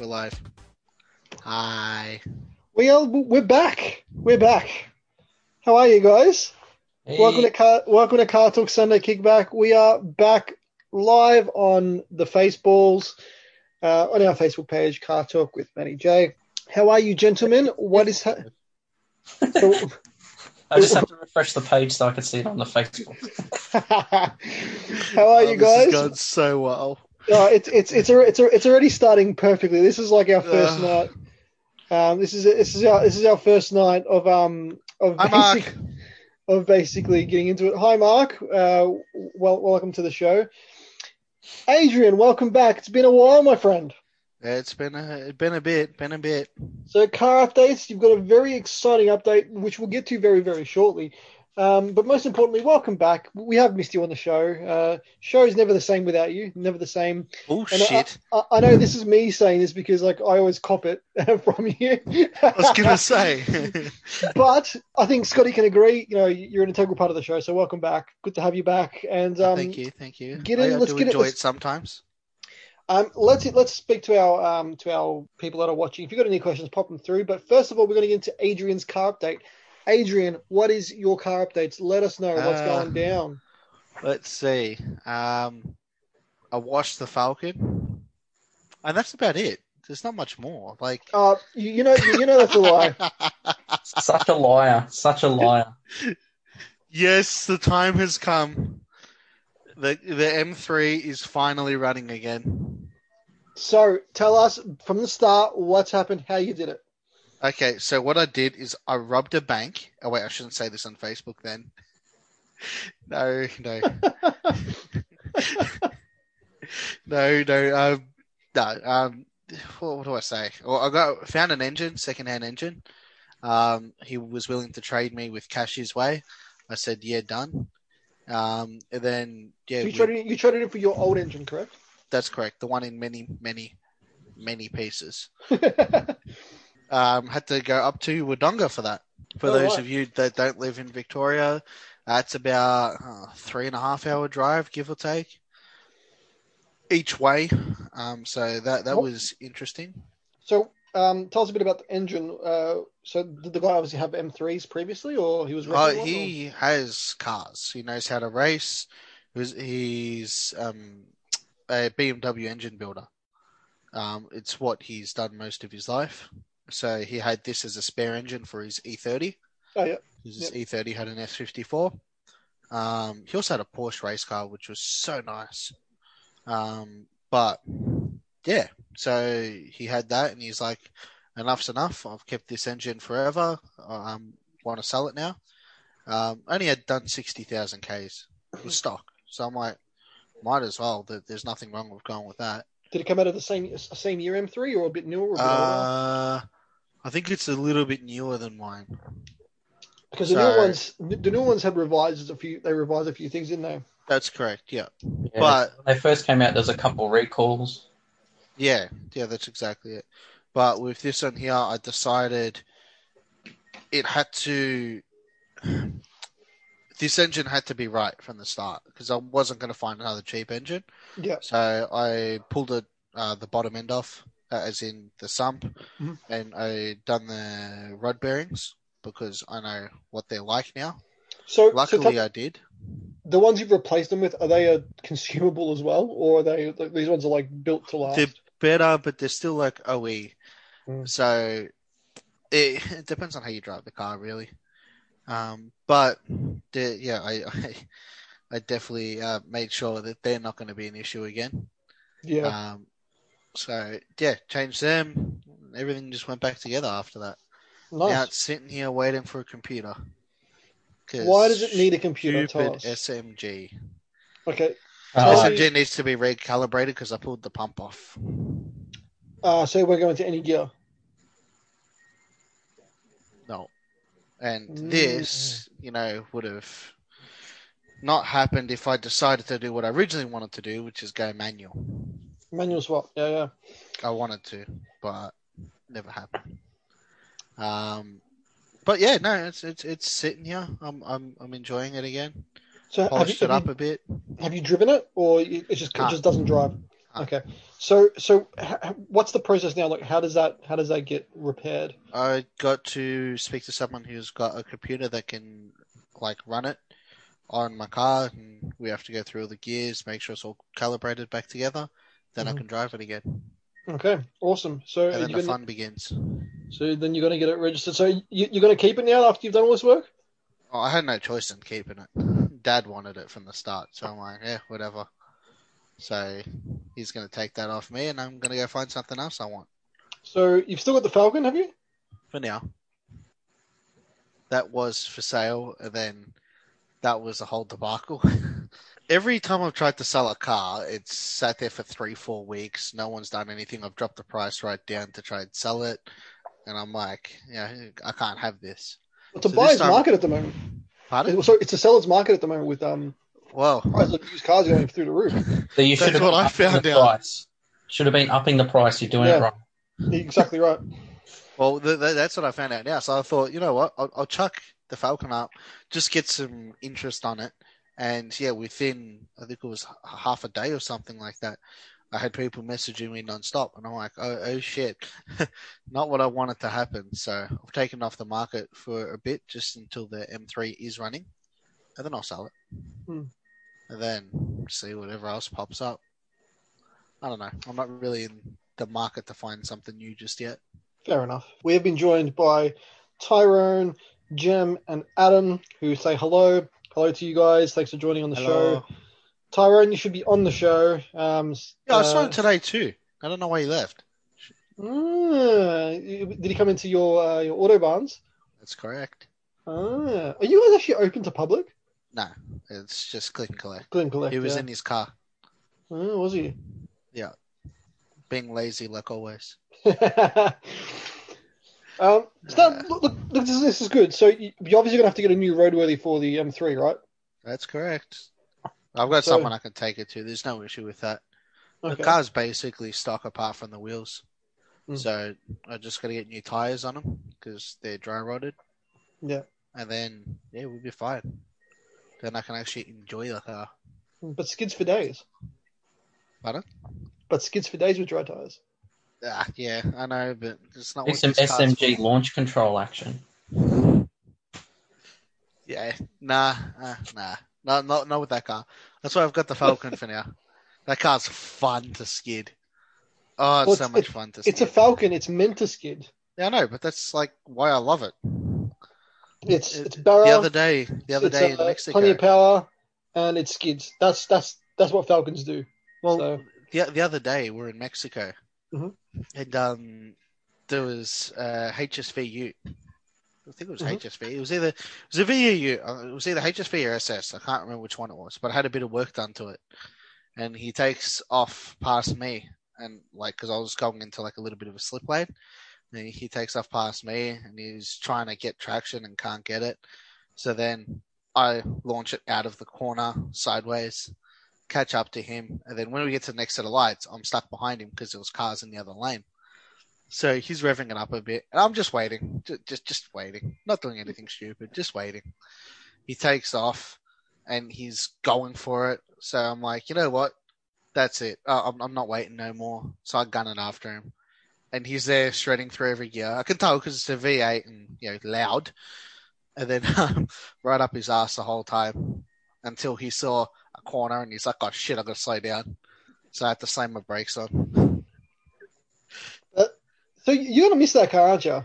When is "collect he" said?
414.10-414.40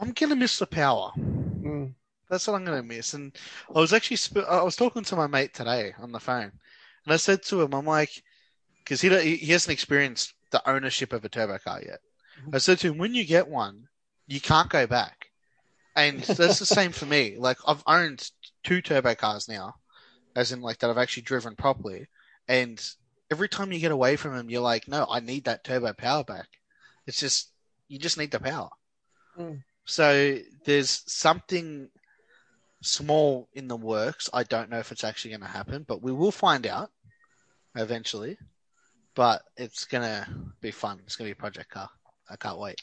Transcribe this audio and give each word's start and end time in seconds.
I'm 0.00 0.12
gonna 0.12 0.36
miss 0.36 0.58
the 0.58 0.66
power. 0.66 1.12
Mm. 1.16 1.94
That's 2.30 2.46
what 2.46 2.54
I'm 2.54 2.64
gonna 2.64 2.82
miss. 2.82 3.14
And 3.14 3.36
I 3.74 3.80
was 3.80 3.92
actually 3.92 4.16
sp- 4.22 4.48
I 4.48 4.62
was 4.62 4.76
talking 4.76 5.04
to 5.04 5.16
my 5.16 5.26
mate 5.26 5.54
today 5.54 5.92
on 5.98 6.12
the 6.12 6.20
phone, 6.20 6.52
and 7.04 7.14
I 7.14 7.16
said 7.16 7.42
to 7.44 7.60
him, 7.62 7.74
I'm 7.74 7.86
like, 7.86 8.10
because 8.84 9.00
he 9.00 9.08
he 9.20 9.36
he 9.36 9.52
hasn't 9.52 9.72
experienced 9.72 10.34
the 10.50 10.66
ownership 10.68 11.12
of 11.12 11.24
a 11.24 11.28
turbo 11.28 11.58
car 11.58 11.82
yet. 11.84 12.00
I 12.52 12.58
said 12.58 12.78
to 12.78 12.88
him, 12.88 12.98
when 12.98 13.14
you 13.14 13.24
get 13.24 13.48
one, 13.48 13.88
you 14.26 14.40
can't 14.40 14.70
go 14.70 14.86
back, 14.86 15.26
and 15.96 16.20
that's 16.20 16.58
the 16.58 16.66
same 16.66 16.92
for 16.92 17.06
me. 17.06 17.36
Like 17.38 17.58
I've 17.66 17.82
owned 17.86 18.30
two 18.62 18.80
turbo 18.80 19.14
cars 19.14 19.48
now, 19.48 19.74
as 20.38 20.52
in 20.52 20.60
like 20.60 20.78
that 20.78 20.90
I've 20.90 20.98
actually 20.98 21.24
driven 21.24 21.56
properly, 21.56 22.06
and 22.46 22.80
every 23.30 23.48
time 23.48 23.72
you 23.72 23.80
get 23.80 23.92
away 23.92 24.16
from 24.16 24.34
him, 24.34 24.48
you're 24.48 24.62
like, 24.62 24.88
no, 24.88 25.06
I 25.10 25.20
need 25.20 25.44
that 25.44 25.64
turbo 25.64 25.92
power 25.92 26.24
back. 26.24 26.46
It's 27.06 27.20
just 27.20 27.50
you 27.88 27.98
just 27.98 28.18
need 28.18 28.30
the 28.30 28.40
power. 28.40 28.70
Mm. 29.38 29.62
So 29.84 30.38
there's 30.64 31.02
something 31.06 31.88
small 32.82 33.48
in 33.54 33.68
the 33.68 33.76
works. 33.76 34.30
I 34.32 34.44
don't 34.44 34.70
know 34.70 34.78
if 34.78 34.92
it's 34.92 35.04
actually 35.04 35.32
going 35.32 35.40
to 35.40 35.48
happen, 35.48 35.84
but 35.88 36.02
we 36.02 36.12
will 36.12 36.30
find 36.30 36.66
out 36.66 36.90
eventually. 37.74 38.36
But 39.14 39.42
it's 39.56 39.86
going 39.86 40.04
to 40.04 40.28
be 40.60 40.70
fun. 40.70 41.00
It's 41.04 41.16
going 41.16 41.28
to 41.28 41.34
be 41.34 41.38
a 41.38 41.42
project 41.42 41.70
car. 41.70 41.88
I 42.30 42.36
can't 42.36 42.58
wait. 42.58 42.80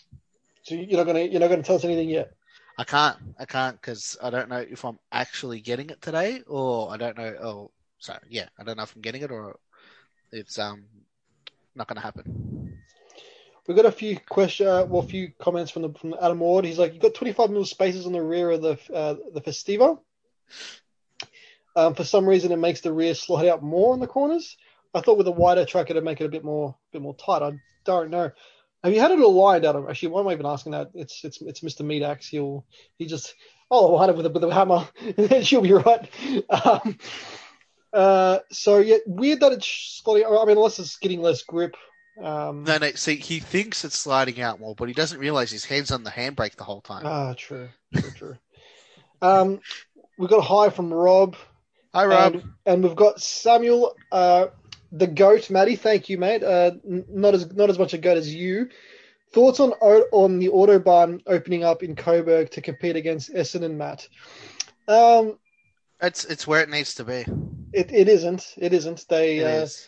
So 0.63 0.73
you're 0.73 0.97
not 0.97 1.05
gonna 1.05 1.19
you're 1.19 1.39
not 1.39 1.49
gonna 1.49 1.61
tell 1.61 1.75
us 1.75 1.85
anything 1.85 2.09
yet. 2.09 2.31
I 2.77 2.83
can't. 2.83 3.17
I 3.39 3.45
can't 3.45 3.79
because 3.79 4.17
I 4.21 4.29
don't 4.29 4.49
know 4.49 4.65
if 4.69 4.83
I'm 4.83 4.99
actually 5.11 5.61
getting 5.61 5.89
it 5.89 6.01
today, 6.01 6.41
or 6.47 6.91
I 6.91 6.97
don't 6.97 7.17
know. 7.17 7.35
Oh, 7.41 7.71
sorry. 7.99 8.19
Yeah, 8.29 8.47
I 8.59 8.63
don't 8.63 8.77
know 8.77 8.83
if 8.83 8.95
I'm 8.95 9.01
getting 9.01 9.21
it 9.21 9.31
or 9.31 9.57
it's 10.31 10.59
um 10.59 10.85
not 11.75 11.87
going 11.87 11.97
to 11.97 12.01
happen. 12.01 12.77
We 13.67 13.73
got 13.73 13.85
a 13.85 13.91
few 13.91 14.19
question, 14.19 14.67
uh, 14.67 14.85
well, 14.85 15.01
a 15.01 15.07
few 15.07 15.31
comments 15.39 15.71
from 15.71 15.81
the 15.83 15.93
from 15.93 16.15
Adam 16.21 16.39
Ward. 16.39 16.65
He's 16.65 16.77
like, 16.77 16.93
you've 16.93 17.01
got 17.01 17.15
25 17.15 17.49
mil 17.49 17.65
spaces 17.65 18.05
on 18.05 18.11
the 18.11 18.21
rear 18.21 18.51
of 18.51 18.61
the 18.61 18.77
uh, 18.93 19.15
the 19.33 19.41
Festiva. 19.41 19.97
Um, 21.75 21.93
for 21.95 22.03
some 22.03 22.27
reason, 22.27 22.51
it 22.51 22.57
makes 22.57 22.81
the 22.81 22.93
rear 22.93 23.15
slide 23.15 23.47
out 23.47 23.63
more 23.63 23.93
in 23.93 23.99
the 23.99 24.07
corners. 24.07 24.55
I 24.93 25.01
thought 25.01 25.17
with 25.17 25.27
a 25.27 25.31
wider 25.31 25.65
track, 25.65 25.89
it'd 25.89 26.03
make 26.03 26.21
it 26.21 26.25
a 26.25 26.29
bit 26.29 26.43
more 26.43 26.75
bit 26.91 27.01
more 27.01 27.15
tight. 27.15 27.41
I 27.41 27.53
don't 27.85 28.11
know. 28.11 28.31
Have 28.83 28.93
you 28.93 28.99
had 28.99 29.11
it 29.11 29.19
aligned, 29.19 29.65
Adam? 29.65 29.87
Actually, 29.89 30.09
why 30.09 30.21
am 30.21 30.27
I 30.27 30.33
even 30.33 30.45
asking 30.45 30.73
that? 30.73 30.91
It's 30.93 31.23
it's 31.23 31.41
it's 31.41 31.61
Mr. 31.61 31.81
Meadax. 31.81 32.27
He'll 32.29 32.65
he 32.97 33.05
just 33.07 33.33
oh 33.71 33.87
i 33.87 33.89
align 33.97 34.09
it 34.09 34.15
with 34.17 34.25
a 34.27 34.29
with 34.29 34.43
a 34.43 34.53
hammer, 34.53 34.87
and 35.01 35.15
then 35.29 35.43
she'll 35.43 35.61
be 35.61 35.73
right. 35.73 36.09
Um, 36.49 36.97
uh, 37.93 38.39
so 38.51 38.77
yeah, 38.77 38.97
weird 39.07 39.39
that 39.39 39.53
it's 39.53 39.67
sliding. 39.67 40.25
I 40.27 40.45
mean, 40.45 40.57
unless 40.57 40.79
it's 40.79 40.97
getting 40.97 41.21
less 41.21 41.41
grip. 41.43 41.75
Um, 42.21 42.63
No, 42.63 42.77
no. 42.77 42.91
See, 42.91 43.15
he 43.15 43.39
thinks 43.39 43.83
it's 43.83 43.97
sliding 43.97 44.39
out 44.41 44.59
more, 44.59 44.75
but 44.75 44.87
he 44.87 44.93
doesn't 44.93 45.19
realize 45.19 45.51
his 45.51 45.65
hand's 45.65 45.91
on 45.91 46.03
the 46.03 46.09
handbrake 46.11 46.55
the 46.55 46.63
whole 46.63 46.81
time. 46.81 47.05
Ah, 47.05 47.33
true, 47.37 47.69
true, 47.93 48.11
true. 48.11 48.37
um, 49.21 49.59
we've 50.17 50.29
got 50.29 50.39
a 50.39 50.41
hi 50.41 50.69
from 50.69 50.93
Rob, 50.93 51.35
Hi, 51.93 52.05
Rob. 52.05 52.35
and, 52.35 52.43
and 52.65 52.83
we've 52.83 52.95
got 52.95 53.19
Samuel, 53.19 53.95
uh, 54.11 54.47
the 54.97 55.07
goat, 55.07 55.49
Matty. 55.49 55.75
Thank 55.75 56.09
you, 56.09 56.17
mate. 56.17 56.43
Uh, 56.43 56.71
n- 56.89 57.05
not 57.09 57.33
as 57.33 57.51
not 57.53 57.69
as 57.69 57.77
much 57.79 57.93
a 57.93 57.97
goat 57.97 58.17
as 58.17 58.33
you. 58.33 58.69
Thoughts 59.33 59.59
on 59.59 59.73
O- 59.81 60.07
on 60.11 60.39
the 60.39 60.47
autobahn 60.49 61.21
opening 61.27 61.63
up 61.63 61.83
in 61.83 61.95
Coburg 61.95 62.51
to 62.51 62.61
compete 62.61 62.95
against 62.95 63.31
Essen 63.35 63.63
and 63.63 63.77
Matt? 63.77 64.07
Um, 64.87 65.37
it's 66.01 66.23
it's 66.25 66.47
where 66.47 66.61
it 66.61 66.69
needs 66.69 66.95
to 66.95 67.03
be. 67.03 67.25
it, 67.73 67.91
it 67.91 68.07
isn't. 68.07 68.53
It 68.57 68.71
isn't. 68.73 69.05
They 69.09 69.39
It 69.39 69.43
uh, 69.45 69.63
is. 69.63 69.87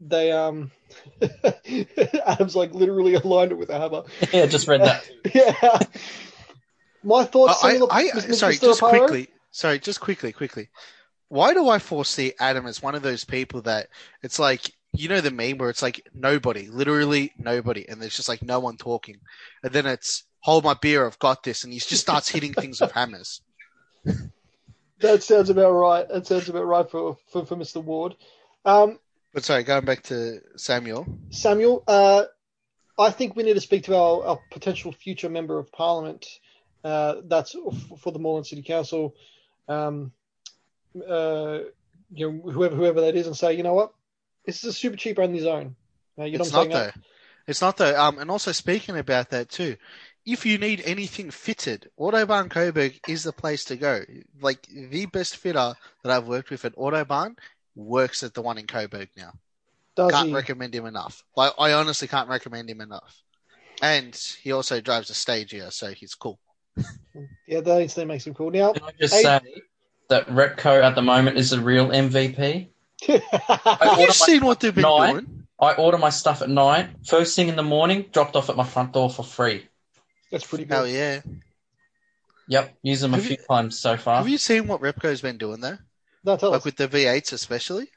they 0.00 0.30
um. 0.32 0.70
Adam's 2.26 2.54
like 2.54 2.72
literally 2.74 3.14
aligned 3.14 3.52
it 3.52 3.56
with 3.58 3.70
a 3.70 3.78
hammer. 3.78 4.04
Yeah, 4.32 4.46
just 4.46 4.68
read 4.68 4.82
that. 4.82 5.08
yeah. 5.34 5.78
My 7.02 7.24
thoughts. 7.24 7.64
I, 7.64 7.72
similar- 7.72 7.92
I, 7.92 8.08
Mr. 8.10 8.34
sorry, 8.34 8.54
Mr. 8.54 8.60
just 8.60 8.80
Aparo? 8.80 8.98
quickly. 8.98 9.28
Sorry, 9.50 9.78
just 9.78 10.00
quickly, 10.00 10.32
quickly. 10.32 10.68
Why 11.28 11.54
do 11.54 11.68
I 11.68 11.78
foresee 11.78 12.32
Adam 12.38 12.66
as 12.66 12.82
one 12.82 12.94
of 12.94 13.02
those 13.02 13.24
people 13.24 13.62
that 13.62 13.88
it's 14.22 14.38
like 14.38 14.72
you 14.92 15.08
know 15.08 15.20
the 15.20 15.30
meme 15.30 15.58
where 15.58 15.70
it's 15.70 15.82
like 15.82 16.08
nobody, 16.14 16.68
literally 16.68 17.32
nobody, 17.38 17.88
and 17.88 18.00
there's 18.00 18.16
just 18.16 18.28
like 18.28 18.42
no 18.42 18.60
one 18.60 18.76
talking, 18.76 19.18
and 19.62 19.72
then 19.72 19.86
it's 19.86 20.24
hold 20.40 20.64
my 20.64 20.74
beer, 20.74 21.06
I've 21.06 21.18
got 21.18 21.42
this, 21.42 21.64
and 21.64 21.72
he 21.72 21.78
just 21.80 21.98
starts 21.98 22.28
hitting 22.28 22.54
things 22.54 22.80
with 22.80 22.92
hammers. 22.92 23.42
That 25.00 25.22
sounds 25.22 25.50
about 25.50 25.72
right. 25.72 26.08
That 26.08 26.26
sounds 26.26 26.48
about 26.48 26.64
right 26.64 26.90
for 26.90 27.18
for, 27.28 27.44
for 27.44 27.54
Mr. 27.54 27.84
Ward. 27.84 28.16
Um, 28.64 28.98
But 29.34 29.44
sorry, 29.44 29.62
going 29.62 29.84
back 29.84 30.02
to 30.04 30.40
Samuel. 30.56 31.06
Samuel, 31.28 31.84
uh, 31.86 32.24
I 32.98 33.10
think 33.10 33.36
we 33.36 33.42
need 33.42 33.54
to 33.54 33.60
speak 33.60 33.84
to 33.84 33.94
our, 33.94 34.24
our 34.24 34.40
potential 34.50 34.92
future 34.92 35.28
member 35.28 35.58
of 35.58 35.70
parliament. 35.70 36.26
Uh, 36.82 37.16
that's 37.24 37.54
for 37.98 38.10
the 38.10 38.18
Moreland 38.18 38.46
City 38.46 38.62
Council. 38.62 39.14
Um, 39.68 40.12
uh, 41.02 41.58
you 42.12 42.30
know, 42.30 42.50
whoever 42.50 42.76
whoever 42.76 43.00
that 43.02 43.16
is, 43.16 43.26
and 43.26 43.36
say, 43.36 43.54
you 43.54 43.62
know 43.62 43.74
what, 43.74 43.92
this 44.44 44.58
is 44.58 44.64
a 44.64 44.72
super 44.72 44.96
cheap 44.96 45.18
only 45.18 45.40
zone. 45.40 45.76
Uh, 46.18 46.24
you 46.24 46.38
know 46.38 46.44
it's 46.44 46.52
what 46.52 46.62
I'm 46.64 46.68
not 46.70 46.76
saying? 46.76 46.92
though. 46.94 47.00
It's 47.48 47.60
not 47.60 47.76
though. 47.76 48.00
Um, 48.00 48.18
and 48.18 48.30
also 48.30 48.52
speaking 48.52 48.96
about 48.96 49.30
that 49.30 49.48
too, 49.50 49.76
if 50.24 50.44
you 50.46 50.58
need 50.58 50.82
anything 50.84 51.30
fitted, 51.30 51.90
Autobahn 51.98 52.50
Coburg 52.50 52.98
is 53.08 53.22
the 53.24 53.32
place 53.32 53.64
to 53.66 53.76
go. 53.76 54.02
Like 54.40 54.66
the 54.66 55.06
best 55.06 55.36
fitter 55.36 55.74
that 56.02 56.12
I've 56.12 56.26
worked 56.26 56.50
with 56.50 56.64
at 56.64 56.74
Autobahn 56.76 57.36
works 57.74 58.22
at 58.22 58.34
the 58.34 58.42
one 58.42 58.58
in 58.58 58.66
Coburg 58.66 59.10
now. 59.16 59.32
Does 59.94 60.10
can't 60.12 60.28
he? 60.28 60.34
recommend 60.34 60.74
him 60.74 60.86
enough. 60.86 61.22
Like 61.36 61.52
I 61.58 61.72
honestly 61.74 62.08
can't 62.08 62.28
recommend 62.28 62.68
him 62.68 62.80
enough. 62.80 63.22
And 63.82 64.14
he 64.42 64.52
also 64.52 64.80
drives 64.80 65.10
a 65.10 65.12
Stagea, 65.12 65.72
so 65.72 65.90
he's 65.92 66.14
cool. 66.14 66.38
Yeah, 67.46 67.60
that 67.60 67.80
instantly 67.80 68.12
makes 68.12 68.26
him 68.26 68.34
cool. 68.34 68.50
Now, 68.50 68.72
Can 68.72 68.82
I 68.82 68.90
just 68.98 69.14
Hey- 69.14 69.22
say 69.22 69.40
that 70.08 70.26
Repco 70.28 70.82
at 70.82 70.94
the 70.94 71.02
moment 71.02 71.36
is 71.36 71.50
the 71.50 71.60
real 71.60 71.88
MVP? 71.88 72.68
Have 73.08 73.20
you 73.98 74.06
my 74.06 74.08
seen 74.10 74.44
what 74.44 74.60
they've 74.60 74.74
been 74.74 74.82
nine. 74.82 75.12
doing? 75.14 75.46
I 75.60 75.72
order 75.74 75.98
my 75.98 76.10
stuff 76.10 76.42
at 76.42 76.50
night. 76.50 76.90
First 77.06 77.34
thing 77.36 77.48
in 77.48 77.56
the 77.56 77.62
morning, 77.62 78.06
dropped 78.12 78.36
off 78.36 78.50
at 78.50 78.56
my 78.56 78.64
front 78.64 78.92
door 78.92 79.08
for 79.10 79.22
free. 79.22 79.66
that's 80.30 80.46
pretty 80.46 80.64
Hell 80.64 80.84
good. 80.84 80.92
yeah! 80.94 81.20
Yep, 82.48 82.76
used 82.82 83.02
them 83.02 83.14
a 83.14 83.18
few 83.18 83.30
you- 83.40 83.44
times 83.48 83.78
so 83.78 83.96
far. 83.96 84.18
Have 84.18 84.28
you 84.28 84.38
seen 84.38 84.66
what 84.66 84.80
Repco's 84.80 85.20
been 85.20 85.38
doing 85.38 85.60
there? 85.60 85.84
No, 86.24 86.36
tell 86.36 86.50
Like 86.50 86.58
us. 86.60 86.64
with 86.64 86.76
the 86.76 86.88
V8s 86.88 87.32
especially. 87.32 87.88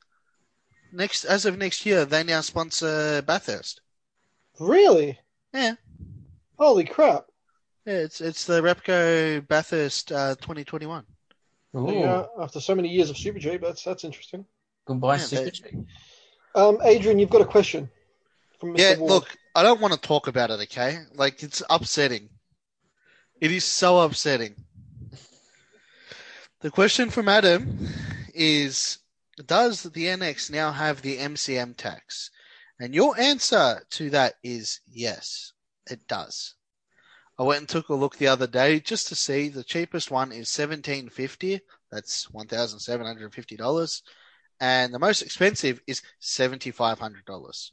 Next, 0.91 1.23
as 1.25 1.45
of 1.45 1.57
next 1.57 1.85
year, 1.85 2.05
they 2.05 2.23
now 2.23 2.41
sponsor 2.41 3.21
Bathurst. 3.21 3.81
Really? 4.59 5.19
Yeah. 5.53 5.75
Holy 6.57 6.83
crap! 6.83 7.25
Yeah, 7.85 7.93
it's 7.99 8.21
it's 8.21 8.45
the 8.45 8.61
Repco 8.61 9.47
Bathurst 9.47 10.11
uh, 10.11 10.35
2021. 10.35 11.05
Ooh, 11.75 11.85
There. 11.87 12.25
After 12.39 12.59
so 12.59 12.73
many 12.75 12.89
years 12.89 13.09
of 13.09 13.17
Super 13.17 13.39
G, 13.39 13.57
that's 13.57 13.83
that's 13.83 14.03
interesting. 14.03 14.45
goodbye, 14.85 15.15
Yeah, 15.17 15.21
Super 15.23 15.43
they- 15.45 15.51
G. 15.51 15.63
Um, 16.55 16.79
Adrian, 16.83 17.19
you've 17.19 17.29
got 17.29 17.41
a 17.41 17.45
question 17.45 17.89
from 18.59 18.73
Mr. 18.73 18.79
Yeah, 18.79 18.97
Ward. 18.97 19.11
look, 19.11 19.37
I 19.55 19.61
don't 19.61 19.79
want 19.81 19.93
to 19.93 19.99
talk 19.99 20.27
about 20.27 20.49
it, 20.49 20.59
okay? 20.61 20.97
Like, 21.13 21.43
it's 21.43 21.61
upsetting. 21.69 22.29
It 23.39 23.51
is 23.51 23.63
so 23.63 23.99
upsetting. 23.99 24.55
The 26.61 26.71
question 26.71 27.09
from 27.09 27.29
Adam 27.29 27.77
is 28.33 28.97
Does 29.45 29.83
the 29.83 30.05
NX 30.07 30.49
now 30.51 30.71
have 30.71 31.01
the 31.01 31.17
MCM 31.17 31.77
tax? 31.77 32.31
And 32.79 32.93
your 32.93 33.17
answer 33.19 33.81
to 33.91 34.09
that 34.09 34.35
is 34.43 34.81
yes, 34.87 35.53
it 35.89 36.05
does. 36.07 36.55
I 37.39 37.43
went 37.43 37.59
and 37.59 37.69
took 37.69 37.87
a 37.87 37.95
look 37.95 38.17
the 38.17 38.27
other 38.27 38.47
day 38.47 38.81
just 38.81 39.07
to 39.07 39.15
see 39.15 39.47
the 39.47 39.63
cheapest 39.63 40.11
one 40.11 40.33
is 40.33 40.49
seventeen 40.49 41.07
fifty. 41.07 41.61
That's 41.89 42.29
one 42.29 42.47
thousand 42.47 42.79
seven 42.79 43.05
hundred 43.07 43.23
and 43.23 43.33
fifty 43.33 43.55
dollars, 43.55 44.03
and 44.59 44.93
the 44.93 44.99
most 44.99 45.21
expensive 45.21 45.81
is 45.87 46.01
seventy 46.19 46.71
five 46.71 46.99
hundred 46.99 47.23
dollars. 47.23 47.71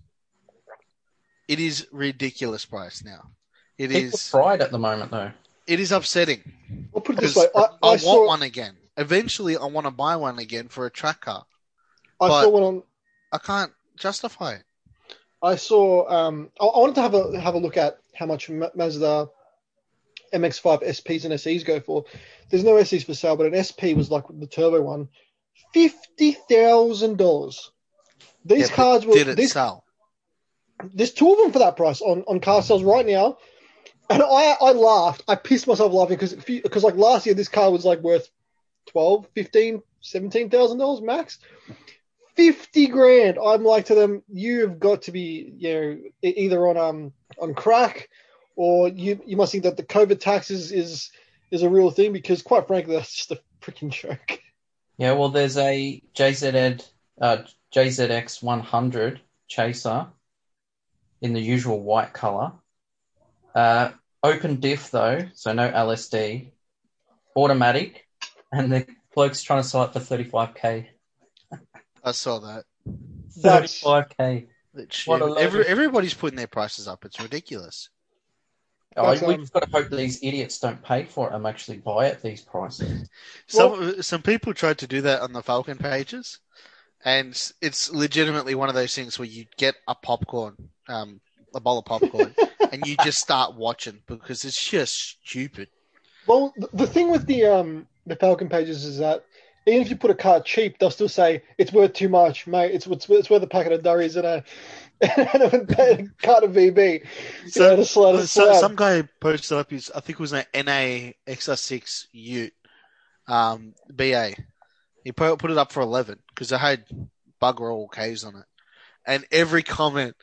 It 1.48 1.58
is 1.58 1.88
ridiculous 1.90 2.64
price 2.64 3.04
now. 3.04 3.30
It 3.76 3.88
People 3.88 4.14
is. 4.14 4.28
fried 4.28 4.60
at 4.60 4.70
the 4.70 4.78
moment 4.78 5.10
though. 5.10 5.32
It 5.66 5.80
is 5.80 5.90
upsetting 5.90 6.88
I'll 6.94 7.00
put 7.00 7.18
it 7.18 7.22
this 7.22 7.34
way: 7.34 7.46
I, 7.54 7.60
I, 7.60 7.64
I, 7.64 7.88
want 7.88 8.00
saw 8.00 8.26
one 8.26 8.42
again. 8.42 8.76
Eventually, 8.96 9.56
I 9.56 9.66
want 9.66 9.86
to 9.86 9.90
buy 9.90 10.14
one 10.14 10.38
again 10.38 10.68
for 10.68 10.86
a 10.86 10.90
track 10.90 11.22
car. 11.22 11.44
I 12.20 12.28
saw 12.28 12.48
one 12.48 12.62
on. 12.62 12.82
I 13.32 13.38
can't 13.38 13.72
justify 13.96 14.52
it. 14.52 14.62
I 15.42 15.56
saw. 15.56 16.08
Um, 16.08 16.50
I, 16.60 16.66
I 16.66 16.78
wanted 16.78 16.94
to 16.94 17.02
have 17.02 17.14
a 17.14 17.40
have 17.40 17.54
a 17.54 17.58
look 17.58 17.76
at 17.76 17.98
how 18.14 18.26
much 18.26 18.48
Mazda 18.48 19.28
MX-5 20.32 20.84
SPs 20.84 21.24
and 21.24 21.38
SEs 21.40 21.64
go 21.64 21.80
for. 21.80 22.04
There's 22.50 22.64
no 22.64 22.82
SEs 22.82 23.04
for 23.04 23.14
sale, 23.14 23.36
but 23.36 23.52
an 23.52 23.64
SP 23.64 23.94
was 23.96 24.10
like 24.10 24.24
the 24.28 24.46
turbo 24.46 24.82
one, 24.82 25.08
fifty 25.72 26.32
thousand 26.32 27.18
dollars. 27.18 27.70
These 28.44 28.70
Yeah, 28.70 28.76
cars 28.76 29.04
were. 29.06 29.14
Did 29.14 29.28
it 29.28 29.36
These, 29.36 29.52
sell? 29.52 29.84
there's 30.94 31.12
two 31.12 31.32
of 31.32 31.38
them 31.38 31.52
for 31.52 31.60
that 31.60 31.76
price 31.76 32.00
on, 32.00 32.22
on 32.28 32.40
car 32.40 32.62
sales 32.62 32.82
right 32.82 33.06
now. 33.06 33.38
And 34.08 34.22
I, 34.22 34.56
I 34.60 34.72
laughed. 34.72 35.24
I 35.26 35.34
pissed 35.34 35.66
myself 35.66 35.92
laughing 35.92 36.16
because 36.16 36.34
because 36.34 36.84
like 36.84 36.94
last 36.94 37.26
year 37.26 37.34
this 37.34 37.48
car 37.48 37.72
was 37.72 37.84
like 37.84 38.00
worth 38.00 38.28
12, 38.88 39.26
15, 39.34 39.82
17,000 40.00 40.78
dollars 40.78 41.00
max. 41.02 41.38
50 42.36 42.86
grand. 42.88 43.38
I'm 43.42 43.64
like 43.64 43.86
to 43.86 43.94
them, 43.94 44.22
you've 44.28 44.78
got 44.78 45.02
to 45.02 45.12
be, 45.12 45.54
you 45.56 45.72
know, 45.72 45.98
either 46.22 46.68
on 46.68 46.76
um 46.76 47.12
on 47.40 47.54
crack 47.54 48.08
or 48.56 48.88
you 48.88 49.20
you 49.26 49.36
must 49.36 49.52
think 49.52 49.64
that 49.64 49.76
the 49.76 49.84
COVID 49.84 50.18
tax 50.18 50.50
is 50.50 50.72
is, 50.72 51.10
is 51.50 51.62
a 51.62 51.68
real 51.68 51.90
thing 51.90 52.12
because 52.12 52.42
quite 52.42 52.66
frankly 52.66 52.96
that's 52.96 53.14
just 53.14 53.30
a 53.30 53.40
freaking 53.62 53.90
joke. 53.90 54.40
Yeah, 54.98 55.12
well, 55.12 55.28
there's 55.28 55.58
a 55.58 56.02
JZD, 56.14 56.82
uh, 57.20 57.38
JZX 57.74 58.42
100 58.42 59.20
Chaser 59.46 60.06
in 61.20 61.34
the 61.34 61.40
usual 61.40 61.82
white 61.82 62.14
color. 62.14 62.52
Uh, 63.54 63.90
open 64.22 64.56
diff 64.56 64.90
though, 64.90 65.20
so 65.34 65.52
no 65.52 65.70
LSD. 65.70 66.52
Automatic, 67.36 68.06
and 68.50 68.72
the 68.72 68.86
bloke's 69.14 69.42
trying 69.42 69.62
to 69.62 69.68
sell 69.68 69.84
it 69.84 69.92
for 69.92 70.00
35k. 70.00 70.86
I 72.02 72.12
saw 72.12 72.38
that. 72.38 72.64
35k. 73.38 74.46
What 75.06 75.20
a 75.20 75.26
load 75.26 75.38
Every, 75.38 75.66
everybody's 75.66 76.14
putting 76.14 76.36
their 76.36 76.46
prices 76.46 76.88
up. 76.88 77.04
It's 77.04 77.20
ridiculous. 77.20 77.90
Oh, 78.96 79.06
That's, 79.06 79.22
we've 79.22 79.38
um, 79.38 79.48
got 79.52 79.62
to 79.62 79.68
hope 79.70 79.90
these 79.90 80.22
idiots 80.22 80.58
don't 80.58 80.82
pay 80.82 81.04
for 81.04 81.28
it 81.28 81.34
and 81.34 81.46
actually 81.46 81.78
buy 81.78 82.08
at 82.08 82.22
these 82.22 82.40
prices. 82.40 83.08
Some 83.46 84.02
some 84.02 84.22
people 84.22 84.54
tried 84.54 84.78
to 84.78 84.86
do 84.86 85.02
that 85.02 85.20
on 85.20 85.32
the 85.32 85.42
Falcon 85.42 85.76
pages, 85.76 86.38
and 87.04 87.30
it's 87.60 87.90
legitimately 87.90 88.54
one 88.54 88.68
of 88.68 88.74
those 88.74 88.94
things 88.94 89.18
where 89.18 89.28
you 89.28 89.44
get 89.56 89.74
a 89.86 89.94
popcorn, 89.94 90.56
um, 90.88 91.20
a 91.54 91.60
bowl 91.60 91.78
of 91.78 91.84
popcorn, 91.84 92.34
and 92.72 92.86
you 92.86 92.96
just 92.96 93.20
start 93.20 93.54
watching 93.54 94.00
because 94.06 94.44
it's 94.44 94.62
just 94.62 95.18
stupid. 95.24 95.68
Well, 96.26 96.54
the 96.72 96.86
thing 96.86 97.10
with 97.10 97.26
the 97.26 97.44
um 97.46 97.86
the 98.06 98.16
Falcon 98.16 98.48
pages 98.48 98.84
is 98.84 98.98
that 98.98 99.24
even 99.66 99.82
if 99.82 99.90
you 99.90 99.96
put 99.96 100.10
a 100.10 100.14
car 100.14 100.40
cheap, 100.40 100.78
they'll 100.78 100.90
still 100.90 101.08
say 101.08 101.42
it's 101.58 101.72
worth 101.72 101.92
too 101.92 102.08
much, 102.08 102.46
mate. 102.46 102.72
It's 102.72 102.86
it's, 102.86 103.08
it's 103.10 103.30
worth 103.30 103.42
a 103.42 103.48
packet 103.48 103.72
of 103.72 103.82
durries 103.82 104.16
and 104.16 104.26
a 104.26 104.44
and 105.00 105.42
a 105.42 106.08
cut 106.22 106.44
of 106.44 106.52
VB. 106.52 107.06
So, 107.48 107.70
know, 107.70 107.76
to 107.76 107.84
slow- 107.84 108.16
to 108.16 108.26
so- 108.26 108.60
some 108.60 108.76
guy 108.76 109.02
posted 109.20 109.58
up 109.58 109.70
his, 109.70 109.90
I 109.94 110.00
think 110.00 110.18
it 110.18 110.20
was 110.20 110.32
an 110.32 110.44
NA 110.54 111.12
XR6 111.26 112.06
Ute, 112.12 112.54
um, 113.28 113.74
BA. 113.90 114.34
He 115.04 115.12
put, 115.12 115.38
put 115.38 115.50
it 115.50 115.58
up 115.58 115.72
for 115.72 115.82
11 115.82 116.18
because 116.28 116.50
it 116.50 116.58
had 116.58 116.84
bugger 117.40 117.72
all 117.72 117.88
Ks 117.88 118.24
on 118.24 118.36
it. 118.36 118.44
And 119.06 119.24
every 119.30 119.62
comment, 119.62 120.16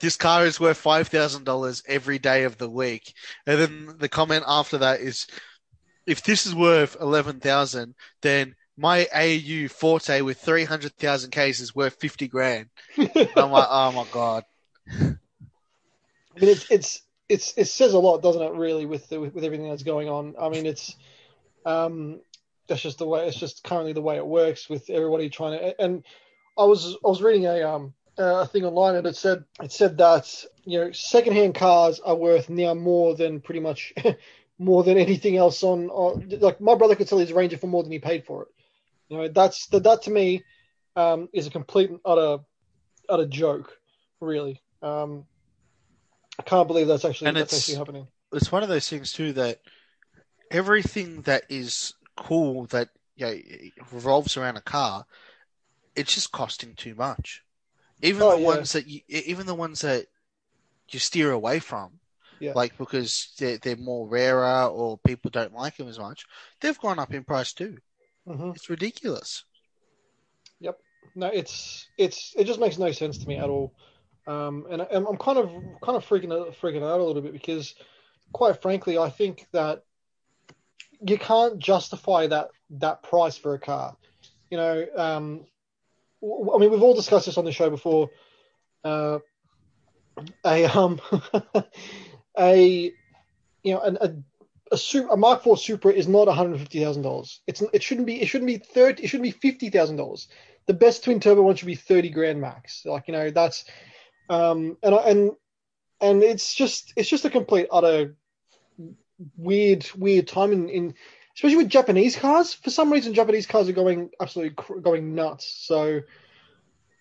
this 0.00 0.16
car 0.16 0.44
is 0.44 0.60
worth 0.60 0.82
$5,000 0.82 1.82
every 1.86 2.18
day 2.18 2.44
of 2.44 2.58
the 2.58 2.68
week. 2.68 3.14
And 3.46 3.60
then 3.60 3.94
the 3.98 4.08
comment 4.08 4.44
after 4.46 4.78
that 4.78 5.00
is, 5.00 5.26
if 6.06 6.22
this 6.22 6.46
is 6.46 6.54
worth 6.54 6.96
11,000, 7.00 7.94
then 8.22 8.56
my 8.80 9.06
AU 9.14 9.68
Forte 9.68 10.22
with 10.22 10.38
300,000 10.38 11.30
Ks 11.30 11.60
is 11.60 11.74
worth 11.74 11.96
50 12.00 12.28
grand. 12.28 12.70
I'm 12.98 13.50
like, 13.50 13.68
oh 13.68 13.92
my 13.92 14.06
God. 14.10 14.44
I 14.90 16.40
mean, 16.40 16.50
it's 16.50 16.70
it's 16.70 17.02
it's 17.28 17.52
it 17.58 17.66
says 17.66 17.92
a 17.92 17.98
lot, 17.98 18.22
doesn't 18.22 18.40
it? 18.40 18.52
Really, 18.52 18.86
with 18.86 19.08
the, 19.10 19.20
with 19.20 19.44
everything 19.44 19.68
that's 19.68 19.82
going 19.82 20.08
on. 20.08 20.34
I 20.40 20.48
mean, 20.48 20.64
it's 20.64 20.96
um, 21.66 22.20
that's 22.68 22.80
just 22.80 22.98
the 22.98 23.06
way. 23.06 23.28
It's 23.28 23.36
just 23.36 23.62
currently 23.62 23.92
the 23.92 24.00
way 24.00 24.16
it 24.16 24.26
works 24.26 24.70
with 24.70 24.88
everybody 24.88 25.28
trying 25.28 25.58
to. 25.58 25.80
And 25.80 26.02
I 26.56 26.64
was 26.64 26.96
I 27.04 27.08
was 27.08 27.20
reading 27.20 27.46
a 27.46 27.62
um 27.62 27.92
a 28.16 28.46
thing 28.46 28.64
online 28.64 28.96
and 28.96 29.06
it 29.06 29.16
said 29.16 29.44
it 29.62 29.72
said 29.72 29.98
that 29.98 30.44
you 30.64 30.78
know 30.78 30.92
secondhand 30.92 31.54
cars 31.54 32.00
are 32.00 32.14
worth 32.14 32.48
now 32.48 32.74
more 32.74 33.14
than 33.14 33.40
pretty 33.40 33.60
much 33.60 33.92
more 34.58 34.84
than 34.84 34.98
anything 34.98 35.36
else 35.36 35.62
on, 35.62 35.90
on 35.90 36.28
like 36.40 36.60
my 36.60 36.74
brother 36.74 36.94
could 36.94 37.08
sell 37.08 37.18
his 37.18 37.32
Ranger 37.32 37.58
for 37.58 37.66
more 37.66 37.82
than 37.82 37.92
he 37.92 37.98
paid 37.98 38.24
for 38.24 38.44
it. 38.44 38.48
You 39.10 39.18
know, 39.18 39.28
that's 39.28 39.66
that 39.68 39.82
that 39.84 40.02
to 40.04 40.10
me 40.10 40.44
um, 40.96 41.28
is 41.34 41.46
a 41.46 41.50
complete 41.50 41.90
and 41.90 42.00
utter 42.04 42.38
utter 43.08 43.26
joke, 43.26 43.76
really. 44.20 44.62
Um, 44.82 45.26
I 46.38 46.42
can't 46.42 46.66
believe 46.68 46.88
that's 46.88 47.04
actually 47.04 47.28
And 47.28 47.36
that's 47.36 47.54
actually 47.54 47.76
happening. 47.76 48.06
it's 48.32 48.52
one 48.52 48.62
of 48.62 48.68
those 48.68 48.88
things 48.88 49.12
too 49.12 49.32
that 49.34 49.60
everything 50.50 51.22
that 51.22 51.44
is 51.48 51.94
cool 52.16 52.66
that 52.66 52.90
you 53.16 53.26
know, 53.26 53.40
revolves 53.92 54.36
around 54.36 54.56
a 54.56 54.62
car, 54.62 55.04
it's 55.96 56.14
just 56.14 56.32
costing 56.32 56.74
too 56.74 56.94
much. 56.94 57.42
Even 58.02 58.22
Oh, 58.22 58.32
the 58.34 58.38
yeah. 58.38 58.46
ones 58.46 58.72
that 58.72 58.86
you, 58.86 59.00
even 59.08 59.46
the 59.46 59.54
ones 59.54 59.82
that 59.82 60.06
you 60.90 60.98
steer 60.98 61.32
away 61.32 61.58
from, 61.58 62.00
Yeah. 62.40 62.54
like 62.54 62.76
because 62.78 63.32
they're, 63.38 63.58
they're 63.58 63.76
more 63.76 64.08
rarer 64.08 64.66
or 64.68 64.98
people 65.06 65.30
don't 65.30 65.54
like 65.54 65.76
them 65.76 65.88
as 65.88 65.98
much, 65.98 66.24
they've 66.60 66.80
gone 66.80 66.98
up 66.98 67.12
in 67.14 67.24
price 67.24 67.52
too. 67.52 67.78
Hmm 68.26 68.50
It's 68.54 68.70
ridiculous. 68.70 69.44
Yep. 70.60 70.78
No, 71.14 71.26
it's 71.28 71.88
it's 71.96 72.32
it 72.36 72.44
just 72.44 72.60
makes 72.60 72.78
no 72.78 72.92
sense 72.92 73.18
to 73.18 73.28
me 73.28 73.36
at 73.36 73.48
all. 73.50 73.74
Um, 74.26 74.66
and 74.70 74.82
I'm, 74.82 75.06
I'm 75.06 75.16
kind 75.16 75.38
of 75.38 75.48
kind 75.82 75.96
of 75.96 76.06
freaking 76.06 76.32
out, 76.32 76.54
freaking 76.60 76.82
out 76.82 77.00
a 77.00 77.04
little 77.04 77.22
bit 77.22 77.32
because, 77.32 77.74
quite 78.32 78.60
frankly, 78.62 78.98
I 78.98 79.10
think 79.10 79.46
that 79.52 79.82
you 81.00 81.18
can't 81.18 81.58
justify 81.58 82.26
that 82.26 82.48
that 82.70 83.02
price 83.02 83.36
for 83.36 83.54
a 83.54 83.58
car. 83.58 83.96
You 84.50 84.58
know, 84.58 84.86
um, 84.96 85.46
w- 86.20 86.54
I 86.54 86.58
mean, 86.58 86.70
we've 86.70 86.82
all 86.82 86.94
discussed 86.94 87.26
this 87.26 87.38
on 87.38 87.44
the 87.44 87.52
show 87.52 87.70
before. 87.70 88.10
Uh, 88.84 89.18
a 90.44 90.64
um, 90.66 91.00
a 92.38 92.92
you 93.62 93.74
know, 93.74 93.80
an, 93.80 93.98
a 94.00 94.14
a, 94.72 94.76
Su- 94.76 95.08
a 95.10 95.16
Mark 95.16 95.46
IV 95.46 95.58
Supra 95.58 95.92
is 95.92 96.06
not 96.08 96.26
one 96.26 96.36
hundred 96.36 96.58
fifty 96.60 96.82
thousand 96.82 97.02
dollars. 97.02 97.40
It's 97.46 97.62
it 97.72 97.82
shouldn't 97.82 98.06
be 98.06 98.20
it 98.22 98.26
shouldn't 98.26 98.46
be 98.48 98.58
thirty 98.58 99.02
it 99.02 99.08
shouldn't 99.08 99.24
be 99.24 99.30
fifty 99.48 99.70
thousand 99.70 99.96
dollars. 99.96 100.28
The 100.66 100.74
best 100.74 101.04
twin 101.04 101.20
turbo 101.20 101.42
one 101.42 101.56
should 101.56 101.66
be 101.66 101.74
thirty 101.74 102.10
grand 102.10 102.40
max. 102.40 102.82
Like 102.84 103.08
you 103.08 103.12
know 103.12 103.30
that's 103.30 103.64
um 104.28 104.76
and 104.82 104.94
I- 104.94 105.02
and 105.10 105.30
and 106.00 106.22
it's 106.22 106.54
just 106.54 106.92
it's 106.96 107.08
just 107.08 107.24
a 107.24 107.30
complete 107.30 107.66
utter 107.70 108.14
weird 109.36 109.88
weird 109.96 110.28
time 110.28 110.52
in, 110.52 110.68
in 110.68 110.94
especially 111.34 111.56
with 111.58 111.68
Japanese 111.68 112.16
cars. 112.16 112.54
For 112.54 112.70
some 112.70 112.92
reason, 112.92 113.14
Japanese 113.14 113.46
cars 113.46 113.68
are 113.68 113.72
going 113.72 114.10
absolutely 114.20 114.54
cr- 114.54 114.78
going 114.78 115.14
nuts. 115.14 115.46
So 115.66 116.00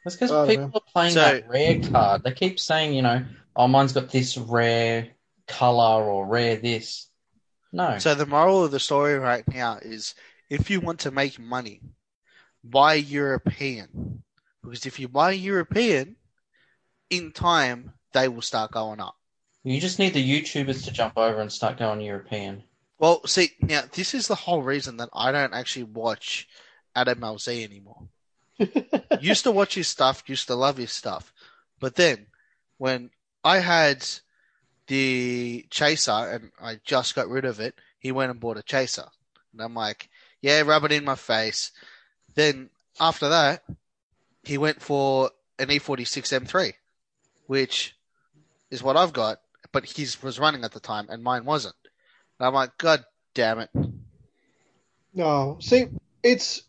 That's 0.03 0.15
because 0.15 0.47
people 0.47 0.67
know. 0.67 0.71
are 0.75 0.81
playing 0.93 1.13
So- 1.13 1.21
that 1.21 1.49
rare 1.49 1.79
card. 1.81 2.23
They 2.23 2.31
keep 2.31 2.59
saying, 2.59 2.93
you 2.93 3.01
know, 3.01 3.25
oh, 3.55 3.67
mine's 3.67 3.93
got 3.93 4.09
this 4.09 4.37
rare 4.37 5.09
color 5.47 6.03
or 6.03 6.25
rare 6.27 6.55
this. 6.57 7.08
No. 7.71 7.97
So 7.99 8.15
the 8.15 8.25
moral 8.25 8.63
of 8.63 8.71
the 8.71 8.79
story 8.79 9.17
right 9.17 9.47
now 9.47 9.77
is 9.81 10.15
if 10.49 10.69
you 10.69 10.79
want 10.79 11.01
to 11.01 11.11
make 11.11 11.39
money, 11.39 11.81
buy 12.63 12.95
European. 12.95 14.23
Because 14.63 14.85
if 14.85 14.99
you 14.99 15.07
buy 15.07 15.31
European, 15.31 16.15
in 17.09 17.31
time 17.31 17.93
they 18.13 18.27
will 18.27 18.41
start 18.41 18.71
going 18.71 18.99
up. 18.99 19.15
You 19.63 19.79
just 19.79 19.99
need 19.99 20.13
the 20.13 20.41
YouTubers 20.41 20.85
to 20.85 20.91
jump 20.91 21.17
over 21.17 21.41
and 21.41 21.51
start 21.51 21.77
going 21.77 22.01
European. 22.01 22.63
Well, 22.97 23.25
see, 23.27 23.51
now 23.61 23.83
this 23.91 24.13
is 24.13 24.27
the 24.27 24.35
whole 24.35 24.61
reason 24.61 24.97
that 24.97 25.09
I 25.13 25.31
don't 25.31 25.53
actually 25.53 25.83
watch 25.83 26.47
Adam 26.95 27.19
LZ 27.19 27.63
anymore. 27.63 28.07
used 29.21 29.43
to 29.43 29.51
watch 29.51 29.75
his 29.75 29.87
stuff, 29.87 30.23
used 30.27 30.47
to 30.47 30.55
love 30.55 30.77
his 30.77 30.91
stuff. 30.91 31.33
But 31.79 31.95
then 31.95 32.27
when 32.77 33.11
I 33.43 33.59
had 33.59 34.05
the 34.89 35.65
Chaser 35.69 36.11
and 36.11 36.51
I 36.61 36.79
just 36.83 37.13
got 37.15 37.29
rid 37.29 37.45
of 37.45 37.59
it, 37.59 37.75
he 37.99 38.11
went 38.11 38.31
and 38.31 38.39
bought 38.39 38.57
a 38.57 38.63
Chaser. 38.63 39.05
And 39.53 39.61
I'm 39.61 39.75
like, 39.75 40.09
yeah, 40.41 40.61
rub 40.61 40.83
it 40.83 40.91
in 40.91 41.05
my 41.05 41.15
face. 41.15 41.71
Then 42.35 42.69
after 42.99 43.29
that, 43.29 43.63
he 44.43 44.57
went 44.57 44.81
for 44.81 45.29
an 45.59 45.69
E 45.71 45.79
E46 45.79 46.41
M3, 46.45 46.73
which 47.45 47.95
is 48.71 48.81
what 48.81 48.97
I've 48.97 49.13
got, 49.13 49.39
but 49.71 49.85
his 49.85 50.21
was 50.23 50.39
running 50.39 50.63
at 50.63 50.71
the 50.71 50.79
time 50.79 51.07
and 51.09 51.23
mine 51.23 51.45
wasn't. 51.45 51.75
And 52.39 52.47
I'm 52.47 52.53
like, 52.53 52.77
God 52.77 53.05
damn 53.35 53.59
it. 53.59 53.69
no, 55.13 55.57
see, 55.61 55.87
it's 56.23 56.63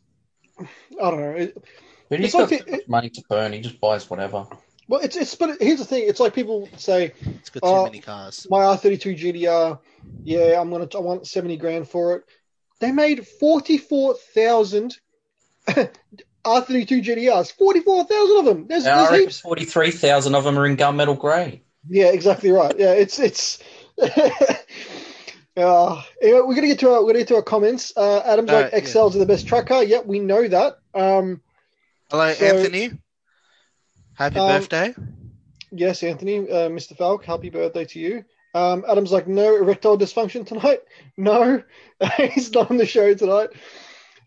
I 0.61 1.11
don't 1.11 1.21
know. 1.21 1.31
It, 1.33 1.57
But 2.11 2.19
he's 2.21 2.27
It's 2.27 2.35
like 2.35 2.51
got 2.51 2.51
the- 2.51 2.59
so 2.59 2.77
much 2.77 2.89
money 2.89 3.11
to 3.11 3.23
burn. 3.31 3.53
He 3.55 3.61
just 3.61 3.81
buys 3.81 4.11
whatever. 4.11 4.47
Well, 4.91 5.01
it's 5.01 5.15
it's 5.17 5.35
but 5.37 5.63
here's 5.63 5.79
the 5.79 5.85
thing. 5.85 6.05
It's 6.09 6.19
like 6.19 6.35
people 6.35 6.69
say 6.77 7.13
It's 7.39 7.49
got 7.49 7.61
too 7.63 7.69
Oh, 7.69 7.85
many 7.85 8.01
cars. 8.01 8.47
my 8.51 8.59
R32 8.59 9.17
GTR, 9.17 9.79
yeah, 10.25 10.61
I'm 10.61 10.69
gonna 10.71 10.89
I 10.95 10.99
want 10.99 11.29
seventy 11.29 11.57
grand 11.57 11.89
for 11.89 12.17
it. 12.17 12.25
They 12.81 12.91
made 12.91 13.25
forty 13.27 13.79
four 13.79 14.15
thousand 14.35 14.99
R32 15.69 15.89
GTRs, 16.45 17.53
forty 17.57 17.81
four 17.81 18.05
thousand 18.05 18.39
of 18.39 18.45
them. 18.47 18.67
There's, 18.67 18.83
there's 18.85 19.11
heaps. 19.17 19.41
43,000 19.41 20.35
of 20.35 20.43
them 20.45 20.59
are 20.59 20.67
in 20.67 20.77
gunmetal 20.77 21.17
grey. 21.19 21.63
Yeah, 21.89 22.07
exactly 22.09 22.51
right. 22.51 22.75
Yeah, 22.79 22.93
it's 22.93 23.19
it's. 23.21 23.59
Uh, 25.57 26.01
anyway, 26.23 26.41
we're 26.45 26.55
gonna 26.55 26.69
get 26.69 26.79
to 26.79 26.89
our 26.91 27.01
we're 27.03 27.09
gonna 27.09 27.19
get 27.19 27.29
to 27.29 27.35
our 27.35 27.43
comments. 27.43 27.93
Uh, 27.97 28.21
Adam's 28.25 28.49
Uh, 28.51 28.61
like 28.63 28.73
yeah. 28.73 28.79
XLs 28.81 29.15
are 29.15 29.19
the 29.19 29.27
best 29.27 29.47
track 29.47 29.67
car. 29.67 29.83
Yep, 29.83 30.07
we 30.07 30.19
know 30.21 30.47
that. 30.47 30.79
Um, 30.95 31.43
Hello, 32.11 32.33
So- 32.33 32.47
Anthony. 32.47 32.93
Happy 34.21 34.39
Um, 34.39 34.49
birthday. 34.61 34.95
yes, 35.73 36.03
Anthony, 36.03 36.41
uh, 36.41 36.69
Mr. 36.69 36.95
Falk, 36.95 37.25
happy 37.25 37.49
birthday 37.49 37.87
to 37.87 37.99
you. 37.99 38.25
Um, 38.53 38.85
Adam's 38.87 39.13
like, 39.13 39.27
no 39.27 39.57
erectile 39.57 39.97
dysfunction 39.97 40.47
tonight. 40.47 40.81
No, 41.17 41.63
he's 42.17 42.53
not 42.53 42.71
on 42.71 42.77
the 42.79 42.87
show 42.87 43.13
tonight. 43.15 43.51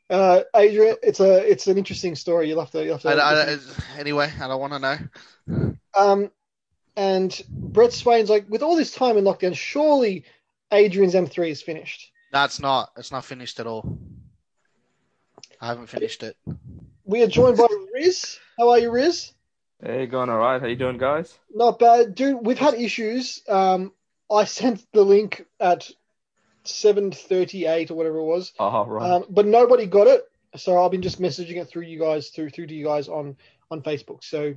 Uh, 0.10 0.41
Adrian, 0.56 0.95
it's 1.01 1.19
a 1.19 1.38
it's 1.49 1.65
an 1.67 1.77
interesting 1.77 2.15
story. 2.15 2.47
You'll 2.49 2.60
have 2.60 2.69
to. 2.71 2.84
You'll 2.84 2.97
have 2.97 3.01
to 3.03 3.10
I, 3.10 3.53
I, 3.53 3.58
anyway, 3.99 4.32
I 4.39 4.47
don't 4.47 4.60
want 4.60 4.73
to 4.73 4.79
know. 4.79 5.75
Um, 5.95 6.29
and 6.95 7.41
Brett 7.49 7.93
Swain's 7.93 8.29
like, 8.29 8.47
with 8.47 8.62
all 8.62 8.75
this 8.75 8.93
time 8.93 9.17
in 9.17 9.23
lockdown, 9.23 9.56
surely 9.56 10.25
Adrian's 10.71 11.15
M3 11.15 11.49
is 11.49 11.62
finished. 11.63 12.12
No, 12.32 12.43
it's 12.43 12.60
not. 12.60 12.91
It's 12.97 13.12
not 13.12 13.25
finished 13.25 13.60
at 13.60 13.65
all. 13.65 13.97
I 15.60 15.67
haven't 15.67 15.88
finished 15.88 16.21
it. 16.21 16.36
We 17.06 17.23
are 17.23 17.27
joined 17.27 17.58
by 17.58 17.67
Riz. 17.93 18.38
How 18.60 18.69
are 18.69 18.79
you, 18.79 18.91
Riz? 18.91 19.32
Hey, 19.86 20.06
going 20.06 20.30
all 20.30 20.38
right? 20.38 20.62
How 20.62 20.67
you 20.67 20.76
doing, 20.78 20.98
guys? 20.98 21.38
Not 21.54 21.78
bad, 21.80 22.15
dude. 22.15 22.46
We've 22.46 22.58
had 22.58 22.74
issues. 22.76 23.41
Um, 23.50 23.91
I 24.32 24.46
sent 24.46 24.86
the 24.93 25.04
link 25.04 25.46
at 25.60 25.89
seven 26.63 27.12
thirty-eight 27.12 27.91
or 27.91 27.96
whatever 27.96 28.17
it 28.19 28.24
was, 28.24 28.54
Oh, 28.60 28.86
right. 28.86 29.10
um, 29.12 29.26
but 29.30 29.46
nobody 29.46 29.86
got 29.86 30.08
it. 30.08 30.24
So 30.56 30.82
I've 30.84 30.91
been 30.91 31.02
just 31.02 31.19
messaging 31.22 31.58
it 31.58 31.65
through 31.67 31.84
you 31.84 32.00
guys 32.00 32.30
through 32.30 32.52
through 32.52 32.67
to 32.67 32.74
you 32.74 32.86
guys 32.86 33.10
on 33.10 33.36
on 33.72 33.82
Facebook. 33.82 34.24
So 34.24 34.54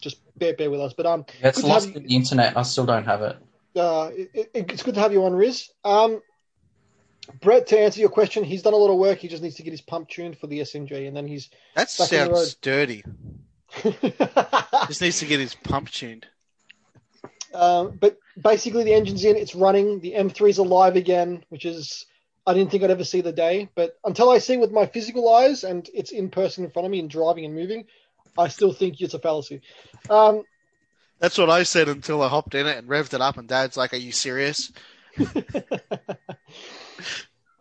just 0.00 0.16
bear 0.36 0.54
bear 0.54 0.70
with 0.70 0.80
us. 0.80 0.94
But 0.94 1.06
um, 1.06 1.24
It's 1.42 1.58
Good 1.58 1.64
to 1.66 1.68
lost 1.72 1.86
have 1.86 1.96
in 1.96 2.02
you- 2.02 2.08
the 2.08 2.14
internet. 2.16 2.56
I 2.56 2.62
still 2.62 2.86
don't 2.86 3.04
have 3.04 3.22
it. 3.22 3.36
uh, 3.76 4.10
it, 4.14 4.30
it- 4.34 4.50
it's 4.72 4.82
good 4.82 4.94
to 4.94 5.00
have 5.00 5.12
you 5.12 5.24
on, 5.24 5.34
Riz. 5.34 5.70
Um, 5.84 6.20
Brett, 7.40 7.68
to 7.68 7.78
answer 7.78 8.00
your 8.00 8.08
question, 8.08 8.44
he's 8.44 8.62
done 8.62 8.72
a 8.72 8.76
lot 8.76 8.90
of 8.90 8.98
work. 8.98 9.18
He 9.18 9.26
just 9.28 9.42
needs 9.42 9.56
to 9.56 9.62
get 9.64 9.72
his 9.72 9.80
pump 9.80 10.08
tuned 10.08 10.38
for 10.38 10.46
the 10.48 10.60
SMG, 10.60 11.06
and 11.06 11.16
then 11.16 11.26
he's. 11.28 11.50
That 11.76 11.92
Back 11.98 12.12
on 12.12 12.26
the 12.28 12.32
road. 12.32 12.36
sounds 12.38 12.54
dirty. 12.56 13.04
Just 14.86 15.00
needs 15.00 15.18
to 15.20 15.26
get 15.26 15.40
his 15.40 15.54
pump 15.54 15.90
tuned. 15.90 16.26
um, 17.54 17.96
but 18.00 18.18
basically, 18.40 18.84
the 18.84 18.94
engine's 18.94 19.24
in. 19.24 19.36
It's 19.36 19.54
running. 19.54 20.00
The 20.00 20.12
M3's 20.12 20.58
alive 20.58 20.96
again, 20.96 21.44
which 21.48 21.64
is 21.64 22.06
I 22.46 22.54
didn't 22.54 22.70
think 22.70 22.84
I'd 22.84 22.90
ever 22.90 23.04
see 23.04 23.20
the 23.20 23.32
day, 23.32 23.68
but 23.74 23.98
until 24.04 24.30
I 24.30 24.38
see 24.38 24.56
with 24.56 24.70
my 24.70 24.86
physical 24.86 25.34
eyes 25.34 25.64
and 25.64 25.90
it's 25.92 26.12
in 26.12 26.30
person 26.30 26.64
in 26.64 26.70
front 26.70 26.86
of 26.86 26.92
me 26.92 27.00
and 27.00 27.10
driving 27.10 27.44
and 27.44 27.54
moving, 27.54 27.86
I 28.38 28.48
still 28.48 28.72
think 28.72 29.00
it's 29.00 29.14
a 29.14 29.18
fallacy. 29.18 29.62
Um, 30.08 30.44
That's 31.18 31.38
what 31.38 31.50
I 31.50 31.64
said 31.64 31.88
until 31.88 32.22
I 32.22 32.28
hopped 32.28 32.54
in 32.54 32.66
it 32.66 32.76
and 32.76 32.88
revved 32.88 33.14
it 33.14 33.20
up, 33.20 33.36
and 33.36 33.48
Dad's 33.48 33.76
like, 33.76 33.92
"Are 33.94 33.98
you 33.98 34.12
serious?" 34.12 34.70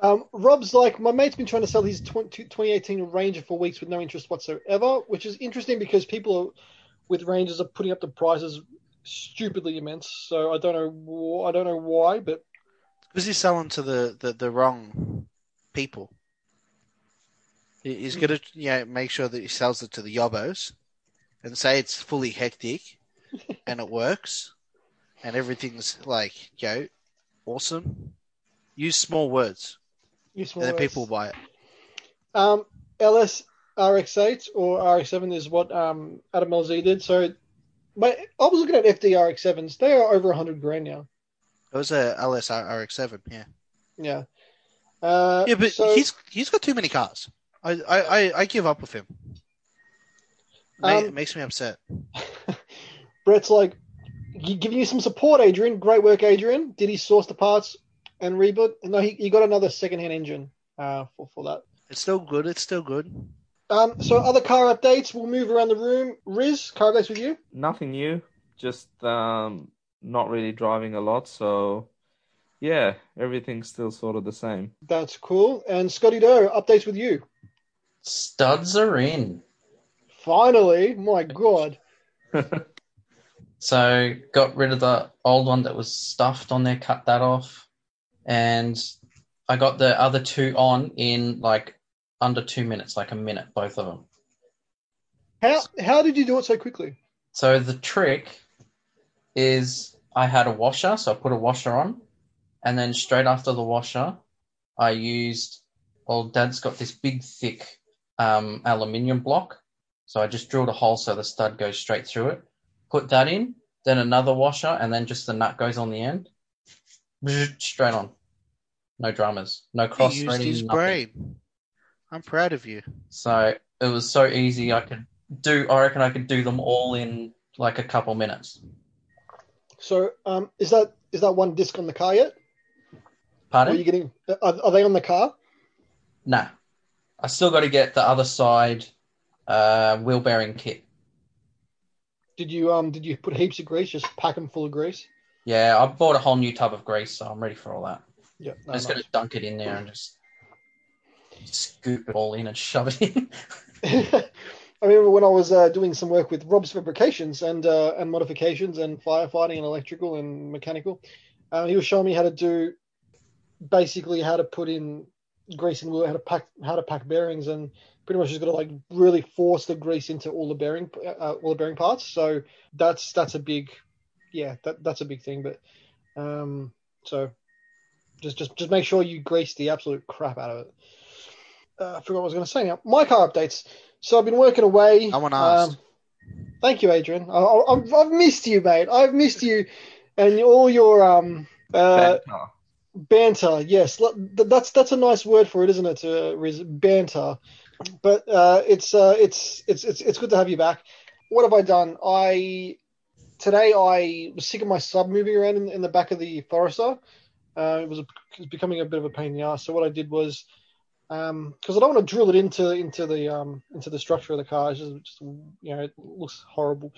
um, 0.06 0.26
Rob's 0.34 0.74
like, 0.74 1.00
my 1.00 1.12
mate's 1.12 1.36
been 1.36 1.48
trying 1.48 1.64
to 1.64 1.68
sell 1.68 1.82
his 1.82 2.00
20, 2.02 2.44
2018 2.44 3.06
Ranger 3.06 3.42
for 3.42 3.58
weeks 3.58 3.80
with 3.80 3.90
no 3.90 4.00
interest 4.00 4.30
whatsoever, 4.30 5.00
which 5.08 5.26
is 5.26 5.36
interesting 5.38 5.80
because 5.80 6.06
people 6.06 6.38
are, 6.38 6.62
with 7.08 7.24
Rangers 7.24 7.60
are 7.60 7.68
putting 7.68 7.92
up 7.92 8.02
the 8.02 8.08
prices 8.08 8.62
stupidly 9.04 9.78
immense. 9.78 10.08
So 10.28 10.54
I 10.54 10.60
don't 10.60 10.74
know, 10.74 11.44
I 11.44 11.52
don't 11.52 11.66
know 11.66 11.78
why, 11.78 12.20
but 12.20 12.44
Because 13.12 13.26
he's 13.26 13.38
selling 13.38 13.70
to 13.70 13.82
the, 13.82 14.16
the, 14.20 14.34
the 14.34 14.52
wrong 14.52 15.26
people. 15.74 16.12
He's 17.82 18.16
gonna 18.16 18.40
you 18.54 18.70
know, 18.70 18.86
make 18.86 19.12
sure 19.12 19.28
that 19.28 19.42
he 19.42 19.48
sells 19.48 19.82
it 19.82 19.92
to 19.92 20.02
the 20.02 20.16
yobbos 20.16 20.72
and 21.44 21.58
say 21.58 21.80
it's 21.80 22.02
fully 22.02 22.32
hectic 22.32 22.82
and 23.68 23.80
it 23.80 23.90
works 23.90 24.54
and 25.24 25.36
everything's 25.36 25.98
like, 26.06 26.34
yo, 26.58 26.88
awesome. 27.46 28.14
Use 28.76 28.98
small 28.98 29.32
words 29.32 29.78
useful. 30.36 30.62
and 30.62 30.70
then 30.72 30.78
people 30.78 31.04
will 31.04 31.10
buy 31.10 31.30
it. 31.30 31.36
Um, 32.34 32.66
LS 33.00 33.44
RX8 33.78 34.50
or 34.56 34.80
RX7 34.80 35.34
is 35.36 35.50
what 35.50 35.72
um, 35.72 36.20
Adam 36.34 36.50
LZ 36.50 36.84
did. 36.84 37.02
So, 37.04 37.34
but 37.98 38.18
I 38.40 38.46
was 38.46 38.60
looking 38.60 38.76
at 38.76 38.86
FD 38.86 39.12
RX7s. 39.12 39.78
They 39.78 39.94
are 39.94 40.14
over 40.14 40.28
100 40.30 40.62
grand 40.62 40.84
now. 40.86 41.08
It 41.74 41.78
was 41.78 41.92
a 41.92 42.16
LS 42.20 42.50
RX7, 42.50 43.20
yeah. 43.32 43.44
Yeah. 43.98 44.24
Uh, 45.02 45.46
Yeah, 45.48 45.56
but 45.56 45.72
so, 45.74 45.94
he's 45.94 46.14
he's 46.30 46.50
got 46.50 46.62
too 46.62 46.74
many 46.74 46.88
cars. 46.90 47.30
I 47.64 47.72
I, 47.88 48.02
I, 48.02 48.40
I 48.42 48.46
give 48.46 48.66
up 48.66 48.82
with 48.82 48.94
him. 48.94 49.06
Ma- 50.80 50.98
Um, 50.98 51.06
it 51.06 51.14
makes 51.14 51.36
me 51.36 51.42
upset. 51.42 51.78
Brett's 53.26 53.50
like, 53.50 53.76
giving 54.42 54.78
you 54.78 54.86
some 54.86 55.00
support, 55.02 55.42
Adrian. 55.42 55.80
Great 55.80 56.04
work, 56.04 56.24
Adrian. 56.24 56.72
Did 56.78 56.90
he 56.90 56.98
source 56.98 57.28
the 57.28 57.34
parts 57.34 57.76
and 58.26 58.38
reboot? 58.38 58.74
No, 58.84 59.00
he, 59.00 59.12
he 59.12 59.30
got 59.30 59.44
another 59.44 59.70
second-hand 59.70 60.12
engine 60.12 60.52
uh, 60.78 61.06
for, 61.16 61.30
for 61.34 61.44
that. 61.46 61.64
It's 61.90 62.02
still 62.02 62.20
good. 62.20 62.48
It's 62.48 62.62
still 62.62 62.82
good. 62.82 63.14
Um, 63.70 64.02
so 64.02 64.18
other 64.18 64.42
car 64.42 64.76
updates. 64.76 65.14
We'll 65.14 65.28
move 65.28 65.50
around 65.50 65.70
the 65.70 65.76
room. 65.76 66.16
Riz, 66.26 66.72
car 66.72 66.92
updates 66.92 67.10
with 67.10 67.18
you. 67.18 67.38
Nothing 67.54 67.92
new, 67.92 68.22
just 68.58 68.88
um, 69.04 69.70
not 70.02 70.30
really 70.30 70.52
driving 70.52 70.96
a 70.96 71.02
lot. 71.02 71.28
So, 71.28 71.90
yeah, 72.60 72.96
everything's 73.20 73.70
still 73.70 73.92
sort 73.92 74.16
of 74.16 74.24
the 74.24 74.32
same. 74.32 74.72
That's 74.82 75.18
cool. 75.18 75.64
And 75.68 75.92
Scotty 75.92 76.20
Doe, 76.20 76.50
updates 76.50 76.86
with 76.86 76.96
you. 76.96 77.24
Studs 78.02 78.76
are 78.76 78.98
in. 78.98 79.42
Finally, 80.24 80.96
my 80.96 81.24
God. 81.24 81.78
So 83.66 84.14
got 84.32 84.56
rid 84.56 84.72
of 84.72 84.80
the 84.80 85.10
old 85.24 85.48
one 85.48 85.64
that 85.64 85.76
was 85.76 85.92
stuffed 85.92 86.52
on 86.52 86.64
there, 86.64 86.76
cut 86.76 87.06
that 87.08 87.22
off, 87.22 87.65
and 88.26 88.78
I 89.48 89.58
got 89.58 89.78
the 89.78 90.00
other 90.00 90.20
two 90.20 90.56
on 90.58 90.92
in 90.98 91.40
like 91.40 91.76
under 92.22 92.42
two 92.42 92.66
minutes, 92.66 92.98
like 92.98 93.12
a 93.12 93.16
minute, 93.16 93.48
both 93.54 93.78
of 93.78 93.86
them. 93.86 94.06
How 95.42 95.62
how 95.80 96.02
did 96.02 96.18
you 96.18 96.26
do 96.26 96.40
it 96.40 96.46
so 96.46 96.58
quickly? 96.58 96.98
So 97.32 97.60
the 97.60 97.76
trick 97.76 98.40
is 99.36 99.96
I 100.16 100.26
had 100.26 100.48
a 100.48 100.52
washer, 100.52 100.98
so 100.98 101.12
I 101.12 101.16
put 101.16 101.34
a 101.34 101.38
washer 101.38 101.76
on, 101.76 102.02
and 102.64 102.78
then 102.78 102.94
straight 102.94 103.28
after 103.28 103.52
the 103.52 103.64
washer, 103.64 104.18
I 104.78 104.92
used. 104.92 105.62
Well, 106.08 106.26
Dad's 106.26 106.60
got 106.60 106.78
this 106.78 106.92
big, 106.92 107.24
thick 107.24 107.66
um, 108.20 108.62
aluminium 108.64 109.22
block, 109.22 109.60
so 110.06 110.22
I 110.22 110.28
just 110.28 110.50
drilled 110.50 110.70
a 110.70 110.74
hole 110.74 110.98
so 110.98 111.16
the 111.16 111.24
stud 111.24 111.58
goes 111.58 111.78
straight 111.80 112.08
through 112.08 112.28
it. 112.28 112.44
Put 112.92 113.10
that 113.10 113.28
in, 113.28 113.56
then 113.86 113.98
another 113.98 114.34
washer, 114.34 114.78
and 114.80 114.94
then 114.94 115.08
just 115.08 115.26
the 115.26 115.34
nut 115.34 115.58
goes 115.58 115.78
on 115.78 115.90
the 115.90 116.02
end. 116.02 116.30
Straight 117.60 117.94
on. 117.94 118.12
No 119.00 119.12
dramas, 119.12 119.64
no 119.74 119.88
cross 119.88 120.14
he 120.14 120.24
used 120.24 120.42
his 120.42 120.64
nothing. 120.64 120.78
brain. 120.78 121.36
I'm 122.12 122.22
proud 122.22 122.54
of 122.54 122.66
you. 122.66 122.82
So 123.10 123.56
it 123.82 123.88
was 123.88 124.10
so 124.10 124.26
easy. 124.26 124.72
I 124.72 124.82
could 124.82 125.06
do. 125.42 125.68
I 125.70 125.82
reckon 125.82 126.02
I 126.02 126.10
could 126.10 126.28
do 126.28 126.44
them 126.44 126.60
all 126.60 126.96
in 126.96 127.34
like 127.58 127.80
a 127.80 127.84
couple 127.84 128.16
minutes. 128.16 128.62
So 129.80 130.12
um, 130.26 130.50
is 130.60 130.70
that 130.70 130.96
is 131.12 131.22
that 131.22 131.34
one 131.34 131.56
disc 131.56 131.78
on 131.78 131.88
the 131.88 131.94
car 131.94 132.16
yet? 132.16 132.34
Pardon? 133.50 133.76
Are 133.76 133.78
you 133.78 133.84
getting? 133.84 134.12
Are, 134.42 134.56
are 134.64 134.72
they 134.72 134.84
on 134.84 134.94
the 134.94 135.02
car? 135.02 135.34
Nah. 136.26 136.48
I 137.20 137.28
still 137.28 137.52
got 137.52 137.62
to 137.62 137.70
get 137.70 137.94
the 137.94 138.02
other 138.02 138.26
side 138.26 138.86
uh, 139.48 139.98
wheel 139.98 140.20
bearing 140.20 140.54
kit. 140.54 140.84
Did 142.38 142.52
you 142.52 142.74
um 142.74 142.92
did 142.92 143.06
you 143.06 143.16
put 143.18 143.36
heaps 143.36 143.60
of 143.60 143.66
grease? 143.66 143.90
Just 143.90 144.08
pack 144.18 144.36
them 144.36 144.50
full 144.50 144.66
of 144.66 144.72
grease. 144.72 145.08
Yeah, 145.46 145.78
I 145.80 145.86
bought 145.86 146.16
a 146.16 146.20
whole 146.20 146.36
new 146.36 146.54
tub 146.54 146.74
of 146.74 146.84
grease, 146.84 147.12
so 147.12 147.28
I'm 147.28 147.42
ready 147.42 147.56
for 147.56 147.74
all 147.74 147.84
that. 147.86 148.04
Yeah. 148.40 148.54
I'm 148.68 148.74
just 148.74 148.88
going 148.88 149.02
to 149.02 149.08
dunk 149.12 149.36
it 149.36 149.44
in 149.44 149.58
there 149.58 149.78
and 149.78 149.88
just 149.88 150.18
scoop 151.46 152.10
it 152.10 152.16
all 152.16 152.34
in 152.34 152.48
and 152.48 152.58
shove 152.72 152.88
it 152.88 153.02
in. 153.02 153.30
I 154.82 154.88
remember 154.88 155.10
when 155.10 155.24
I 155.24 155.28
was 155.28 155.52
uh, 155.52 155.70
doing 155.70 155.94
some 155.94 156.10
work 156.10 156.32
with 156.32 156.44
Rob's 156.46 156.72
Fabrications 156.72 157.42
and 157.42 157.66
uh, 157.66 157.94
and 157.98 158.12
modifications 158.12 158.78
and 158.78 159.02
firefighting 159.02 159.58
and 159.58 159.66
electrical 159.66 160.16
and 160.16 160.52
mechanical. 160.52 161.02
Uh, 161.52 161.66
he 161.66 161.76
was 161.76 161.86
showing 161.86 162.06
me 162.06 162.14
how 162.14 162.24
to 162.24 162.32
do 162.32 162.74
basically 163.70 164.22
how 164.22 164.38
to 164.38 164.44
put 164.44 164.68
in 164.70 165.08
grease 165.56 165.82
and 165.82 165.92
wheel, 165.92 166.06
how 166.06 166.14
to 166.14 166.20
pack 166.20 166.48
how 166.64 166.76
to 166.76 166.84
pack 166.84 167.08
bearings, 167.08 167.48
and 167.48 167.72
pretty 168.06 168.20
much 168.20 168.30
just 168.30 168.42
got 168.42 168.48
to 168.48 168.52
like 168.52 168.70
really 168.90 169.22
force 169.22 169.66
the 169.66 169.76
grease 169.76 170.10
into 170.10 170.30
all 170.30 170.50
the 170.50 170.56
bearing 170.56 170.90
uh, 171.06 171.34
all 171.34 171.52
the 171.52 171.58
bearing 171.58 171.76
parts. 171.76 172.06
So 172.06 172.42
that's 172.74 173.14
that's 173.14 173.36
a 173.36 173.40
big, 173.40 173.70
yeah, 174.32 174.56
that 174.64 174.84
that's 174.84 175.02
a 175.02 175.06
big 175.06 175.22
thing. 175.22 175.42
But 175.44 175.62
um, 176.22 176.74
so 177.04 177.32
just 178.26 178.38
just 178.38 178.56
just 178.56 178.72
make 178.72 178.86
sure 178.86 179.04
you 179.04 179.20
grease 179.22 179.54
the 179.54 179.70
absolute 179.70 180.06
crap 180.08 180.38
out 180.38 180.50
of 180.50 180.58
it. 180.62 180.74
Uh, 181.80 181.98
I 181.98 182.02
forgot 182.02 182.16
what 182.16 182.22
I 182.22 182.24
was 182.24 182.34
going 182.34 182.46
to 182.46 182.52
say 182.52 182.64
now. 182.64 182.80
My 182.84 183.06
car 183.06 183.30
updates. 183.30 183.66
So 184.00 184.18
I've 184.18 184.26
been 184.26 184.38
working 184.38 184.64
away. 184.64 185.12
Someone 185.12 185.34
asked. 185.34 185.72
Um, 185.72 185.78
thank 186.62 186.84
you, 186.84 186.92
Adrian. 186.92 187.30
I, 187.30 187.34
I, 187.34 187.74
I've, 187.74 187.94
I've 187.94 188.12
missed 188.12 188.48
you, 188.48 188.62
mate. 188.62 188.88
I've 188.90 189.14
missed 189.14 189.44
you 189.44 189.66
and 190.18 190.40
all 190.42 190.70
your 190.70 191.04
um 191.04 191.48
uh, 191.74 192.18
Banter. 192.26 192.46
banter. 192.96 193.62
Yes, 193.68 194.02
that's 194.36 194.72
that's 194.72 194.92
a 194.92 194.98
nice 194.98 195.26
word 195.26 195.48
for 195.48 195.64
it, 195.64 195.70
isn't 195.70 195.86
it? 195.86 196.04
Uh, 196.04 196.64
banter. 196.64 197.38
But 198.02 198.28
uh, 198.30 198.64
it's 198.68 198.94
uh, 198.94 199.16
it's 199.20 199.64
it's 199.68 199.84
it's 199.84 200.02
it's 200.02 200.18
good 200.18 200.30
to 200.32 200.38
have 200.38 200.50
you 200.50 200.58
back. 200.58 200.82
What 201.30 201.44
have 201.44 201.54
I 201.54 201.62
done? 201.62 201.98
I 202.04 202.78
today 203.38 203.74
I 203.74 204.32
was 204.34 204.46
sick 204.46 204.62
of 204.62 204.68
my 204.68 204.78
sub 204.78 205.10
moving 205.10 205.36
around 205.36 205.58
in, 205.58 205.70
in 205.70 205.82
the 205.82 205.90
back 205.90 206.12
of 206.12 206.20
the 206.20 206.42
Forester. 206.50 206.98
Uh, 207.58 207.80
it 207.82 207.90
was, 207.90 208.00
a, 208.00 208.02
it 208.02 208.40
was 208.40 208.48
becoming 208.48 208.82
a 208.82 208.86
bit 208.86 209.00
of 209.00 209.06
a 209.06 209.10
pain 209.10 209.28
in 209.28 209.34
the 209.34 209.44
ass. 209.44 209.66
So 209.66 209.74
what 209.74 209.86
I 209.86 209.90
did 209.90 210.10
was 210.10 210.46
because 211.08 211.78
I 211.78 211.80
don't 211.80 211.94
want 211.94 212.08
to 212.08 212.16
drill 212.16 212.30
it 212.30 212.36
into 212.36 212.72
into 212.72 213.06
the 213.06 213.30
um, 213.30 213.62
into 213.74 213.90
the 213.90 214.00
structure 214.00 214.34
of 214.34 214.40
the 214.40 214.46
car. 214.46 214.72
It's 214.72 214.80
just, 214.80 215.04
just 215.04 215.22
you 215.22 215.76
know 215.76 215.84
it 215.84 215.94
looks 215.98 216.44
horrible. 216.50 216.94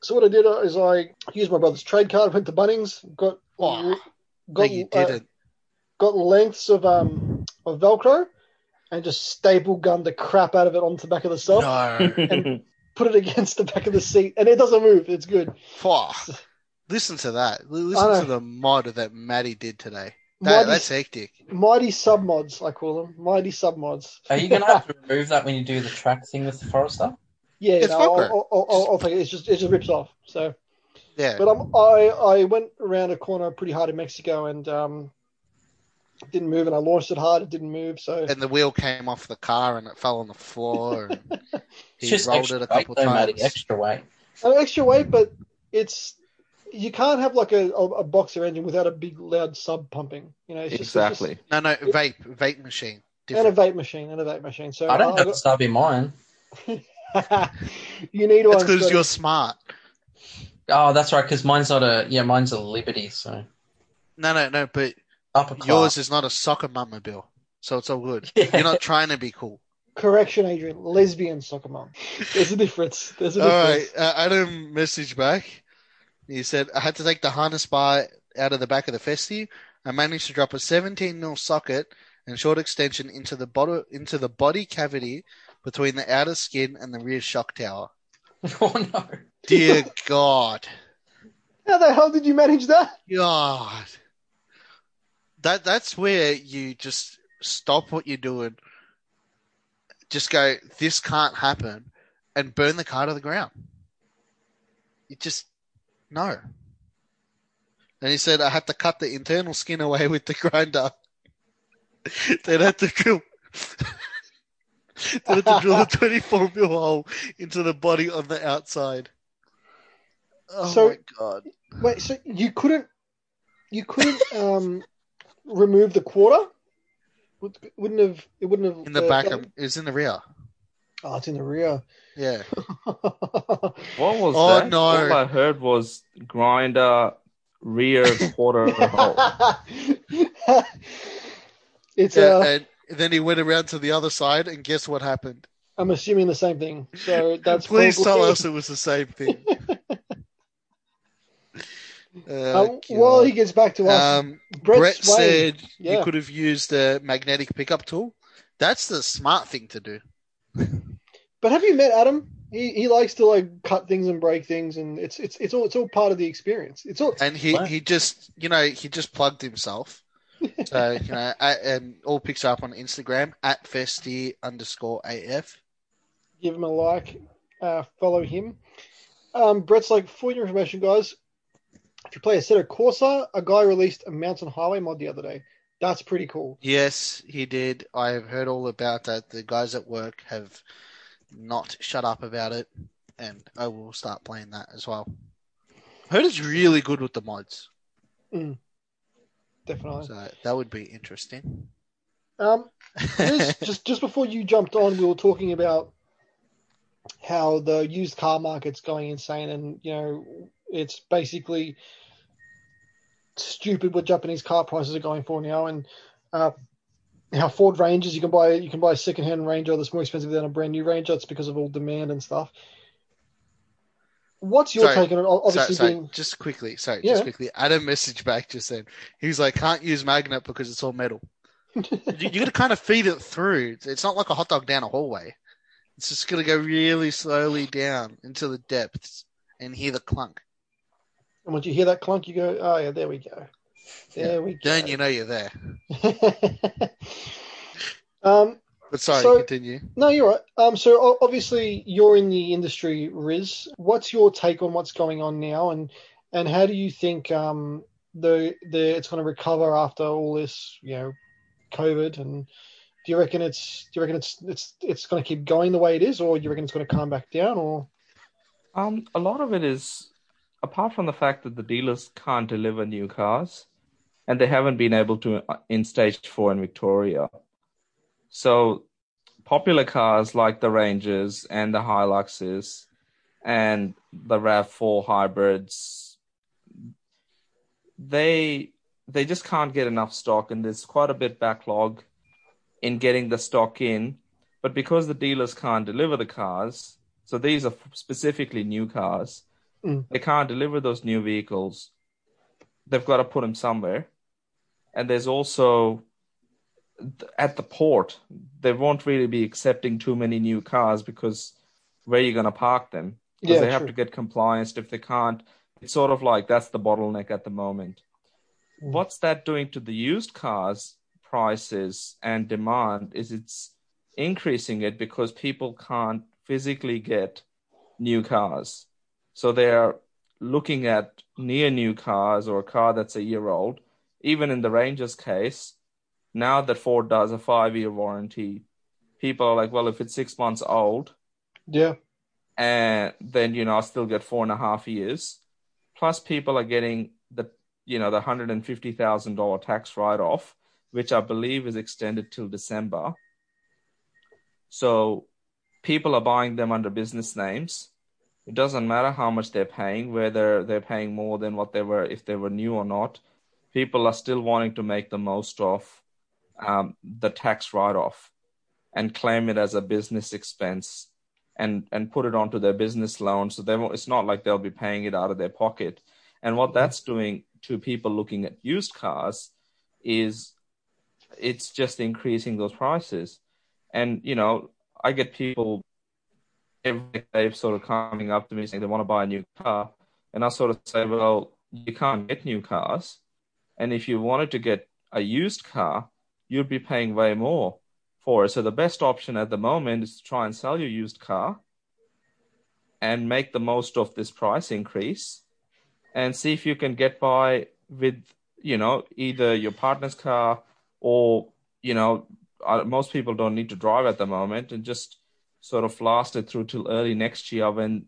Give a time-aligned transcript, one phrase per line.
[0.00, 3.38] So what I did is I used my brother's trade card, went to Bunnings, got
[3.60, 3.94] Oh,
[4.52, 5.18] got uh,
[5.98, 8.26] got lengths of um of Velcro
[8.90, 11.62] and just staple gunned the crap out of it onto the back of the sub,
[11.62, 12.60] no.
[12.94, 15.08] put it against the back of the seat, and it doesn't move.
[15.08, 15.52] It's good.
[15.76, 16.16] Fuck.
[16.90, 17.70] Listen to that.
[17.70, 20.14] Listen to the mod that Matty did today.
[20.42, 21.32] That, Mighty, that's hectic.
[21.52, 23.14] mighty sub mods, I call them.
[23.18, 24.20] Mighty sub mods.
[24.30, 26.60] Are you going to have to remove that when you do the track thing with
[26.60, 27.14] the Forester?
[27.58, 28.18] Yeah, It's no, Velcro.
[28.30, 29.18] I'll, I'll, I'll, I'll take it.
[29.18, 30.08] It's just it just rips off.
[30.24, 30.54] So,
[31.16, 31.36] Yeah.
[31.38, 35.10] but I'm, I I went around a corner pretty hard in Mexico and um
[36.32, 37.42] didn't move, and I launched it hard.
[37.42, 38.00] It didn't move.
[38.00, 41.06] So and the wheel came off the car and it fell on the floor.
[41.06, 41.20] And
[41.98, 43.42] he just rolled it a couple weight, though, Matty, times.
[43.42, 44.00] extra weight.
[44.44, 45.34] an extra weight, but
[45.72, 46.14] it's
[46.72, 50.32] you can't have like a, a, a boxer engine without a big loud sub pumping.
[50.48, 51.38] You know, it's just, it's just- Exactly.
[51.50, 53.02] No, no, vape, vape machine.
[53.28, 54.72] and a vape machine, and a vape machine.
[54.72, 56.12] So I don't I have a stub in mine.
[56.66, 58.52] you need one.
[58.58, 58.94] That's because Scotty.
[58.94, 59.56] you're smart.
[60.68, 63.08] Oh, that's right, because mine's not a yeah, mine's a Liberty.
[63.08, 63.44] So
[64.16, 64.66] No, no, no.
[64.72, 64.94] But
[65.34, 65.68] Upper class.
[65.68, 67.26] Yours is not a soccer mama bill,
[67.60, 68.30] so it's all good.
[68.36, 68.46] Yeah.
[68.54, 69.60] You're not trying to be cool.
[69.94, 70.82] Correction, Adrian.
[70.82, 71.90] Lesbian soccer mom.
[72.34, 73.12] There's a difference.
[73.18, 73.92] There's a All difference.
[73.96, 75.62] right, uh, Adam message back.
[76.30, 78.06] He said, "I had to take the harness bar
[78.38, 79.48] out of the back of the Festi.
[79.84, 81.92] I managed to drop a 17 mil socket
[82.26, 85.24] and short extension into the bottom into the body cavity
[85.64, 87.88] between the outer skin and the rear shock tower.
[88.60, 89.08] oh no.
[89.46, 90.68] Dear God,
[91.66, 92.92] How the hell did you manage that?
[93.12, 93.86] God,
[95.42, 98.56] that that's where you just stop what you're doing.
[100.10, 100.56] Just go.
[100.78, 101.90] This can't happen,
[102.36, 103.50] and burn the car to the ground.
[105.08, 105.46] You just
[106.10, 106.38] no.
[108.02, 110.90] And he said, I had to cut the internal skin away with the grinder.
[112.44, 113.20] then had to drill.
[115.26, 117.06] then had to drill a 24 mil hole
[117.38, 119.10] into the body on the outside.
[120.52, 121.42] Oh So- my god!
[121.80, 122.86] Wait, so you couldn't,
[123.70, 124.82] you couldn't um,
[125.44, 126.50] remove the quarter?
[127.40, 128.26] Would- Wouldn't have.
[128.40, 128.86] It wouldn't have.
[128.86, 130.18] In the uh, back, done- um, it's in the rear.
[131.04, 131.82] Oh, it's in the rear.
[132.20, 132.42] Yeah.
[132.84, 134.68] What was Oh, that?
[134.68, 134.80] no.
[134.80, 137.12] All I heard was grinder
[137.62, 138.04] rear
[138.34, 139.16] quarter hole.
[141.96, 142.16] it's.
[142.16, 142.66] yeah Uh, and
[142.98, 145.46] then he went around to the other side, and guess what happened?
[145.78, 146.86] I'm assuming the same thing.
[146.94, 149.42] So that's Please tell probably- us it was the same thing.
[152.28, 155.98] Uh, Oh, while he gets back to us, Um, Brett, Brett said Yeah.
[155.98, 158.14] you could have used a magnetic pickup tool.
[158.58, 160.00] That's the smart thing to do.
[161.40, 162.28] But have you met Adam?
[162.52, 165.64] He he likes to like cut things and break things, and it's it's it's all
[165.64, 166.84] it's all part of the experience.
[166.84, 170.02] It's all And he, he just, you know, he just plugged himself.
[170.64, 175.58] So, you know, and all picks up on Instagram at festy underscore AF.
[176.40, 177.20] give him a like,
[177.60, 178.56] uh, follow him.
[179.34, 181.14] Um, Brett's like, for your information, guys,
[182.06, 185.42] if you play Assetto Corsa, a guy released a mountain highway mod the other day.
[185.80, 186.58] That's pretty cool.
[186.62, 187.86] Yes, he did.
[187.92, 189.28] I have heard all about that.
[189.30, 190.62] The guys at work have
[191.32, 192.68] not shut up about it,
[193.18, 195.12] and I will start playing that as well.
[196.10, 197.68] Heard it's really good with the mods,
[199.66, 200.06] Definitely.
[200.06, 201.68] so that would be interesting.
[202.38, 202.70] Um,
[203.18, 205.92] Riz, just just before you jumped on, we were talking about
[207.22, 211.76] how the used car market's going insane, and you know it's basically
[213.36, 215.86] stupid what Japanese car prices are going for now, and
[216.32, 216.50] uh,
[217.32, 220.30] how Ford Rangers you can buy you can buy a second-hand Ranger that's more expensive
[220.30, 221.12] than a brand new Ranger.
[221.12, 222.50] It's because of all demand and stuff.
[224.40, 225.06] What's your Sorry.
[225.06, 225.26] take on it?
[225.28, 227.12] Obviously, so, so being just quickly, sorry, Yeah.
[227.12, 227.50] just quickly.
[227.54, 228.86] Adam message back just then.
[229.18, 231.20] He was like, "Can't use magnet because it's all metal.
[231.74, 231.82] you,
[232.18, 233.72] you got to kind of feed it through.
[233.72, 235.34] It's- It's not like a hot dog down a hallway.
[235.98, 239.26] It's just going to go really slowly down into the depths
[239.60, 240.40] and hear the clunk.
[241.44, 243.46] and once you hear that clunk, you go, "Oh yeah, there we go,
[244.14, 245.50] there we go." Then you know you're there.
[248.22, 248.58] um,
[248.90, 249.80] But sorry, So- continue.
[249.96, 250.40] No, you're right.
[250.56, 253.68] Um, so obviously you're in the industry, Riz.
[253.76, 255.90] What's your take on what's going on now, and
[256.32, 260.78] and how do you think um the the it's going to recover after all this,
[260.82, 261.12] you know,
[261.72, 262.18] COVID?
[262.18, 262.46] And
[263.06, 265.78] do you reckon it's do you reckon it's it's it's going to keep going the
[265.78, 267.56] way it is, or do you reckon it's going to calm back down?
[267.58, 267.86] Or
[268.74, 270.10] Um, a lot of it is,
[270.62, 273.66] apart from the fact that the dealers can't deliver new cars,
[274.30, 277.28] and they haven't been able to uh, in stage four in Victoria.
[278.28, 278.84] So,
[279.44, 282.86] popular cars like the Rangers and the Hiluxes
[283.44, 286.16] and the RAV4 hybrids,
[287.98, 288.70] they
[289.08, 292.04] they just can't get enough stock, and there's quite a bit backlog
[292.82, 294.18] in getting the stock in.
[294.62, 299.42] But because the dealers can't deliver the cars, so these are specifically new cars.
[299.84, 300.04] Mm.
[300.08, 301.90] They can't deliver those new vehicles.
[302.86, 304.06] They've got to put them somewhere.
[304.94, 306.02] And there's also
[307.38, 308.18] at the port,
[308.60, 311.54] they won't really be accepting too many new cars because
[312.04, 313.16] where are you going to park them?
[313.40, 314.76] Because Yeah, they have to get compliance.
[314.76, 315.42] If they can't,
[315.80, 318.02] it's sort of like that's the bottleneck at the moment.
[318.82, 318.92] Mm.
[318.92, 323.12] What's that doing to the used cars prices and demand?
[323.14, 323.72] Is it's
[324.16, 327.42] increasing it because people can't physically get
[327.98, 328.86] new cars.
[329.34, 329.96] So they're
[330.40, 333.80] looking at near new cars or a car that's a year old.
[334.20, 335.74] Even in the Ranger's case,
[336.34, 338.64] now that Ford does a five year warranty,
[339.20, 341.14] people are like, well, if it's six months old,
[341.66, 341.94] yeah,
[342.56, 345.38] and then you know I'll still get four and a half years.
[345.96, 347.50] Plus, people are getting the
[347.84, 350.54] you know the hundred and fifty thousand dollar tax write off,
[350.90, 353.14] which I believe is extended till December.
[354.68, 355.26] So
[355.82, 357.88] people are buying them under business names.
[358.46, 362.04] It doesn't matter how much they're paying, whether they're paying more than what they were
[362.04, 363.20] if they were new or not.
[363.72, 366.02] People are still wanting to make the most of
[366.64, 368.30] um, the tax write-off
[368.92, 371.08] and claim it as a business expense
[371.56, 373.50] and and put it onto their business loan.
[373.50, 376.00] So they it's not like they'll be paying it out of their pocket.
[376.42, 379.50] And what that's doing to people looking at used cars
[380.02, 380.52] is
[381.38, 383.40] it's just increasing those prices.
[383.92, 384.70] And you know,
[385.02, 385.82] I get people
[386.82, 389.44] every day sort of coming up to me saying they want to buy a new
[389.58, 389.90] car,
[390.32, 393.18] and I sort of say, well, you can't get new cars,
[393.80, 396.10] and if you wanted to get a used car,
[396.48, 397.78] you'd be paying way more
[398.22, 398.50] for it.
[398.50, 401.58] So the best option at the moment is to try and sell your used car
[403.00, 405.40] and make the most of this price increase
[406.14, 408.22] and see if you can get by with
[408.62, 410.62] you know either your partner's car
[411.00, 411.48] or
[411.80, 412.26] you know
[412.84, 415.16] most people don't need to drive at the moment and just
[415.62, 418.04] sort of last it through till early next year when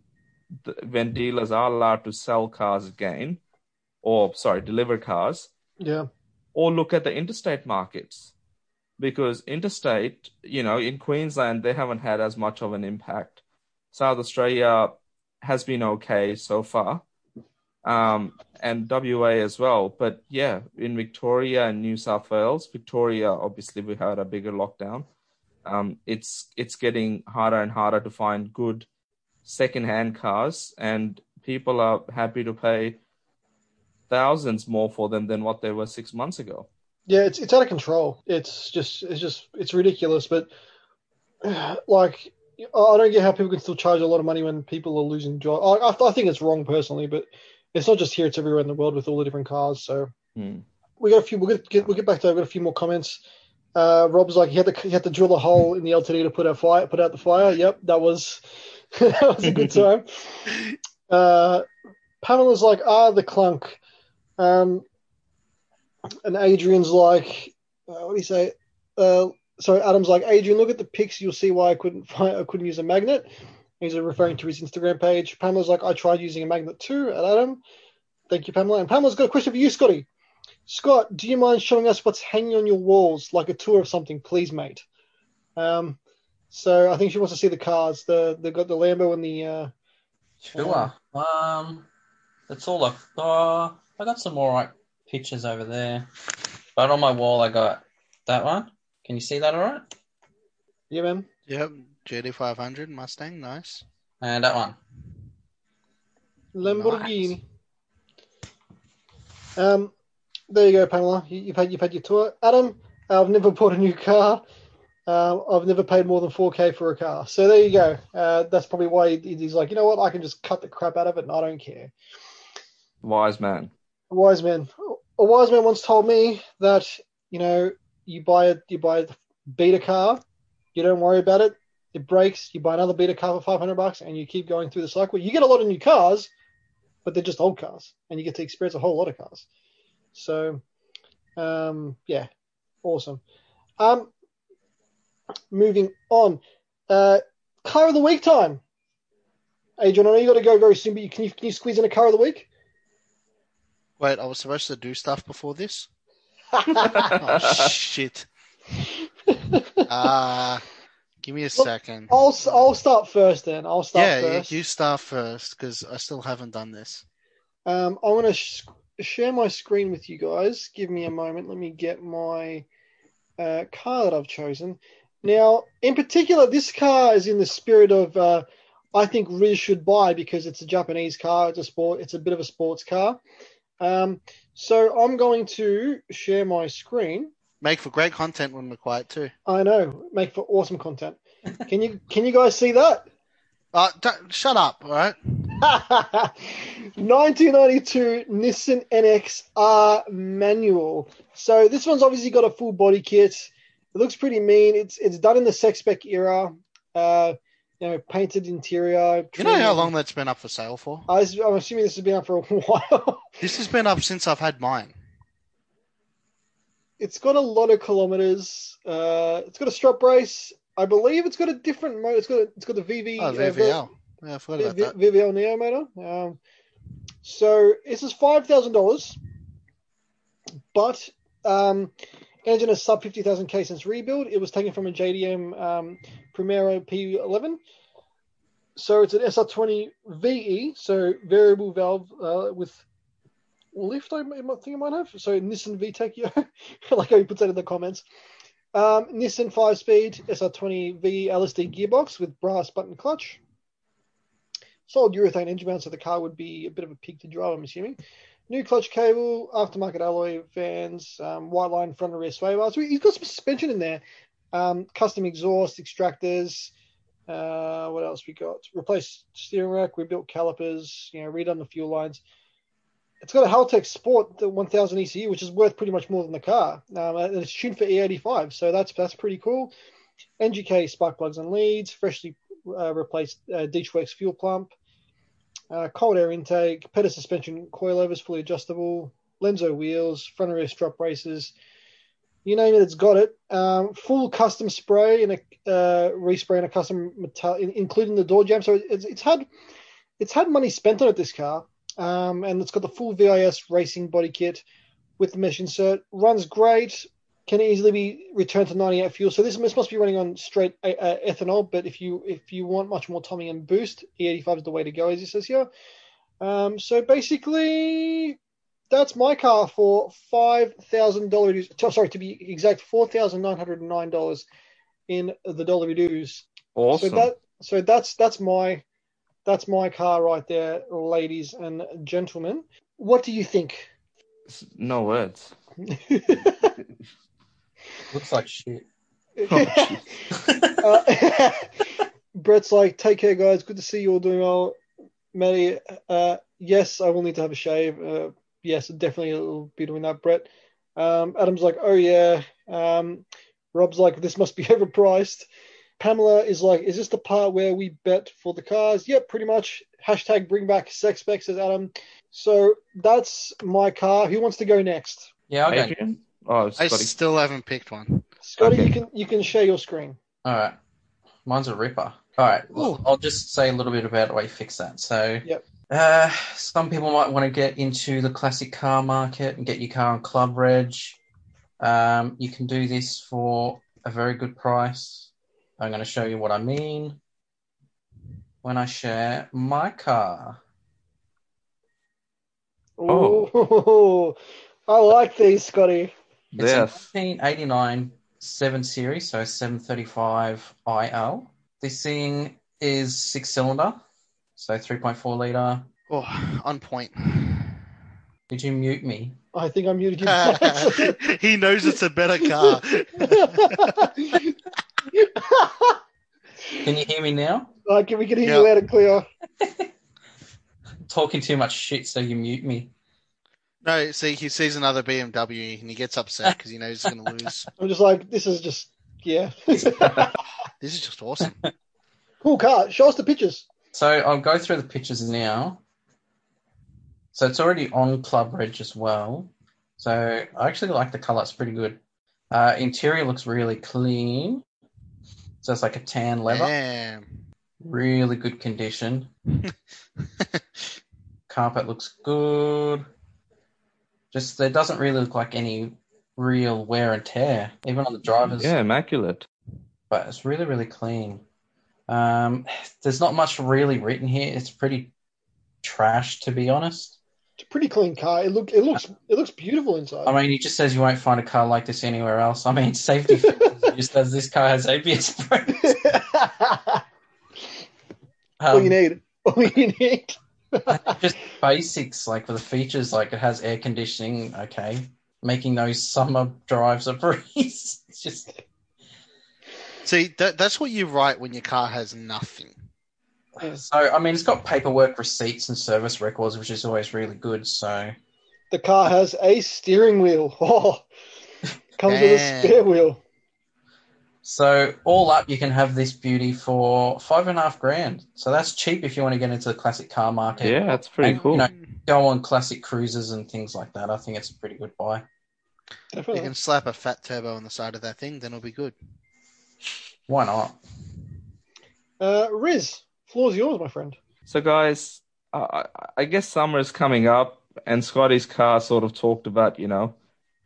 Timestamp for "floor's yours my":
523.27-523.88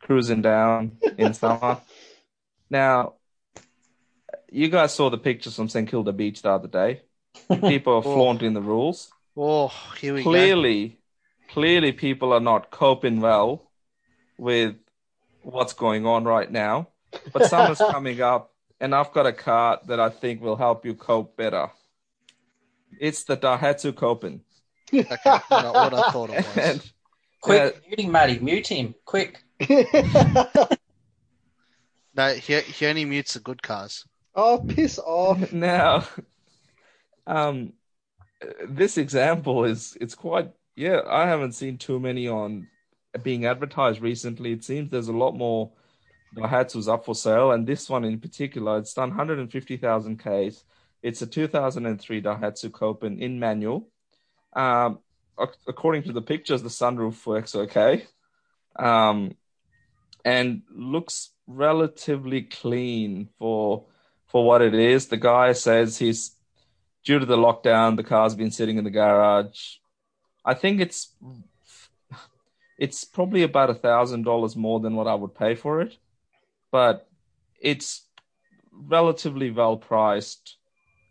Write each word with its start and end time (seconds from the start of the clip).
cruising 0.01 0.41
down 0.41 0.97
in 1.17 1.33
summer. 1.41 1.79
Now, 2.69 3.13
you 4.51 4.67
guys 4.69 4.93
saw 4.93 5.09
the 5.09 5.17
pictures 5.17 5.55
from 5.55 5.69
St 5.69 5.89
Kilda 5.89 6.11
Beach 6.13 6.41
the 6.41 6.51
other 6.51 6.67
day. 6.67 7.01
People 7.49 7.93
are 7.93 7.97
Oh. 8.05 8.13
flaunting 8.13 8.53
the 8.53 8.61
rules. 8.61 9.09
Oh, 9.35 9.71
here 9.99 10.13
we 10.15 10.23
go. 10.23 10.29
Clearly, 10.31 10.99
clearly 11.49 11.91
people 11.91 12.33
are 12.33 12.39
not 12.39 12.71
coping 12.71 13.21
well 13.21 13.69
with 14.37 14.75
what's 15.43 15.73
going 15.73 16.05
on 16.05 16.23
right 16.25 16.51
now. 16.51 16.89
But 17.31 17.45
summer's 17.45 17.77
coming 17.91 18.21
up, 18.21 18.53
and 18.79 18.93
I've 18.95 19.11
got 19.11 19.25
a 19.25 19.33
car 19.33 19.79
that 19.87 19.99
I 19.99 20.09
think 20.09 20.41
will 20.41 20.55
help 20.55 20.85
you 20.85 20.93
cope 20.93 21.35
better. 21.37 21.69
It's 22.99 23.23
the 23.23 23.37
Daihatsu 23.37 23.93
Copen. 23.93 24.41
Okay, 24.93 25.39
not 25.51 25.73
what 25.73 25.93
I 25.93 26.11
thought 26.11 26.29
it 26.29 26.45
was. 26.45 26.57
And 26.57 26.91
Quick, 27.41 27.81
mute 27.87 27.99
him, 27.99 28.11
Matty. 28.11 28.39
Mute 28.39 28.67
him. 28.67 28.95
Quick. 29.05 29.43
No, 32.17 32.33
he, 32.33 32.59
he 32.61 32.87
only 32.87 33.05
mutes 33.05 33.35
the 33.35 33.39
good 33.39 33.61
cars. 33.61 34.03
oh, 34.33 34.65
piss 34.67 34.97
off. 34.97 35.53
now, 35.53 36.07
um, 37.27 37.73
this 38.67 38.97
example 38.97 39.65
is 39.65 39.95
it's 40.01 40.15
quite 40.15 40.51
yeah. 40.75 41.01
I 41.07 41.27
haven't 41.27 41.51
seen 41.51 41.77
too 41.77 41.99
many 41.99 42.27
on 42.27 42.67
being 43.21 43.45
advertised 43.45 44.01
recently. 44.01 44.51
It 44.51 44.63
seems 44.63 44.89
there's 44.89 45.09
a 45.09 45.13
lot 45.13 45.35
more 45.35 45.71
Daihatsu's 46.35 46.87
up 46.87 47.05
for 47.05 47.15
sale, 47.15 47.51
and 47.51 47.65
this 47.65 47.89
one 47.89 48.03
in 48.05 48.19
particular, 48.19 48.77
it's 48.77 48.93
done 48.93 49.09
150,000 49.09 50.17
Ks. 50.17 50.63
It's 51.01 51.21
a 51.21 51.27
2003 51.27 52.21
Daihatsu 52.21 52.71
Copen 52.71 53.19
in 53.19 53.39
manual. 53.39 53.87
Um, 54.53 54.99
according 55.67 56.03
to 56.03 56.13
the 56.13 56.21
pictures, 56.21 56.63
the 56.63 56.69
sunroof 56.69 57.25
works 57.25 57.55
okay, 57.55 58.05
um, 58.77 59.35
and 60.25 60.63
looks 60.73 61.31
relatively 61.47 62.41
clean 62.41 63.29
for 63.39 63.85
for 64.27 64.45
what 64.45 64.61
it 64.61 64.73
is. 64.73 65.07
The 65.07 65.17
guy 65.17 65.53
says 65.53 65.97
he's 65.97 66.35
due 67.03 67.19
to 67.19 67.25
the 67.25 67.37
lockdown, 67.37 67.95
the 67.95 68.03
car's 68.03 68.35
been 68.35 68.51
sitting 68.51 68.77
in 68.77 68.83
the 68.83 68.91
garage. 68.91 69.77
I 70.43 70.53
think 70.53 70.81
it's 70.81 71.13
it's 72.77 73.03
probably 73.03 73.43
about 73.43 73.69
a 73.69 73.73
thousand 73.73 74.23
dollars 74.23 74.55
more 74.55 74.79
than 74.79 74.95
what 74.95 75.07
I 75.07 75.15
would 75.15 75.35
pay 75.35 75.55
for 75.55 75.81
it, 75.81 75.97
but 76.71 77.09
it's 77.59 78.07
relatively 78.71 79.51
well 79.51 79.77
priced. 79.77 80.57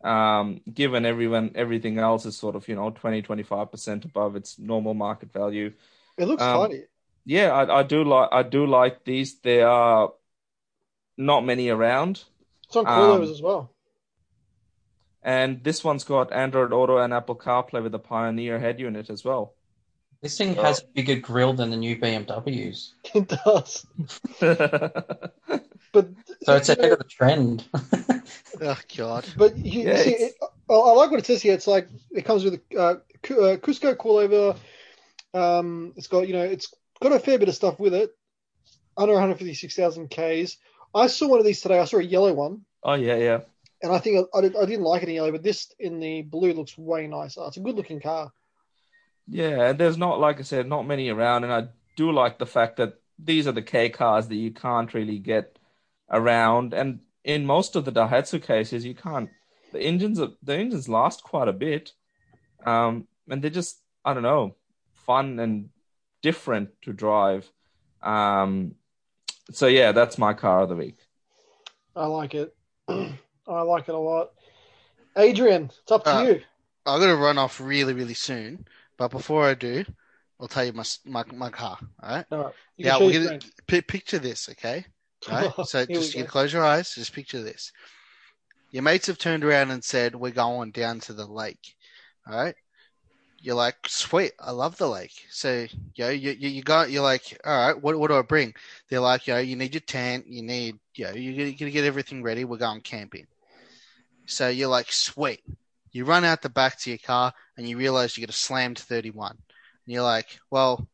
Um, 0.05 0.61
given 0.73 1.07
everyone 1.07 1.53
everything 1.57 1.99
else 1.99 2.27
is 2.27 2.37
sort 2.39 2.57
of 2.57 2.69
you 2.69 2.77
know 2.77 2.91
20 2.91 3.23
25 3.23 3.71
percent 3.73 4.05
above 4.05 4.37
its 4.37 4.59
normal 4.59 4.95
market 4.95 5.33
value 5.33 5.73
It 6.19 6.27
looks 6.29 6.43
Um, 6.43 6.63
tiny. 6.69 6.85
yeah 7.25 7.53
I, 7.53 7.81
I 7.81 7.83
do 7.85 8.05
like 8.05 8.31
i 8.33 8.43
do 8.45 8.67
like 8.67 9.05
these 9.05 9.41
there 9.41 9.69
are 9.69 10.13
not 11.19 11.45
many 11.45 11.69
around 11.69 12.25
It's 12.69 12.77
on 12.77 12.87
coilovers 12.87 13.31
um, 13.31 13.33
as 13.33 13.43
well. 13.43 13.75
and 15.23 15.63
this 15.65 15.85
one's 15.85 16.05
got 16.05 16.33
android 16.33 16.73
auto 16.73 16.99
and 16.99 17.13
apple 17.13 17.37
carplay 17.37 17.83
with 17.83 17.95
a 17.95 17.99
pioneer 17.99 18.59
head 18.61 18.81
unit 18.81 19.11
as 19.11 19.25
well 19.25 19.56
This 20.23 20.39
thing 20.39 20.55
has 20.57 20.81
a 20.81 20.87
bigger 20.95 21.17
grill 21.17 21.53
than 21.53 21.71
the 21.71 21.77
new 21.77 21.97
BMWs. 21.97 22.91
It 23.15 23.29
does. 23.29 23.87
But 25.93 26.09
So 26.43 26.57
it's 26.57 26.69
you 26.69 26.75
ahead 26.75 26.93
of 26.93 26.99
the 26.99 27.05
trend. 27.05 27.65
Oh 28.61 28.79
God. 28.97 29.27
But 29.37 29.57
you, 29.59 29.83
you 29.83 29.89
Yeah, 29.89 29.97
see, 29.99 30.11
it, 30.13 30.35
I 30.71 30.75
I 30.75 30.93
like 30.93 31.11
what 31.11 31.21
it 31.21 31.27
says 31.27 31.43
here. 31.43 31.53
It's 31.53 31.67
like 31.67 31.89
it 32.11 32.25
comes 32.25 32.43
with 32.43 32.55
a 32.55 32.79
uh, 32.79 32.83
uh, 32.91 33.57
Cusco 33.59 33.95
coilover. 33.95 34.57
Um, 35.35 35.93
it's 35.97 36.07
got 36.07 36.27
you 36.27 36.33
know 36.33 36.43
it's 36.43 36.73
got 37.03 37.13
a 37.13 37.19
fair 37.19 37.39
bit 37.39 37.49
of 37.49 37.55
stuff 37.55 37.79
with 37.79 37.95
it. 37.95 38.11
Under 38.97 39.13
156,000 39.13 40.09
Ks. 40.09 40.57
I 40.95 41.07
saw 41.07 41.29
one 41.29 41.39
of 41.39 41.45
these 41.45 41.61
today. 41.61 41.79
I 41.79 41.85
saw 41.85 41.99
a 41.99 42.03
yellow 42.03 42.33
one, 42.33 42.63
oh 42.83 42.95
yeah 42.95 43.17
yeah 43.17 43.41
and 43.83 43.93
I 43.93 43.99
think 43.99 44.27
I, 44.35 44.39
I, 44.39 44.41
did, 44.43 44.57
I 44.57 44.65
didn't 44.65 44.85
like 44.85 45.03
it 45.03 45.09
in 45.09 45.15
yellow, 45.15 45.33
but 45.33 45.43
this 45.43 45.73
in 45.79 46.01
the 46.01 46.23
blue 46.23 46.53
looks 46.53 46.77
way 46.79 47.07
nicer. 47.07 47.43
It's 47.47 47.57
a 47.57 47.61
good 47.61 47.77
looking 47.77 48.01
car. 48.01 48.33
Yeah, 49.29 49.71
and 49.71 49.79
there's 49.79 49.99
not, 49.99 50.21
like 50.21 50.39
I 50.39 50.43
said, 50.43 50.69
not 50.69 50.87
many 50.87 51.09
around, 51.09 51.45
and 51.45 51.53
I 51.53 51.69
do 51.97 52.13
like 52.13 52.39
the 52.39 52.47
fact 52.47 52.77
that 52.77 52.95
these 53.19 53.47
are 53.47 53.53
the 53.53 53.63
K 53.63 53.89
cars 53.89 54.29
that 54.29 54.37
you 54.37 54.53
can't 54.53 54.93
really 54.95 55.19
get 55.19 55.59
around, 56.11 56.75
and 56.75 57.01
in 57.25 57.45
most 57.45 57.75
of 57.77 57.85
the 57.85 57.93
Daihatsu 57.93 58.43
cases, 58.43 58.85
you 58.85 58.95
can't. 58.95 59.31
The 59.73 59.81
engines, 59.81 60.21
are, 60.21 60.29
the 60.43 60.55
engines 60.57 60.89
last 60.89 61.25
quite 61.25 61.49
a 61.49 61.53
bit, 61.53 61.93
um, 62.65 63.09
and 63.29 63.43
they're 63.43 63.51
just, 63.51 63.81
I 64.05 64.15
don't 64.15 64.23
know, 64.23 64.55
fun 65.07 65.41
and 65.41 65.71
different 66.23 66.71
to 66.83 66.93
drive. 66.93 67.51
Um, 68.03 68.77
so 69.51 69.67
yeah, 69.67 69.93
that's 69.93 70.19
my 70.19 70.35
car 70.35 70.63
of 70.63 70.69
the 70.69 70.77
week. 70.77 70.99
I 71.97 72.07
like 72.07 72.35
it. 72.35 72.55
I 72.89 73.63
like 73.63 73.89
it 73.89 73.95
a 73.95 73.99
lot. 73.99 74.31
Adrian, 75.17 75.71
it's 75.83 75.93
up 75.93 76.05
to 76.05 76.11
Uh, 76.15 76.23
you. 76.23 76.43
I'm 76.85 77.01
gonna 77.01 77.17
run 77.17 77.39
off 77.39 77.61
really, 77.61 77.95
really 77.95 78.15
soon. 78.15 78.67
But 78.99 79.11
before 79.11 79.45
I 79.45 79.55
do, 79.55 79.85
I'll 80.41 80.49
tell 80.49 80.65
you 80.65 80.73
my 80.73 80.85
my, 81.05 81.25
my 81.33 81.51
car. 81.51 81.79
All 82.03 82.11
right. 82.17 82.27
All 82.31 82.45
right. 82.45 82.55
You 82.77 82.85
Yeah, 82.85 82.99
can 82.99 83.07
we're 83.07 83.13
your 83.13 83.25
gonna 83.25 83.41
p- 83.67 83.81
picture 83.83 84.19
this, 84.19 84.49
okay? 84.51 84.85
Right. 85.29 85.51
So 85.65 85.87
just 85.87 86.15
you 86.15 86.25
close 86.25 86.53
your 86.53 86.65
eyes. 86.65 86.95
Just 86.95 87.13
picture 87.13 87.43
this. 87.43 87.73
Your 88.71 88.83
mates 88.83 89.07
have 89.07 89.19
turned 89.19 89.45
around 89.45 89.71
and 89.71 89.83
said, 89.83 90.15
"We're 90.15 90.31
going 90.31 90.71
down 90.71 91.01
to 91.01 91.13
the 91.13 91.27
lake." 91.27 91.75
All 92.27 92.37
right. 92.37 92.55
You're 93.41 93.55
like, 93.57 93.77
"Sweet, 93.87 94.33
I 94.41 94.51
love 94.53 94.77
the 94.77 94.89
lake." 94.89 95.27
So 95.31 95.67
yo, 95.95 96.11
you 96.11 96.33
you, 96.33 96.49
you 96.49 96.63
got 96.63 96.91
you're 96.91 97.03
like, 97.03 97.39
"All 97.45 97.67
right, 97.67 97.81
what 97.83 97.99
what 97.99 98.09
do 98.09 98.17
I 98.17 98.23
bring?" 98.23 98.55
They're 98.89 99.01
like, 99.01 99.27
"Yo, 99.27 99.39
you 99.39 99.57
need 99.57 99.75
your 99.75 99.81
tent. 99.83 100.27
You 100.29 100.43
need 100.43 100.79
yo, 100.95 101.13
you're 101.13 101.53
gonna 101.53 101.71
get 101.71 101.85
everything 101.85 102.23
ready. 102.23 102.45
We're 102.45 102.59
going 102.59 102.83
camping." 102.83 103.27
So 104.27 104.49
you're 104.49 104.69
like, 104.69 104.93
"Sweet." 104.93 105.43
You 105.97 106.05
run 106.05 106.27
out 106.27 106.43
the 106.43 106.51
back 106.51 106.79
to 106.81 106.91
your 106.91 106.99
car 106.99 107.33
and 107.57 107.67
you 107.67 107.79
realize 107.79 108.19
you 108.19 108.21
get 108.21 108.29
a 108.29 108.35
slammed 108.35 108.79
31. 108.79 109.31
And 109.31 109.39
you're 109.87 110.03
like, 110.03 110.39
"Well, 110.51 110.87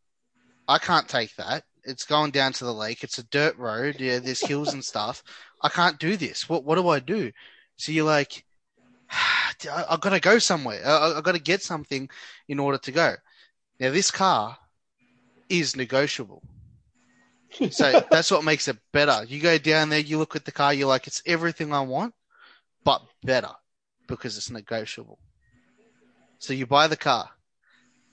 I 0.68 0.78
can't 0.78 1.08
take 1.08 1.34
that. 1.34 1.64
It's 1.82 2.04
going 2.04 2.30
down 2.30 2.52
to 2.52 2.64
the 2.64 2.72
lake. 2.72 3.02
It's 3.02 3.18
a 3.18 3.24
dirt 3.24 3.58
road. 3.58 3.96
Yeah, 3.98 4.20
there's 4.20 4.46
hills 4.46 4.72
and 4.72 4.84
stuff. 4.84 5.24
I 5.60 5.70
can't 5.70 5.98
do 5.98 6.16
this. 6.16 6.48
What 6.48 6.62
what 6.62 6.76
do 6.76 6.86
I 6.86 7.00
do? 7.00 7.32
So 7.78 7.90
you're 7.90 8.06
like, 8.06 8.44
I, 9.10 9.84
I've 9.90 10.00
got 10.00 10.10
to 10.10 10.20
go 10.20 10.38
somewhere. 10.38 10.86
I've 10.86 11.24
got 11.24 11.34
to 11.34 11.40
get 11.40 11.62
something 11.62 12.08
in 12.46 12.60
order 12.60 12.78
to 12.78 12.92
go. 12.92 13.16
Now 13.80 13.90
this 13.90 14.12
car 14.12 14.56
is 15.48 15.74
negotiable. 15.74 16.44
So 17.72 18.04
that's 18.12 18.30
what 18.30 18.44
makes 18.44 18.68
it 18.68 18.78
better. 18.92 19.24
You 19.24 19.40
go 19.40 19.58
down 19.58 19.88
there, 19.88 19.98
you 19.98 20.18
look 20.18 20.36
at 20.36 20.44
the 20.44 20.52
car, 20.52 20.72
you're 20.72 20.86
like, 20.86 21.08
it's 21.08 21.22
everything 21.26 21.74
I 21.74 21.80
want, 21.80 22.14
but 22.84 23.02
better 23.24 23.50
because 24.16 24.36
it's 24.36 24.50
negotiable. 24.50 25.18
So 26.38 26.52
you 26.52 26.66
buy 26.66 26.86
the 26.86 26.96
car. 26.96 27.30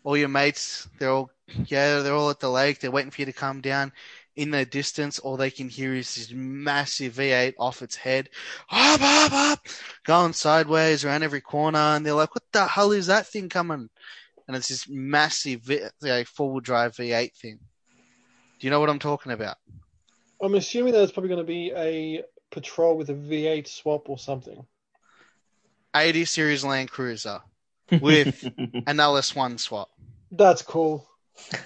All 0.04 0.16
your 0.16 0.30
mates, 0.30 0.88
they're 0.98 1.10
all 1.12 1.32
yeah, 1.68 2.00
they're 2.00 2.14
all 2.14 2.30
at 2.30 2.40
the 2.40 2.50
lake. 2.50 2.80
They're 2.80 2.92
waiting 2.92 3.12
for 3.12 3.22
you 3.22 3.26
to 3.26 3.34
come 3.34 3.62
down. 3.62 3.92
In 4.36 4.52
the 4.52 4.66
distance, 4.66 5.20
all 5.20 5.36
they 5.36 5.52
can 5.52 5.68
hear 5.68 5.94
is 5.94 6.16
this 6.16 6.32
massive 6.32 7.16
V8 7.16 7.56
off 7.60 7.82
its 7.82 7.96
head, 7.96 8.30
up, 8.72 9.02
up, 9.02 9.34
up, 9.34 9.60
going 10.06 10.32
sideways 10.34 11.04
around 11.04 11.24
every 11.24 11.42
corner. 11.42 11.78
And 11.78 12.06
they're 12.06 12.14
like, 12.14 12.34
what 12.34 12.44
the 12.54 12.66
hell 12.66 12.92
is 12.92 13.08
that 13.08 13.28
thing 13.28 13.50
coming? 13.50 13.90
And 14.48 14.56
it's 14.56 14.70
this 14.70 14.88
massive 14.88 15.62
v- 15.62 15.88
like, 16.02 16.28
four-wheel 16.28 16.62
drive 16.62 16.96
V8 16.96 17.34
thing. 17.36 17.60
Do 18.60 18.68
you 18.68 18.72
know 18.72 18.80
what 18.80 18.90
I'm 18.90 19.00
talking 19.00 19.32
about? 19.32 19.58
I'm 20.42 20.56
assuming 20.56 20.94
that 20.94 21.04
it's 21.04 21.12
probably 21.12 21.30
going 21.30 21.40
to 21.40 21.44
be 21.44 21.74
a 21.76 22.24
patrol 22.50 22.96
with 22.96 23.10
a 23.10 23.16
V8 23.16 23.68
swap 23.68 24.10
or 24.10 24.18
something. 24.18 24.66
80 25.96 26.26
series 26.26 26.64
Land 26.64 26.92
Cruiser 26.92 27.42
with 28.02 28.44
an 28.44 28.98
LS1 28.98 29.60
swap. 29.60 29.90
That's 30.32 30.62
cool. 30.62 31.08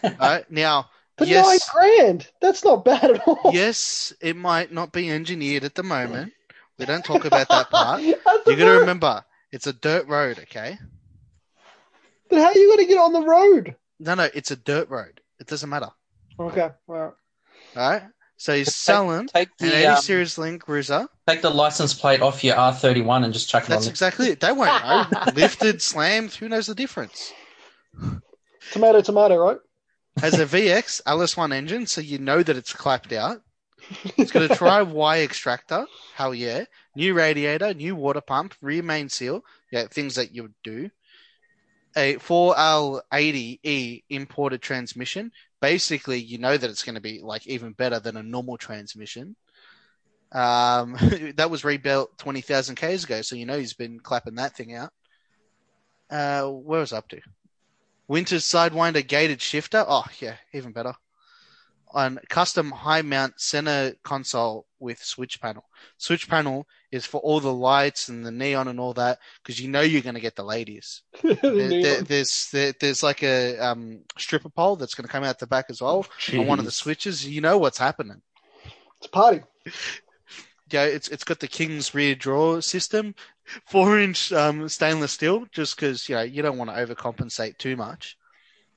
All 0.03 0.11
right. 0.19 0.49
Now, 0.49 0.89
But 1.17 1.27
yes, 1.27 1.45
nine 1.45 1.59
grand. 1.71 2.27
That's 2.41 2.63
not 2.63 2.83
bad 2.83 3.11
at 3.11 3.27
all. 3.27 3.51
yes, 3.53 4.13
it 4.19 4.35
might 4.35 4.71
not 4.71 4.91
be 4.91 5.11
engineered 5.11 5.63
at 5.63 5.75
the 5.75 5.83
moment. 5.83 6.33
We 6.79 6.85
don't 6.85 7.05
talk 7.05 7.25
about 7.25 7.49
that 7.49 7.69
part. 7.71 8.01
That's 8.01 8.47
You 8.47 8.55
got 8.55 8.65
to 8.65 8.79
remember, 8.79 9.23
it's 9.51 9.67
a 9.67 9.73
dirt 9.73 10.07
road, 10.07 10.39
okay? 10.39 10.79
But 12.29 12.39
how 12.39 12.45
are 12.47 12.57
you 12.57 12.67
going 12.67 12.87
to 12.87 12.91
get 12.91 12.99
on 12.99 13.13
the 13.13 13.21
road? 13.21 13.75
No, 13.99 14.15
no, 14.15 14.27
it's 14.33 14.49
a 14.49 14.55
dirt 14.55 14.89
road. 14.89 15.21
It 15.39 15.45
doesn't 15.45 15.69
matter. 15.69 15.91
Okay, 16.39 16.69
all 16.87 16.95
right. 16.95 17.13
All 17.75 17.89
right. 17.91 18.03
So 18.43 18.53
he's 18.53 18.75
selling 18.75 19.27
Take 19.27 19.47
an 19.61 19.69
the 19.69 19.73
80 19.73 19.85
um, 19.85 20.01
series 20.01 20.37
Land 20.37 20.59
Cruiser. 20.59 21.07
take 21.25 21.41
the 21.41 21.49
license 21.49 21.93
plate 21.93 22.21
off 22.21 22.43
your 22.43 22.57
R31 22.57 23.23
and 23.23 23.33
just 23.33 23.47
chuck 23.47 23.63
it 23.63 23.69
That's 23.69 23.77
on. 23.77 23.81
That's 23.83 23.87
exactly 23.87 24.27
it. 24.31 24.41
They 24.41 24.51
won't 24.51 24.83
know. 24.83 25.31
Lifted, 25.33 25.81
slammed, 25.81 26.33
who 26.33 26.49
knows 26.49 26.67
the 26.67 26.75
difference? 26.75 27.31
Tomato, 28.73 28.99
tomato, 28.99 29.37
right? 29.37 29.57
Has 30.17 30.37
a 30.37 30.45
VX 30.45 31.01
LS1 31.03 31.53
engine, 31.53 31.87
so 31.87 32.01
you 32.01 32.17
know 32.17 32.43
that 32.43 32.57
it's 32.57 32.73
clapped 32.73 33.13
out. 33.13 33.41
It's 34.17 34.31
got 34.31 34.51
a 34.51 34.53
tri 34.53 34.81
Y 34.81 35.21
extractor. 35.21 35.85
Hell 36.15 36.35
yeah. 36.35 36.65
New 36.97 37.13
radiator, 37.13 37.73
new 37.73 37.95
water 37.95 38.19
pump, 38.19 38.55
rear 38.61 38.83
main 38.83 39.07
seal. 39.07 39.45
Yeah, 39.71 39.87
things 39.87 40.15
that 40.15 40.35
you 40.35 40.41
would 40.41 40.55
do. 40.65 40.89
A 41.95 42.15
4L80E 42.15 44.03
imported 44.09 44.61
transmission. 44.61 45.31
Basically, 45.63 46.19
you 46.19 46.39
know 46.39 46.57
that 46.57 46.69
it's 46.69 46.83
going 46.83 46.95
to 46.95 47.01
be 47.01 47.21
like 47.21 47.47
even 47.47 47.71
better 47.71 47.97
than 47.97 48.17
a 48.17 48.21
normal 48.21 48.57
transmission. 48.57 49.37
Um, 50.33 50.97
that 51.37 51.49
was 51.49 51.63
rebuilt 51.63 52.17
20,000 52.17 52.75
Ks 52.75 53.05
ago, 53.05 53.21
so 53.21 53.37
you 53.37 53.45
know 53.45 53.57
he's 53.57 53.73
been 53.73 53.97
clapping 54.01 54.35
that 54.35 54.57
thing 54.57 54.73
out. 54.75 54.91
Uh, 56.11 56.49
where 56.49 56.81
was 56.81 56.91
up 56.91 57.07
to? 57.07 57.21
Winter's 58.09 58.43
Sidewinder 58.43 59.07
gated 59.07 59.41
shifter. 59.41 59.85
Oh 59.87 60.03
yeah, 60.19 60.35
even 60.53 60.73
better. 60.73 60.95
On 61.93 62.19
custom 62.27 62.69
high 62.69 63.01
mount 63.01 63.39
center 63.39 63.93
console 64.03 64.65
with 64.79 65.01
switch 65.01 65.39
panel. 65.39 65.63
Switch 65.97 66.27
panel 66.27 66.67
is 66.93 67.05
for 67.05 67.19
all 67.21 67.39
the 67.39 67.53
lights 67.53 68.09
and 68.09 68.25
the 68.25 68.31
neon 68.31 68.67
and 68.67 68.79
all 68.79 68.93
that 68.93 69.19
because 69.41 69.59
you 69.59 69.67
know 69.69 69.81
you're 69.81 70.01
going 70.01 70.15
to 70.15 70.21
get 70.21 70.35
the 70.35 70.43
ladies. 70.43 71.01
There- 71.23 71.33
there- 71.81 72.01
there's 72.03 72.49
there, 72.51 72.73
there's 72.79 73.03
like 73.03 73.23
a 73.23 73.57
um, 73.59 74.01
stripper 74.17 74.49
pole 74.49 74.75
that's 74.75 74.95
going 74.95 75.05
to 75.07 75.11
come 75.11 75.23
out 75.23 75.39
the 75.39 75.47
back 75.47 75.65
as 75.69 75.81
well 75.81 76.05
on 76.39 76.47
one 76.47 76.59
of 76.59 76.65
the 76.65 76.71
switches. 76.71 77.27
You 77.27 77.41
know 77.41 77.57
what's 77.57 77.77
happening. 77.77 78.21
It's 78.97 79.07
a 79.07 79.09
party. 79.09 79.41
Yeah, 80.71 80.85
it's 80.85 81.07
it's 81.09 81.23
got 81.25 81.39
the 81.39 81.47
King's 81.47 81.93
rear 81.93 82.15
drawer 82.15 82.61
system, 82.61 83.13
four 83.67 83.99
inch 83.99 84.31
um, 84.31 84.67
stainless 84.69 85.11
steel, 85.11 85.45
just 85.51 85.75
because 85.75 86.07
you 86.09 86.15
know 86.15 86.21
you 86.21 86.41
don't 86.41 86.57
want 86.57 86.71
to 86.71 86.75
overcompensate 86.75 87.57
too 87.57 87.75
much. 87.75 88.17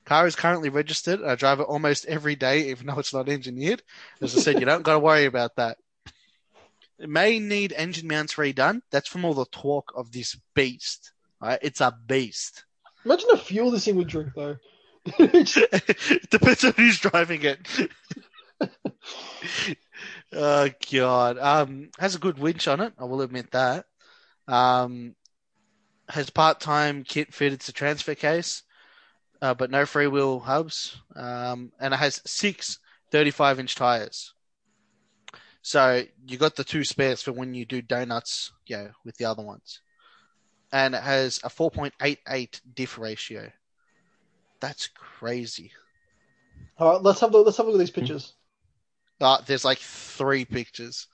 Car 0.05 0.27
is 0.27 0.35
currently 0.35 0.69
registered. 0.69 1.23
I 1.23 1.35
drive 1.35 1.59
it 1.59 1.63
almost 1.63 2.05
every 2.05 2.35
day, 2.35 2.69
even 2.69 2.87
though 2.87 2.99
it's 2.99 3.13
not 3.13 3.29
engineered. 3.29 3.81
As 4.21 4.35
I 4.37 4.41
said, 4.41 4.59
you 4.59 4.65
don't 4.65 4.83
got 4.83 4.93
to 4.93 4.99
worry 4.99 5.25
about 5.25 5.55
that. 5.55 5.77
It 6.99 7.09
may 7.09 7.39
need 7.39 7.73
engine 7.73 8.07
mounts 8.07 8.35
redone. 8.35 8.81
That's 8.91 9.07
from 9.07 9.25
all 9.25 9.33
the 9.33 9.45
talk 9.45 9.93
of 9.95 10.11
this 10.11 10.35
beast. 10.55 11.11
Right? 11.41 11.59
It's 11.61 11.81
a 11.81 11.95
beast. 12.07 12.65
Imagine 13.05 13.27
the 13.31 13.37
fuel 13.37 13.71
this 13.71 13.85
thing 13.85 13.95
would 13.97 14.07
drink, 14.07 14.29
though. 14.35 14.57
it 15.19 16.29
depends 16.29 16.65
on 16.65 16.73
who's 16.73 16.99
driving 16.99 17.43
it. 17.43 17.59
oh 20.33 20.69
god. 20.91 21.37
Um 21.37 21.89
has 21.97 22.15
a 22.15 22.19
good 22.19 22.37
winch 22.37 22.67
on 22.67 22.81
it, 22.81 22.93
I 22.97 23.05
will 23.05 23.21
admit 23.21 23.51
that. 23.51 23.85
Um 24.47 25.15
has 26.09 26.29
part 26.29 26.59
time 26.59 27.03
kit 27.03 27.33
fitted 27.33 27.61
to 27.61 27.73
transfer 27.73 28.15
case, 28.15 28.63
uh, 29.41 29.53
but 29.53 29.71
no 29.71 29.83
freewheel 29.83 30.41
hubs. 30.41 30.97
Um 31.15 31.71
and 31.79 31.93
it 31.93 31.97
has 31.97 32.21
six 32.25 32.79
35 33.11 33.59
inch 33.59 33.75
tires. 33.75 34.33
So 35.67 36.05
you 36.25 36.37
got 36.37 36.55
the 36.55 36.63
two 36.63 36.85
spares 36.85 37.21
for 37.21 37.33
when 37.33 37.53
you 37.53 37.65
do 37.65 37.81
donuts, 37.81 38.53
yeah, 38.67 38.91
with 39.03 39.17
the 39.17 39.25
other 39.25 39.43
ones. 39.43 39.81
And 40.71 40.95
it 40.95 41.03
has 41.03 41.41
a 41.43 41.49
4.88 41.49 42.61
diff 42.73 42.97
ratio. 42.97 43.51
That's 44.61 44.87
crazy. 44.87 45.73
All 46.77 46.93
right, 46.93 47.01
let's 47.01 47.19
have 47.19 47.33
a, 47.33 47.39
let's 47.39 47.57
have 47.57 47.65
a 47.65 47.69
look 47.69 47.75
at 47.75 47.79
these 47.79 47.91
pictures. 47.91 48.31
Uh, 49.19 49.39
there's 49.45 49.65
like 49.65 49.79
three 49.79 50.45
pictures. 50.45 51.07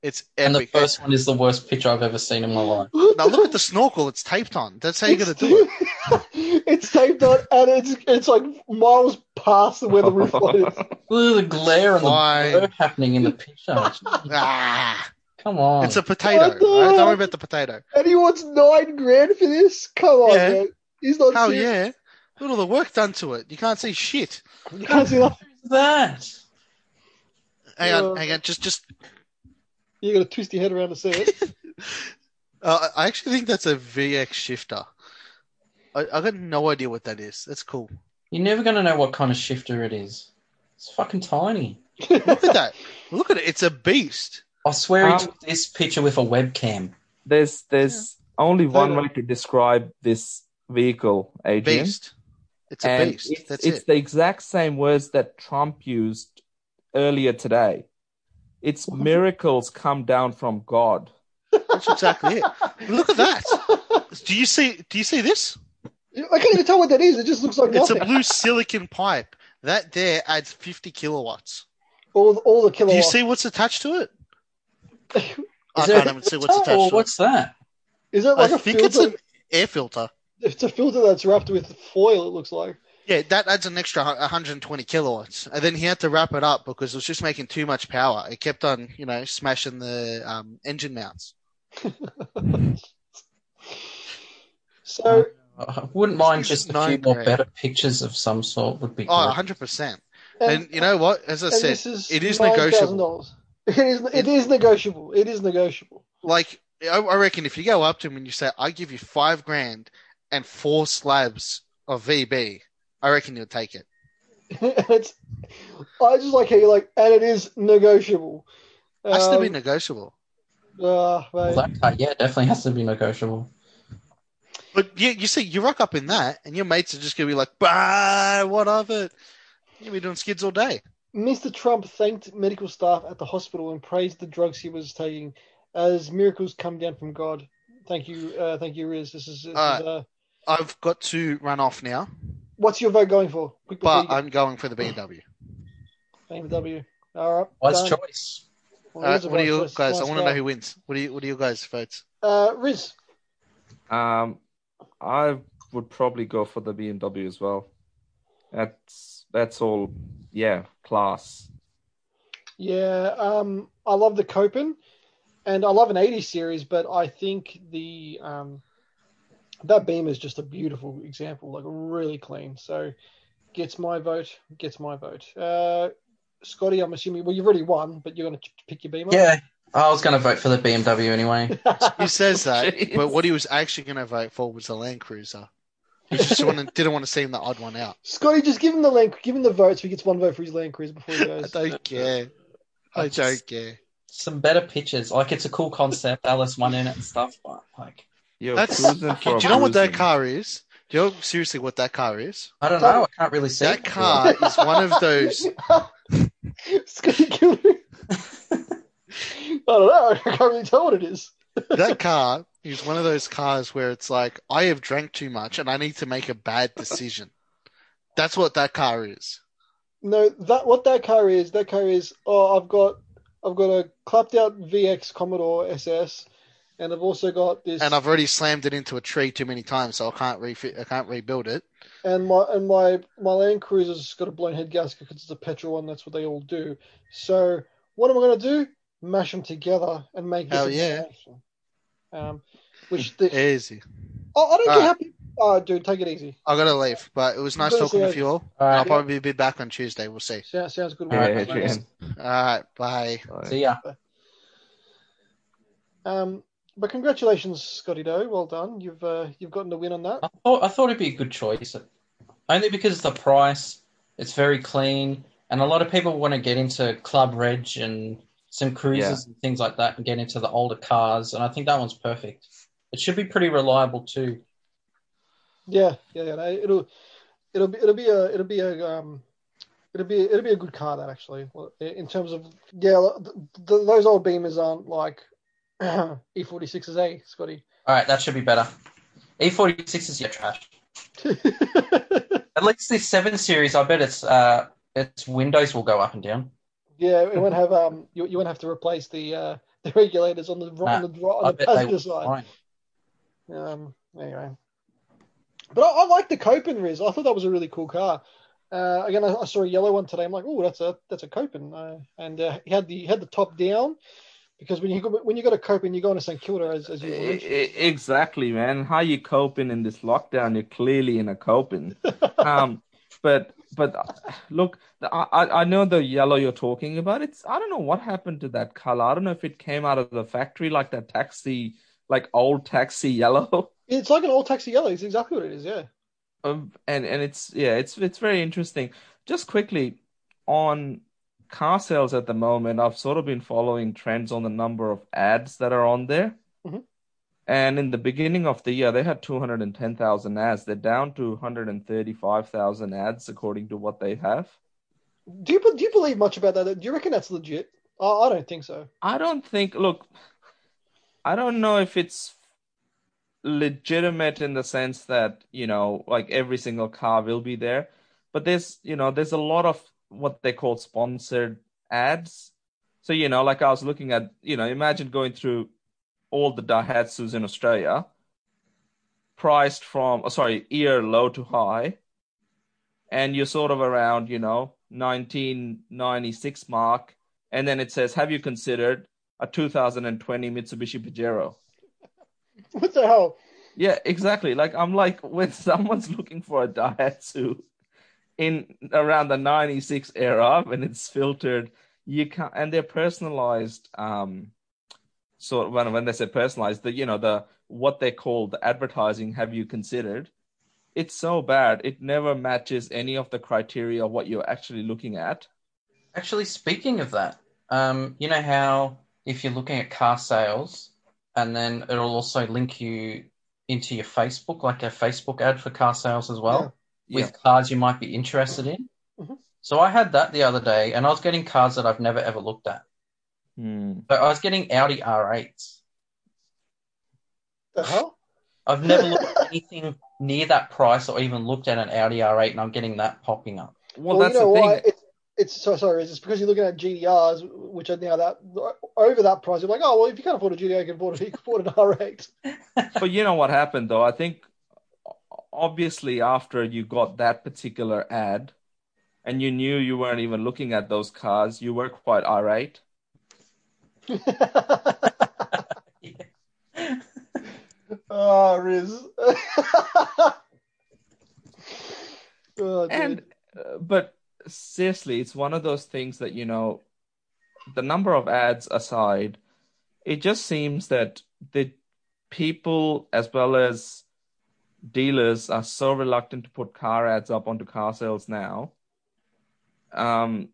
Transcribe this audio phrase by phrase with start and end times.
[0.00, 2.88] It's And the first one is the worst picture I've ever seen in my life.
[2.94, 4.08] now look at the snorkel.
[4.08, 4.78] It's taped on.
[4.80, 5.68] That's how you're gonna do
[6.10, 6.22] it.
[6.66, 6.72] it.
[6.74, 10.76] it's taped on, and it's it's like miles past where the roof line is.
[11.08, 12.52] Look at the glare and the Fine.
[12.52, 13.74] blur happening in the picture.
[14.32, 15.10] Ah,
[15.42, 15.84] Come on.
[15.86, 16.48] it's a potato.
[16.48, 17.80] What the Don't worry about the potato.
[17.94, 19.86] And he wants nine grand for this?
[19.88, 20.48] Come on, Yeah.
[20.50, 20.68] man.
[21.00, 21.64] He's not Hell serious.
[21.64, 21.84] yeah!
[22.40, 23.46] Look at all the work done to it.
[23.50, 24.42] You can't see shit.
[24.76, 25.36] You can't see that.
[25.64, 26.28] that?
[27.78, 28.20] Hang on, Yeah.
[28.22, 28.40] hang on.
[28.42, 28.84] Just, just.
[30.00, 31.30] You got to twist your head around to see it.
[32.62, 34.84] Uh, I actually think that's a VX shifter.
[35.94, 37.44] I, I got no idea what that is.
[37.46, 37.90] That's cool.
[38.30, 40.30] You're never going to know what kind of shifter it is.
[40.76, 41.80] It's fucking tiny.
[42.08, 42.74] Look at that.
[43.10, 43.44] Look at it.
[43.46, 44.44] It's a beast.
[44.66, 46.92] I swear he Um, took this picture with a webcam.
[47.26, 51.84] There's there's only one way to describe this vehicle, Adrian.
[51.84, 52.12] Beast.
[52.70, 53.32] It's a and beast.
[53.32, 53.86] It's, That's it's it.
[53.86, 56.40] the exact same words that Trump used
[56.94, 57.84] earlier today.
[58.62, 61.10] It's miracles come down from God.
[61.52, 62.44] That's exactly it.
[62.88, 63.44] Look at that.
[64.24, 64.80] Do you see?
[64.88, 65.58] Do you see this?
[66.16, 67.18] I can't even tell what that is.
[67.18, 69.36] It just looks like It's a blue silicon pipe.
[69.62, 71.66] That there adds 50 kilowatts.
[72.14, 72.94] all, all the kilowatts.
[72.94, 74.10] Do you see what's attached to it?
[75.76, 76.96] I can't even see what's attached or to it.
[76.96, 77.54] What's that?
[78.10, 78.86] Is that like I a think filter?
[78.86, 79.14] it's an
[79.52, 80.08] air filter.
[80.40, 82.26] It's a filter that's wrapped with foil.
[82.26, 82.76] It looks like.
[83.06, 85.46] Yeah, that adds an extra 120 kilowatts.
[85.46, 87.88] And then he had to wrap it up because it was just making too much
[87.88, 88.26] power.
[88.30, 91.34] It kept on, you know, smashing the um, engine mounts.
[94.82, 95.26] So
[95.68, 97.26] I wouldn't mind just a few more grand.
[97.26, 99.56] better pictures of some sort would be Oh, good.
[99.56, 99.98] 100%.
[100.40, 101.22] and, And you know what?
[101.24, 102.50] As I said, this is it is $9,000.
[102.56, 103.26] negotiable.
[103.66, 104.00] It is.
[104.12, 105.12] It is negotiable.
[105.12, 106.04] It is negotiable.
[106.22, 108.90] like I, I reckon if you go up to him and you say, "I give
[108.90, 109.90] you five grand
[110.32, 112.60] and four slabs of VB,"
[113.02, 113.86] I reckon he'll take it.
[114.50, 115.14] it's.
[116.02, 118.46] I just like how you like, and it is negotiable.
[119.04, 120.14] Has to be Um, negotiable.
[120.82, 123.48] ah, Well, that car, yeah, definitely has to be negotiable.
[124.74, 127.28] But you, you see, you rock up in that, and your mates are just gonna
[127.28, 129.12] be like, "Bah, what of it?"
[129.80, 130.82] You'll be doing skids all day.
[131.14, 131.52] Mr.
[131.52, 135.34] Trump thanked medical staff at the hospital and praised the drugs he was taking
[135.74, 137.46] as miracles come down from God.
[137.88, 139.10] Thank you, uh, thank you, Riz.
[139.10, 140.02] This is, this is uh,
[140.46, 142.08] I've got to run off now,
[142.56, 143.54] what's your vote going for?
[143.66, 145.20] Quick but you I'm going for the BMW.
[146.30, 146.84] BMW.
[147.16, 147.98] All right, Wise done.
[147.98, 148.46] choice.
[148.94, 149.76] Well, Uh, what do vote you first.
[149.76, 150.00] guys?
[150.00, 150.76] I want to know who wins.
[150.86, 151.12] What do you?
[151.12, 152.04] What do you guys votes?
[152.22, 152.92] Uh, Riz.
[153.90, 154.38] Um,
[155.00, 155.38] I
[155.72, 157.68] would probably go for the BMW as well.
[158.52, 159.92] That's that's all.
[160.32, 161.48] Yeah, class.
[162.58, 164.74] Yeah, um, I love the Copen,
[165.46, 168.62] and I love an 80 series, but I think the um,
[169.64, 172.56] that Beam is just a beautiful example, like really clean.
[172.56, 172.92] So
[173.54, 174.38] gets my vote.
[174.58, 175.24] Gets my vote.
[175.36, 175.90] Uh,
[176.42, 177.24] Scotty, I'm assuming.
[177.24, 179.12] Well, you've already won, but you're going to pick your Beamer.
[179.12, 179.40] Yeah,
[179.72, 181.58] I was going to vote for the BMW anyway.
[182.00, 182.96] He says that, Jeez.
[182.96, 185.48] but what he was actually going to vote for was the Land Cruiser.
[186.08, 187.96] He just wanted, didn't want to seem the odd one out.
[188.02, 190.34] Scotty, just give him the land, give him the vote, so he gets one vote
[190.34, 191.54] for his Land Cruiser before he goes.
[191.54, 191.70] I goes.
[191.70, 192.26] don't care.
[192.96, 193.78] I don't care.
[194.06, 195.12] Some better pictures.
[195.12, 196.26] Like it's a cool concept.
[196.26, 197.36] Alice won in it and stuff.
[197.44, 198.04] But like,
[198.40, 198.82] You're That's.
[198.84, 199.92] cruising Do you know what that cruising.
[199.94, 200.62] car is?
[200.88, 202.50] Do you know seriously what that car is?
[202.60, 203.04] I don't know.
[203.04, 203.66] I can't really see.
[203.66, 203.84] That it.
[203.84, 205.46] car is one of those.
[206.86, 207.76] Scotty, give me.
[209.10, 210.10] I don't know.
[210.26, 211.30] I can't really tell what it is.
[211.70, 215.58] That car is one of those cars where it's like I have drank too much
[215.58, 217.30] and I need to make a bad decision.
[218.16, 219.40] That's what that car is.
[220.02, 221.50] No, that what that car is.
[221.50, 222.12] That car is.
[222.26, 222.96] Oh, I've got
[223.44, 226.26] I've got a clapped out VX Commodore SS,
[226.78, 227.82] and I've also got this.
[227.82, 230.76] And I've already slammed it into a tree too many times, so I can't refit.
[230.78, 231.64] I can't rebuild it.
[232.04, 235.36] and my and my my Land Cruiser's got a blown head gasket because it's a
[235.36, 235.86] petrol one.
[235.86, 236.76] That's what they all do.
[237.10, 237.60] So
[237.96, 238.70] what am I going to do?
[239.02, 241.02] Mash them together and make it Hell a yeah.
[242.12, 242.42] Um,
[242.88, 243.82] which the, Easy.
[244.36, 244.86] oh, I don't All care right.
[244.86, 244.94] how.
[244.94, 246.36] people- Oh, dude, take it easy.
[246.46, 248.24] I gotta leave, but it was nice talking with you.
[248.24, 248.44] you all.
[248.60, 248.76] All right.
[248.76, 250.06] I'll probably be back on Tuesday.
[250.06, 250.42] We'll see.
[250.42, 251.10] Sounds sounds good.
[251.10, 251.48] All right, Mate.
[251.48, 251.86] Yeah, Adrian.
[252.18, 252.62] All right.
[252.76, 253.20] Bye.
[253.44, 253.76] See ya.
[256.04, 256.42] Um,
[256.76, 258.28] but congratulations, Scotty Doe.
[258.28, 258.82] Well done.
[258.82, 260.20] You've uh, you've gotten the win on that.
[260.22, 261.74] I thought I thought it'd be a good choice,
[262.50, 263.80] only because of the price.
[264.18, 268.18] It's very clean, and a lot of people want to get into club reg and
[268.50, 271.34] some cruisers and things like that, and get into the older cars.
[271.34, 272.46] And I think that one's perfect.
[272.92, 274.42] It should be pretty reliable too.
[275.66, 276.46] Yeah, yeah, yeah.
[276.48, 276.88] It'll
[277.54, 279.22] it'll be it'll be a it'll be a um
[279.94, 281.48] it'll be it'll be a good car that actually
[281.80, 283.34] in terms of yeah th
[283.66, 285.20] th those old Beamers aren't like
[285.80, 287.64] E46s, eh, Scotty?
[287.86, 288.68] All right, that should be better.
[289.40, 290.68] E46 is your trash.
[291.24, 296.22] At least this seven series, I bet its uh its windows will go up and
[296.22, 296.50] down.
[297.00, 300.50] Yeah, it won't have um you, you won't have to replace the uh the regulators
[300.50, 302.26] on the on the on I the passenger side.
[302.26, 302.44] Fine.
[303.56, 304.50] Um, anyway,
[305.72, 307.00] but I, I like the Copen Riz.
[307.00, 308.22] I thought that was a really cool car.
[308.70, 310.24] Uh, again, I, I saw a yellow one today.
[310.24, 313.06] I'm like, oh, that's a that's a Copen, uh, and uh, he had the he
[313.06, 313.96] had the top down
[314.58, 316.90] because when you go, when you got a Copen, you go into St Kilda as
[316.90, 318.84] as you Exactly, man.
[318.84, 320.54] How you coping in this lockdown?
[320.54, 321.96] You're clearly in a coping.
[322.38, 322.82] um,
[323.22, 327.22] but but uh, look, I I I know the yellow you're talking about.
[327.22, 329.04] It's I don't know what happened to that color.
[329.04, 331.74] I don't know if it came out of the factory like that taxi,
[332.08, 333.70] like old taxi yellow.
[333.90, 334.88] It's like an old taxi yellow.
[334.88, 335.64] It's exactly what it is.
[335.64, 335.82] Yeah.
[336.44, 338.90] Um, and and it's yeah, it's it's very interesting.
[339.26, 340.00] Just quickly
[340.46, 341.00] on
[341.48, 345.04] car sales at the moment, I've sort of been following trends on the number of
[345.12, 346.36] ads that are on there.
[347.50, 350.64] And in the beginning of the year, they had 210,000 ads.
[350.64, 354.48] They're down to 135,000 ads according to what they have.
[355.42, 356.78] Do you do you believe much about that?
[356.78, 357.68] Do you reckon that's legit?
[358.00, 358.86] I, I don't think so.
[359.02, 360.06] I don't think, look,
[361.24, 362.36] I don't know if it's
[363.42, 367.88] legitimate in the sense that, you know, like every single car will be there,
[368.32, 371.58] but there's, you know, there's a lot of what they call sponsored
[371.90, 372.52] ads.
[373.02, 375.68] So, you know, like I was looking at, you know, imagine going through
[376.30, 378.06] all the Daihatsus in Australia,
[379.36, 381.98] priced from, oh, sorry, year low to high,
[383.10, 387.16] and you're sort of around, you know, 1996 mark,
[387.52, 389.06] and then it says, have you considered
[389.40, 391.54] a 2020 Mitsubishi Pajero?
[392.72, 393.36] What the hell?
[393.74, 394.54] Yeah, exactly.
[394.54, 397.62] Like I'm like when someone's looking for a Daihatsu
[398.38, 401.70] in around the 96 era when it's filtered,
[402.04, 404.48] you can't and they're personalized um
[405.40, 408.62] sort of when when they say personalized, the you know, the what they call the
[408.62, 410.30] advertising, have you considered?
[410.94, 411.80] It's so bad.
[411.84, 415.48] It never matches any of the criteria of what you're actually looking at.
[416.14, 420.90] Actually, speaking of that, um, you know how if you're looking at car sales,
[421.34, 423.24] and then it'll also link you
[423.68, 426.74] into your Facebook, like a Facebook ad for car sales as well,
[427.06, 427.20] Yeah.
[427.22, 428.88] with cars you might be interested in.
[429.18, 429.38] Mhm.
[429.62, 432.18] So I had that the other day, and I was getting cars that I've never
[432.18, 432.84] ever looked at.
[433.60, 434.00] Hmm.
[434.10, 435.82] So I was getting Audi R8s.
[437.74, 438.16] The hell?
[438.66, 442.52] I've never looked at anything near that price or even looked at an Audi R8,
[442.52, 443.76] and I'm getting that popping up.
[443.96, 444.64] Well, Well, that's you know the thing.
[444.64, 444.80] why?
[444.84, 445.02] It's,
[445.36, 446.02] it's so sorry.
[446.04, 448.38] It's because you're looking at GTRs, which are now that
[448.96, 449.62] over that price.
[449.62, 451.34] You're like, oh well, if you can't afford a GTR, you can afford, you can
[451.34, 452.28] afford an R8.
[452.98, 454.02] But you know what happened though?
[454.02, 454.44] I think
[455.52, 458.52] obviously after you got that particular ad
[459.24, 462.80] and you knew you weren't even looking at those cars, you were quite irate.
[468.10, 469.02] oh, Riz.
[472.58, 472.88] oh.
[472.90, 473.22] And
[473.56, 476.82] uh, but seriously, it's one of those things that you know,
[477.74, 479.38] the number of ads aside,
[480.04, 481.22] it just seems that
[481.52, 481.72] the
[482.30, 484.04] people as well as
[484.92, 488.72] dealers are so reluctant to put car ads up onto car sales now.
[489.92, 490.50] Um,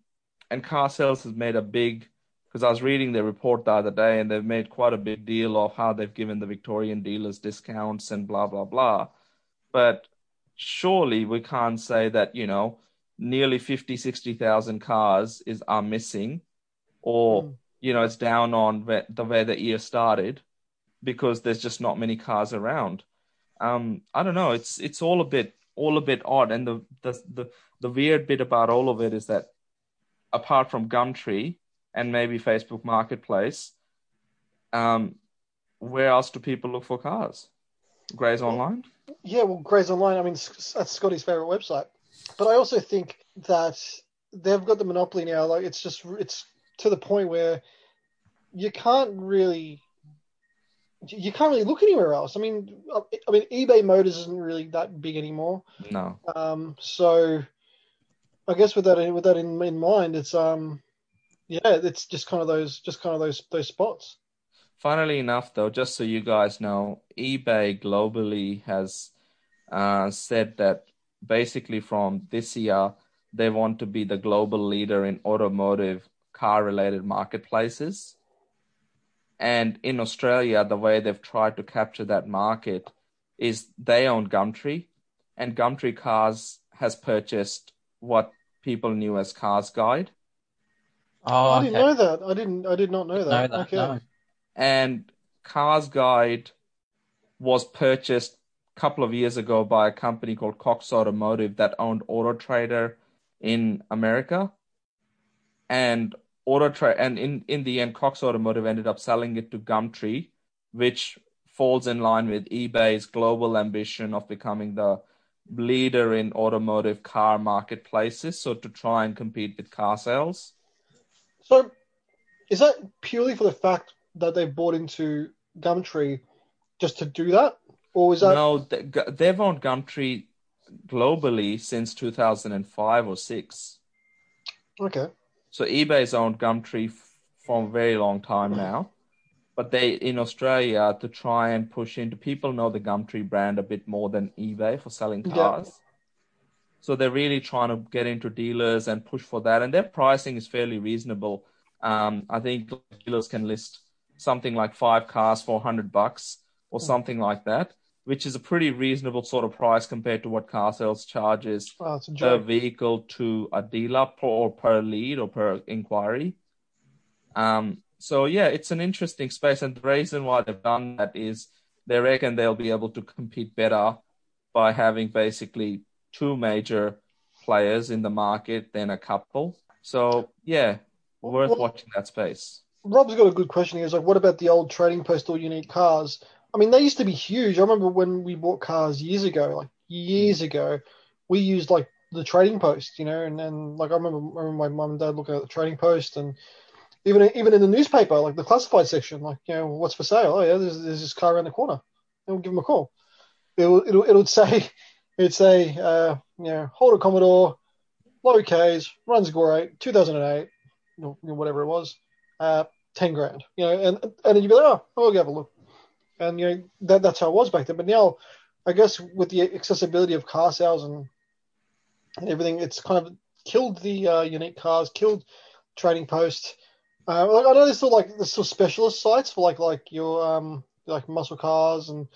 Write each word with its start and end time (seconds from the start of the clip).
and 0.51 0.65
car 0.65 0.89
sales 0.89 1.25
has 1.25 1.35
made 1.35 1.57
a 1.57 1.63
big 1.63 2.09
because 2.57 2.65
I 2.65 2.71
was 2.71 2.81
reading 2.81 3.13
their 3.13 3.23
report 3.23 3.67
the 3.67 3.73
other 3.73 3.91
day 3.91 4.19
and 4.19 4.31
they've 4.31 4.43
made 4.43 4.71
quite 4.71 4.95
a 4.95 4.97
big 4.97 5.27
deal 5.27 5.59
of 5.59 5.75
how 5.75 5.93
they've 5.93 6.15
given 6.15 6.39
the 6.41 6.47
Victorian 6.47 7.03
dealers 7.03 7.39
discounts 7.39 8.11
and 8.11 8.27
blah 8.27 8.47
blah 8.47 8.65
blah. 8.65 9.09
But 9.73 10.09
surely 10.55 11.27
we 11.27 11.41
can't 11.41 11.79
say 11.79 12.09
that, 12.09 12.35
you 12.35 12.47
know, 12.47 12.79
nearly 13.19 13.59
50, 13.59 13.99
60,000 13.99 14.79
cars 14.79 15.43
is 15.45 15.63
are 15.69 15.83
missing 15.83 16.41
or, 17.03 17.43
Mm. 17.43 17.59
you 17.83 17.93
know, 17.93 18.05
it's 18.05 18.17
down 18.17 18.55
on 18.55 18.87
where, 18.87 19.05
the 19.11 19.25
way 19.27 19.45
the 19.45 19.61
year 19.61 19.79
started 19.79 20.41
because 21.05 21.43
there's 21.43 21.61
just 21.61 21.83
not 21.83 21.99
many 21.99 22.17
cars 22.17 22.55
around. 22.55 23.05
Um, 23.61 24.01
I 24.15 24.23
don't 24.23 24.35
know. 24.35 24.53
It's 24.53 24.81
it's 24.81 25.03
all 25.03 25.21
a 25.21 25.25
bit 25.27 25.55
all 25.75 25.99
a 25.99 26.01
bit 26.01 26.23
odd. 26.25 26.53
And 26.53 26.67
the 26.67 26.81
the 27.03 27.13
the, 27.29 27.51
the 27.81 27.91
weird 27.91 28.27
bit 28.27 28.41
about 28.41 28.71
all 28.71 28.89
of 28.89 29.03
it 29.03 29.13
is 29.13 29.27
that 29.27 29.53
apart 30.33 30.71
from 30.71 30.89
Gumtree 30.89 31.59
and 31.97 32.13
maybe 32.13 32.39
Facebook 32.39 32.85
Marketplace, 32.85 33.73
um, 34.73 35.17
where 35.79 36.09
else 36.09 36.31
do 36.31 36.39
people 36.39 36.71
look 36.71 36.85
for 36.85 36.99
cars? 36.99 37.49
Grays 38.15 38.43
Online. 38.43 38.85
Yeah, 39.25 39.43
well, 39.43 39.59
Grays 39.59 39.91
Online. 39.91 40.19
I 40.19 40.23
mean, 40.23 40.35
that's 40.35 40.93
Scotty's 40.93 41.25
favorite 41.25 41.47
website. 41.47 41.87
But 42.39 42.49
I 42.49 42.55
also 42.55 42.79
think 42.79 43.17
that 43.49 43.83
they've 44.33 44.65
got 44.65 44.79
the 44.79 44.85
monopoly 44.85 45.25
now. 45.25 45.47
Like 45.47 45.65
it's 45.65 45.83
just 45.83 46.05
it's 46.05 46.45
to 46.79 46.91
the 46.91 46.97
point 46.97 47.29
where 47.29 47.63
you 48.55 48.71
can't 48.71 49.13
really 49.15 49.81
you 51.09 51.33
can't 51.33 51.51
really 51.51 51.65
look 51.65 51.83
anywhere 51.83 52.15
else. 52.15 52.37
I 52.37 52.41
mean, 52.41 52.75
I 52.95 53.31
mean, 53.31 53.45
eBay 53.53 53.85
Motors 53.85 54.17
isn't 54.19 54.37
really 54.37 54.67
that 54.69 55.01
big 55.01 55.17
anymore. 55.17 55.63
No. 55.91 56.19
Um. 56.35 56.77
So, 56.79 57.43
I 58.49 58.55
guess 58.55 58.77
with 58.77 58.85
that 58.87 59.13
with 59.13 59.25
that 59.25 59.37
in, 59.37 59.61
in 59.63 59.79
mind, 59.79 60.17
it's 60.17 60.35
um, 60.35 60.83
yeah, 61.49 61.61
it's 61.65 62.07
just 62.07 62.27
kind 62.27 62.41
of 62.41 62.49
those 62.49 62.81
just 62.81 63.01
kind 63.01 63.15
of 63.15 63.21
those 63.21 63.43
those 63.51 63.69
spots. 63.69 64.19
Funnily 64.79 65.19
enough, 65.19 65.55
though, 65.55 65.71
just 65.71 65.97
so 65.97 66.05
you 66.05 66.21
guys 66.21 66.61
know, 66.61 67.01
eBay 67.19 67.81
globally 67.81 68.63
has 68.65 69.11
uh, 69.73 70.11
said 70.11 70.59
that 70.59 70.85
basically 71.27 71.81
from 71.81 72.27
this 72.31 72.57
year 72.57 72.93
they 73.33 73.51
want 73.51 73.79
to 73.79 73.87
be 73.87 74.05
the 74.05 74.17
global 74.19 74.67
leader 74.67 75.05
in 75.05 75.21
automotive 75.25 76.09
car 76.33 76.63
related 76.63 77.05
marketplaces. 77.05 78.17
And 79.39 79.79
in 79.83 80.01
Australia, 80.01 80.65
the 80.65 80.77
way 80.77 81.01
they've 81.01 81.21
tried 81.21 81.57
to 81.57 81.63
capture 81.63 82.05
that 82.07 82.29
market 82.29 82.91
is 83.39 83.67
they 83.79 84.07
own 84.07 84.29
Gumtree, 84.29 84.87
and 85.37 85.57
Gumtree 85.57 85.97
Cars 85.97 86.61
has 86.73 86.97
purchased 86.97 87.73
what 88.01 88.33
people 88.63 88.95
knew 88.95 89.19
as 89.19 89.33
Cars 89.33 89.71
Guide. 89.71 90.11
Oh, 91.27 91.51
I 91.51 91.65
didn't 91.65 91.75
know 91.75 91.95
that. 91.95 92.23
I 92.23 92.35
didn't. 92.35 92.67
I 92.67 92.77
did 92.77 92.91
not 92.91 93.07
know 93.09 93.25
that. 93.25 93.51
Know 93.51 93.57
that 93.57 93.67
okay. 93.67 93.77
No. 93.77 94.01
And 94.55 95.11
Cars 95.43 95.89
Guide 95.89 96.51
was 97.39 97.65
purchased 97.65 98.39
a 98.77 98.81
couple 98.81 99.05
of 99.05 99.13
years 99.13 99.37
ago 99.37 99.65
by 99.65 99.89
a 99.89 99.93
company 99.93 100.37
called 100.37 100.59
Cox 100.59 100.93
Automotive 100.93 101.57
that 101.57 101.75
owned 101.79 102.03
Auto 102.07 102.33
Trader 102.33 102.97
in 103.41 103.83
America. 103.91 104.53
And 105.69 106.15
Auto 106.45 106.69
Trader, 106.69 106.99
and 106.99 107.19
in, 107.19 107.45
in 107.49 107.65
the 107.65 107.81
end, 107.81 107.95
Cox 107.95 108.23
Automotive 108.23 108.65
ended 108.65 108.87
up 108.87 109.01
selling 109.01 109.37
it 109.37 109.51
to 109.51 109.59
Gumtree, 109.59 110.31
which 110.73 111.19
falls 111.49 111.87
in 111.87 112.01
line 112.01 112.29
with 112.29 112.45
eBay's 112.51 113.07
global 113.07 113.59
ambition 113.59 114.15
of 114.15 114.29
becoming 114.29 114.77
the 114.77 115.01
leader 115.53 116.15
in 116.15 116.33
automotive 116.35 117.03
car 117.03 117.39
marketplaces. 117.39 118.41
So 118.41 118.55
to 118.55 118.69
try 118.69 119.05
and 119.05 119.17
compete 119.17 119.57
with 119.57 119.71
car 119.71 119.97
sales. 119.99 120.53
So 121.49 121.71
is 122.51 122.59
that 122.59 122.75
purely 123.01 123.37
for 123.37 123.45
the 123.45 123.53
fact 123.53 123.93
that 124.17 124.35
they 124.35 124.47
bought 124.47 124.75
into 124.75 125.31
Gumtree 125.61 126.21
just 126.81 126.99
to 126.99 127.07
do 127.07 127.31
that? 127.33 127.59
Or 127.95 128.15
is 128.15 128.21
that 128.21 128.35
No, 128.35 128.59
they've 128.59 129.41
owned 129.41 129.63
Gumtree 129.63 130.25
globally 130.87 131.61
since 131.61 131.95
2005 131.95 133.07
or 133.07 133.17
6. 133.17 133.79
Okay. 134.81 135.07
So 135.51 135.65
eBay's 135.65 136.15
owned 136.15 136.39
Gumtree 136.39 136.93
for 137.47 137.65
a 137.65 137.71
very 137.71 137.97
long 137.97 138.21
time 138.21 138.57
now. 138.57 138.91
But 139.55 139.71
they 139.71 139.93
in 139.93 140.19
Australia 140.19 140.97
to 141.01 141.09
try 141.09 141.51
and 141.51 141.71
push 141.71 141.97
into 141.97 142.17
people 142.17 142.53
know 142.53 142.69
the 142.69 142.81
Gumtree 142.81 143.29
brand 143.29 143.59
a 143.59 143.63
bit 143.63 143.89
more 143.89 144.11
than 144.11 144.33
eBay 144.37 144.79
for 144.81 144.91
selling 144.91 145.23
cars. 145.23 145.69
Yeah. 145.69 145.86
So 146.87 146.95
they're 146.95 147.11
really 147.11 147.41
trying 147.41 147.71
to 147.71 147.79
get 147.91 148.07
into 148.07 148.31
dealers 148.31 148.87
and 148.87 149.05
push 149.05 149.23
for 149.23 149.41
that. 149.41 149.61
And 149.61 149.75
their 149.75 149.83
pricing 149.83 150.37
is 150.37 150.47
fairly 150.47 150.79
reasonable. 150.79 151.45
Um, 151.83 152.27
I 152.31 152.39
think 152.39 152.71
dealers 153.05 153.27
can 153.27 153.49
list 153.49 153.81
something 154.19 154.55
like 154.55 154.77
five 154.77 155.09
cars 155.09 155.43
for 155.43 155.57
100 155.57 155.91
bucks 155.91 156.39
or 156.71 156.79
hmm. 156.79 156.87
something 156.87 157.19
like 157.19 157.45
that 157.47 157.73
which 158.05 158.25
is 158.25 158.37
a 158.37 158.41
pretty 158.41 158.71
reasonable 158.71 159.25
sort 159.25 159.45
of 159.45 159.57
price 159.57 159.85
compared 159.85 160.23
to 160.23 160.29
what 160.29 160.47
car 160.47 160.73
sales 160.73 161.05
charges 161.05 161.75
oh, 161.81 161.99
per 162.17 162.39
vehicle 162.39 163.01
to 163.01 163.49
a 163.53 163.61
dealer 163.61 164.07
per, 164.07 164.29
or 164.29 164.53
per 164.53 164.81
lead 164.81 165.19
or 165.19 165.27
per 165.27 165.61
inquiry. 165.67 166.37
Um, 167.35 167.79
so 167.99 168.27
yeah, 168.27 168.47
it's 168.47 168.71
an 168.71 168.81
interesting 168.81 169.29
space, 169.31 169.61
and 169.61 169.75
the 169.75 169.81
reason 169.81 170.25
why 170.25 170.43
they've 170.43 170.63
done 170.63 170.95
that 170.99 171.17
is 171.17 171.49
they 171.89 171.99
reckon 171.99 172.37
they'll 172.37 172.55
be 172.55 172.71
able 172.71 172.91
to 172.91 173.03
compete 173.03 173.57
better 173.57 173.97
by 174.55 174.71
having 174.71 175.09
basically 175.09 175.81
two 176.19 176.37
major 176.37 176.97
players 177.45 177.91
in 177.91 178.03
the 178.03 178.11
market 178.11 178.73
than 178.73 178.91
a 178.91 178.99
couple. 178.99 179.57
So 179.83 180.31
yeah, 180.45 180.79
worth 181.23 181.51
well, 181.51 181.59
watching 181.59 181.91
that 181.95 182.07
space. 182.07 182.63
Rob's 182.85 183.15
got 183.15 183.27
a 183.27 183.33
good 183.33 183.49
question. 183.49 183.81
He's 183.81 183.93
like, 183.93 184.03
what 184.03 184.17
about 184.17 184.39
the 184.39 184.49
old 184.49 184.71
trading 184.71 185.05
post 185.05 185.29
or 185.29 185.39
unique 185.39 185.69
cars? 185.69 186.23
I 186.55 186.59
mean, 186.59 186.71
they 186.71 186.81
used 186.81 186.99
to 186.99 187.05
be 187.05 187.13
huge. 187.13 187.59
I 187.59 187.63
remember 187.63 187.89
when 187.89 188.25
we 188.25 188.35
bought 188.35 188.61
cars 188.61 189.03
years 189.03 189.25
ago, 189.25 189.57
like 189.57 189.69
years 189.89 190.41
mm. 190.41 190.45
ago, 190.45 190.79
we 191.29 191.41
used 191.41 191.71
like 191.71 191.89
the 192.13 192.25
trading 192.25 192.61
post, 192.61 192.99
you 192.99 193.05
know, 193.05 193.23
and, 193.23 193.39
then 193.39 193.77
like 193.77 193.91
I 193.91 193.95
remember, 193.95 194.19
I 194.19 194.45
remember 194.45 194.53
my 194.53 194.69
mum 194.69 194.91
and 194.93 195.01
dad 195.01 195.17
looking 195.17 195.35
at 195.35 195.43
the 195.43 195.49
trading 195.49 195.77
post 195.77 196.17
and 196.17 196.35
even 197.05 197.31
even 197.37 197.55
in 197.55 197.61
the 197.61 197.69
newspaper, 197.69 198.19
like 198.19 198.35
the 198.35 198.45
classified 198.45 198.89
section, 198.89 199.21
like 199.21 199.39
you 199.47 199.55
know, 199.55 199.67
what's 199.67 199.95
for 199.95 200.03
sale? 200.03 200.35
Oh 200.35 200.43
yeah, 200.43 200.57
there's, 200.57 200.83
there's 200.83 201.01
this 201.01 201.13
car 201.13 201.35
around 201.35 201.45
the 201.45 201.51
corner. 201.51 201.81
And 202.27 202.37
we'll 202.37 202.43
give 202.43 202.53
them 202.53 202.59
a 202.59 202.63
call. 202.63 202.91
It'll 203.57 203.87
it'll, 203.87 204.05
it'll 204.05 204.27
say 204.27 204.69
it'd 205.19 205.35
say 205.35 205.77
uh, 205.81 206.17
you 206.39 206.45
know 206.45 206.71
Honda 206.75 206.99
Commodore, 206.99 207.59
low 208.23 208.43
K's, 208.43 208.93
runs 209.07 209.31
great, 209.31 209.79
2008, 209.81 210.49
you 210.99 211.17
know, 211.23 211.35
whatever 211.35 211.63
it 211.63 211.67
was, 211.67 211.97
uh, 212.41 212.65
ten 212.95 213.15
grand, 213.15 213.45
you 213.57 213.65
know, 213.65 213.73
and 213.73 213.99
and 214.03 214.13
then 214.25 214.43
you'd 214.43 214.49
be 214.49 214.55
like, 214.55 214.65
oh, 214.65 214.85
I'll 214.97 215.13
go 215.13 215.19
have 215.19 215.27
a 215.27 215.31
look 215.31 215.51
and 216.19 216.41
you 216.41 216.47
know 216.47 216.63
that 216.83 217.03
that's 217.03 217.21
how 217.21 217.29
it 217.29 217.35
was 217.35 217.51
back 217.51 217.67
then. 217.67 217.77
But 217.77 217.87
now, 217.87 218.17
I 218.67 218.73
guess 218.73 219.01
with 219.01 219.29
the 219.29 219.43
accessibility 219.55 220.15
of 220.15 220.27
car 220.27 220.53
sales 220.53 220.85
and, 220.85 221.07
and 222.19 222.29
everything, 222.29 222.61
it's 222.61 222.81
kind 222.81 223.07
of 223.07 223.15
killed 223.45 223.83
the 223.83 224.09
uh, 224.09 224.23
unique 224.23 224.57
cars, 224.57 224.91
killed 224.95 225.25
trading 225.77 226.07
post. 226.07 226.57
Uh, 227.09 227.39
I 227.39 227.53
know 227.53 227.65
there's 227.65 227.77
still 227.77 227.93
like 227.93 228.09
there's 228.09 228.33
still 228.33 228.45
specialist 228.45 229.01
sites 229.01 229.31
for 229.31 229.43
like 229.43 229.59
like 229.59 229.83
your 229.91 230.25
um 230.25 230.65
like 230.87 231.09
muscle 231.09 231.37
cars 231.37 231.89
and 231.89 232.09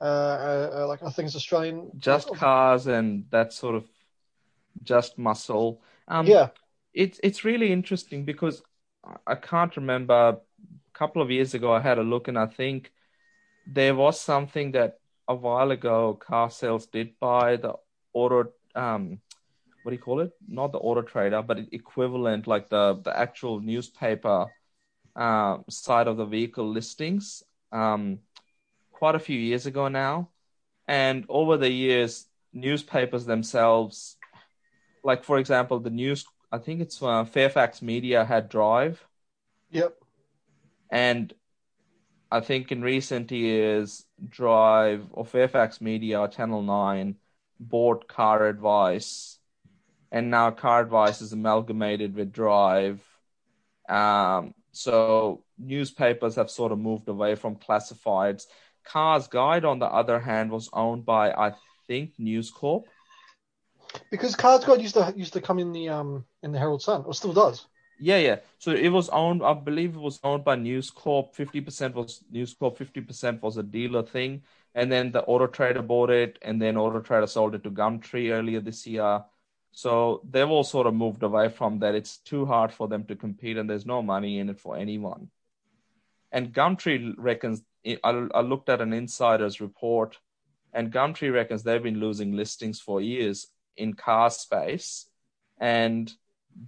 like 0.00 1.02
I 1.02 1.10
think 1.10 1.26
it's 1.26 1.36
Australian? 1.36 1.90
Just 1.98 2.32
cars 2.32 2.86
and 2.86 3.24
that 3.30 3.52
sort 3.52 3.74
of 3.74 3.84
just 4.82 5.18
muscle. 5.18 5.82
Um, 6.08 6.26
yeah, 6.26 6.50
it's 6.94 7.20
it's 7.22 7.44
really 7.44 7.72
interesting 7.72 8.24
because 8.24 8.62
I 9.26 9.34
can't 9.34 9.76
remember 9.76 10.14
a 10.14 10.38
couple 10.92 11.22
of 11.22 11.30
years 11.30 11.54
ago 11.54 11.72
I 11.72 11.80
had 11.80 11.98
a 11.98 12.02
look 12.02 12.28
and 12.28 12.38
I 12.38 12.46
think 12.46 12.92
there 13.66 13.94
was 13.94 14.20
something 14.20 14.72
that 14.72 14.98
a 15.28 15.34
while 15.34 15.70
ago 15.70 16.14
car 16.14 16.50
sales 16.50 16.86
did 16.86 17.18
buy 17.20 17.56
the 17.56 17.74
auto 18.12 18.52
um 18.74 19.20
what 19.82 19.90
do 19.90 19.96
you 19.96 20.02
call 20.02 20.20
it? 20.20 20.32
Not 20.48 20.72
the 20.72 20.78
auto 20.78 21.02
trader 21.02 21.42
but 21.42 21.58
equivalent 21.72 22.46
like 22.46 22.68
the 22.68 23.00
the 23.04 23.16
actual 23.18 23.60
newspaper 23.60 24.46
uh, 25.16 25.58
side 25.70 26.08
of 26.08 26.16
the 26.16 26.26
vehicle 26.26 26.68
listings. 26.70 27.42
Um 27.72 28.20
quite 28.96 29.14
a 29.14 29.20
few 29.28 29.38
years 29.38 29.66
ago 29.66 29.88
now 29.88 30.28
and 30.88 31.24
over 31.28 31.56
the 31.56 31.70
years 31.70 32.26
newspapers 32.52 33.26
themselves 33.26 34.16
like 35.04 35.22
for 35.22 35.38
example 35.38 35.78
the 35.78 35.90
news 35.90 36.24
i 36.50 36.58
think 36.58 36.80
it's 36.80 37.02
uh, 37.02 37.24
fairfax 37.24 37.82
media 37.82 38.24
had 38.24 38.48
drive 38.48 39.04
yep 39.70 39.94
and 40.90 41.34
I 42.30 42.40
think 42.40 42.72
in 42.72 42.82
recent 42.82 43.30
years, 43.30 44.04
Drive 44.28 45.06
or 45.12 45.24
Fairfax 45.24 45.80
Media, 45.80 46.28
Channel 46.28 46.62
9 46.62 47.16
bought 47.60 48.08
Car 48.08 48.46
Advice, 48.46 49.38
and 50.10 50.30
now 50.30 50.50
Car 50.50 50.82
Advice 50.82 51.20
is 51.22 51.32
amalgamated 51.32 52.14
with 52.14 52.32
Drive. 52.32 53.00
Um, 53.88 54.54
so 54.72 55.44
newspapers 55.58 56.34
have 56.34 56.50
sort 56.50 56.72
of 56.72 56.78
moved 56.78 57.08
away 57.08 57.36
from 57.36 57.56
classifieds. 57.56 58.46
Cars 58.86 59.28
Guide, 59.28 59.64
on 59.64 59.78
the 59.78 59.86
other 59.86 60.20
hand, 60.20 60.50
was 60.50 60.68
owned 60.72 61.04
by 61.04 61.32
I 61.32 61.54
think 61.86 62.12
News 62.18 62.50
Corp. 62.50 62.86
Because 64.10 64.34
Cars 64.34 64.64
Guide 64.64 64.80
used 64.80 64.94
to 64.94 65.12
used 65.16 65.32
to 65.34 65.40
come 65.40 65.58
in 65.58 65.72
the 65.72 65.88
um 65.88 66.24
in 66.42 66.52
the 66.52 66.58
Herald 66.58 66.82
Sun, 66.82 67.04
or 67.04 67.14
still 67.14 67.32
does. 67.32 67.66
Yeah, 67.98 68.18
yeah. 68.18 68.36
So 68.58 68.72
it 68.72 68.90
was 68.90 69.08
owned, 69.08 69.42
I 69.42 69.54
believe 69.54 69.94
it 69.94 70.00
was 70.00 70.20
owned 70.22 70.44
by 70.44 70.56
News 70.56 70.90
Corp. 70.90 71.34
50% 71.34 71.94
was 71.94 72.22
News 72.30 72.52
Corp, 72.54 72.78
50% 72.78 73.40
was 73.40 73.56
a 73.56 73.62
dealer 73.62 74.02
thing. 74.02 74.42
And 74.74 74.92
then 74.92 75.12
the 75.12 75.22
Auto 75.24 75.46
Trader 75.46 75.80
bought 75.80 76.10
it, 76.10 76.38
and 76.42 76.60
then 76.60 76.76
Auto 76.76 77.00
Trader 77.00 77.26
sold 77.26 77.54
it 77.54 77.64
to 77.64 77.70
Gumtree 77.70 78.30
earlier 78.30 78.60
this 78.60 78.86
year. 78.86 79.24
So 79.72 80.20
they've 80.28 80.48
all 80.48 80.64
sort 80.64 80.86
of 80.86 80.94
moved 80.94 81.22
away 81.22 81.48
from 81.48 81.78
that. 81.78 81.94
It's 81.94 82.18
too 82.18 82.44
hard 82.44 82.72
for 82.72 82.86
them 82.86 83.04
to 83.04 83.16
compete, 83.16 83.56
and 83.56 83.68
there's 83.68 83.86
no 83.86 84.02
money 84.02 84.38
in 84.38 84.50
it 84.50 84.60
for 84.60 84.76
anyone. 84.76 85.30
And 86.30 86.52
Gumtree 86.52 87.14
reckons, 87.16 87.62
I, 87.86 88.26
I 88.34 88.40
looked 88.40 88.68
at 88.68 88.80
an 88.80 88.92
insider's 88.92 89.60
report, 89.60 90.18
and 90.72 90.92
Gumtree 90.92 91.32
reckons 91.32 91.62
they've 91.62 91.82
been 91.82 92.00
losing 92.00 92.36
listings 92.36 92.80
for 92.80 93.00
years 93.00 93.46
in 93.76 93.94
car 93.94 94.30
space, 94.30 95.06
and 95.58 96.12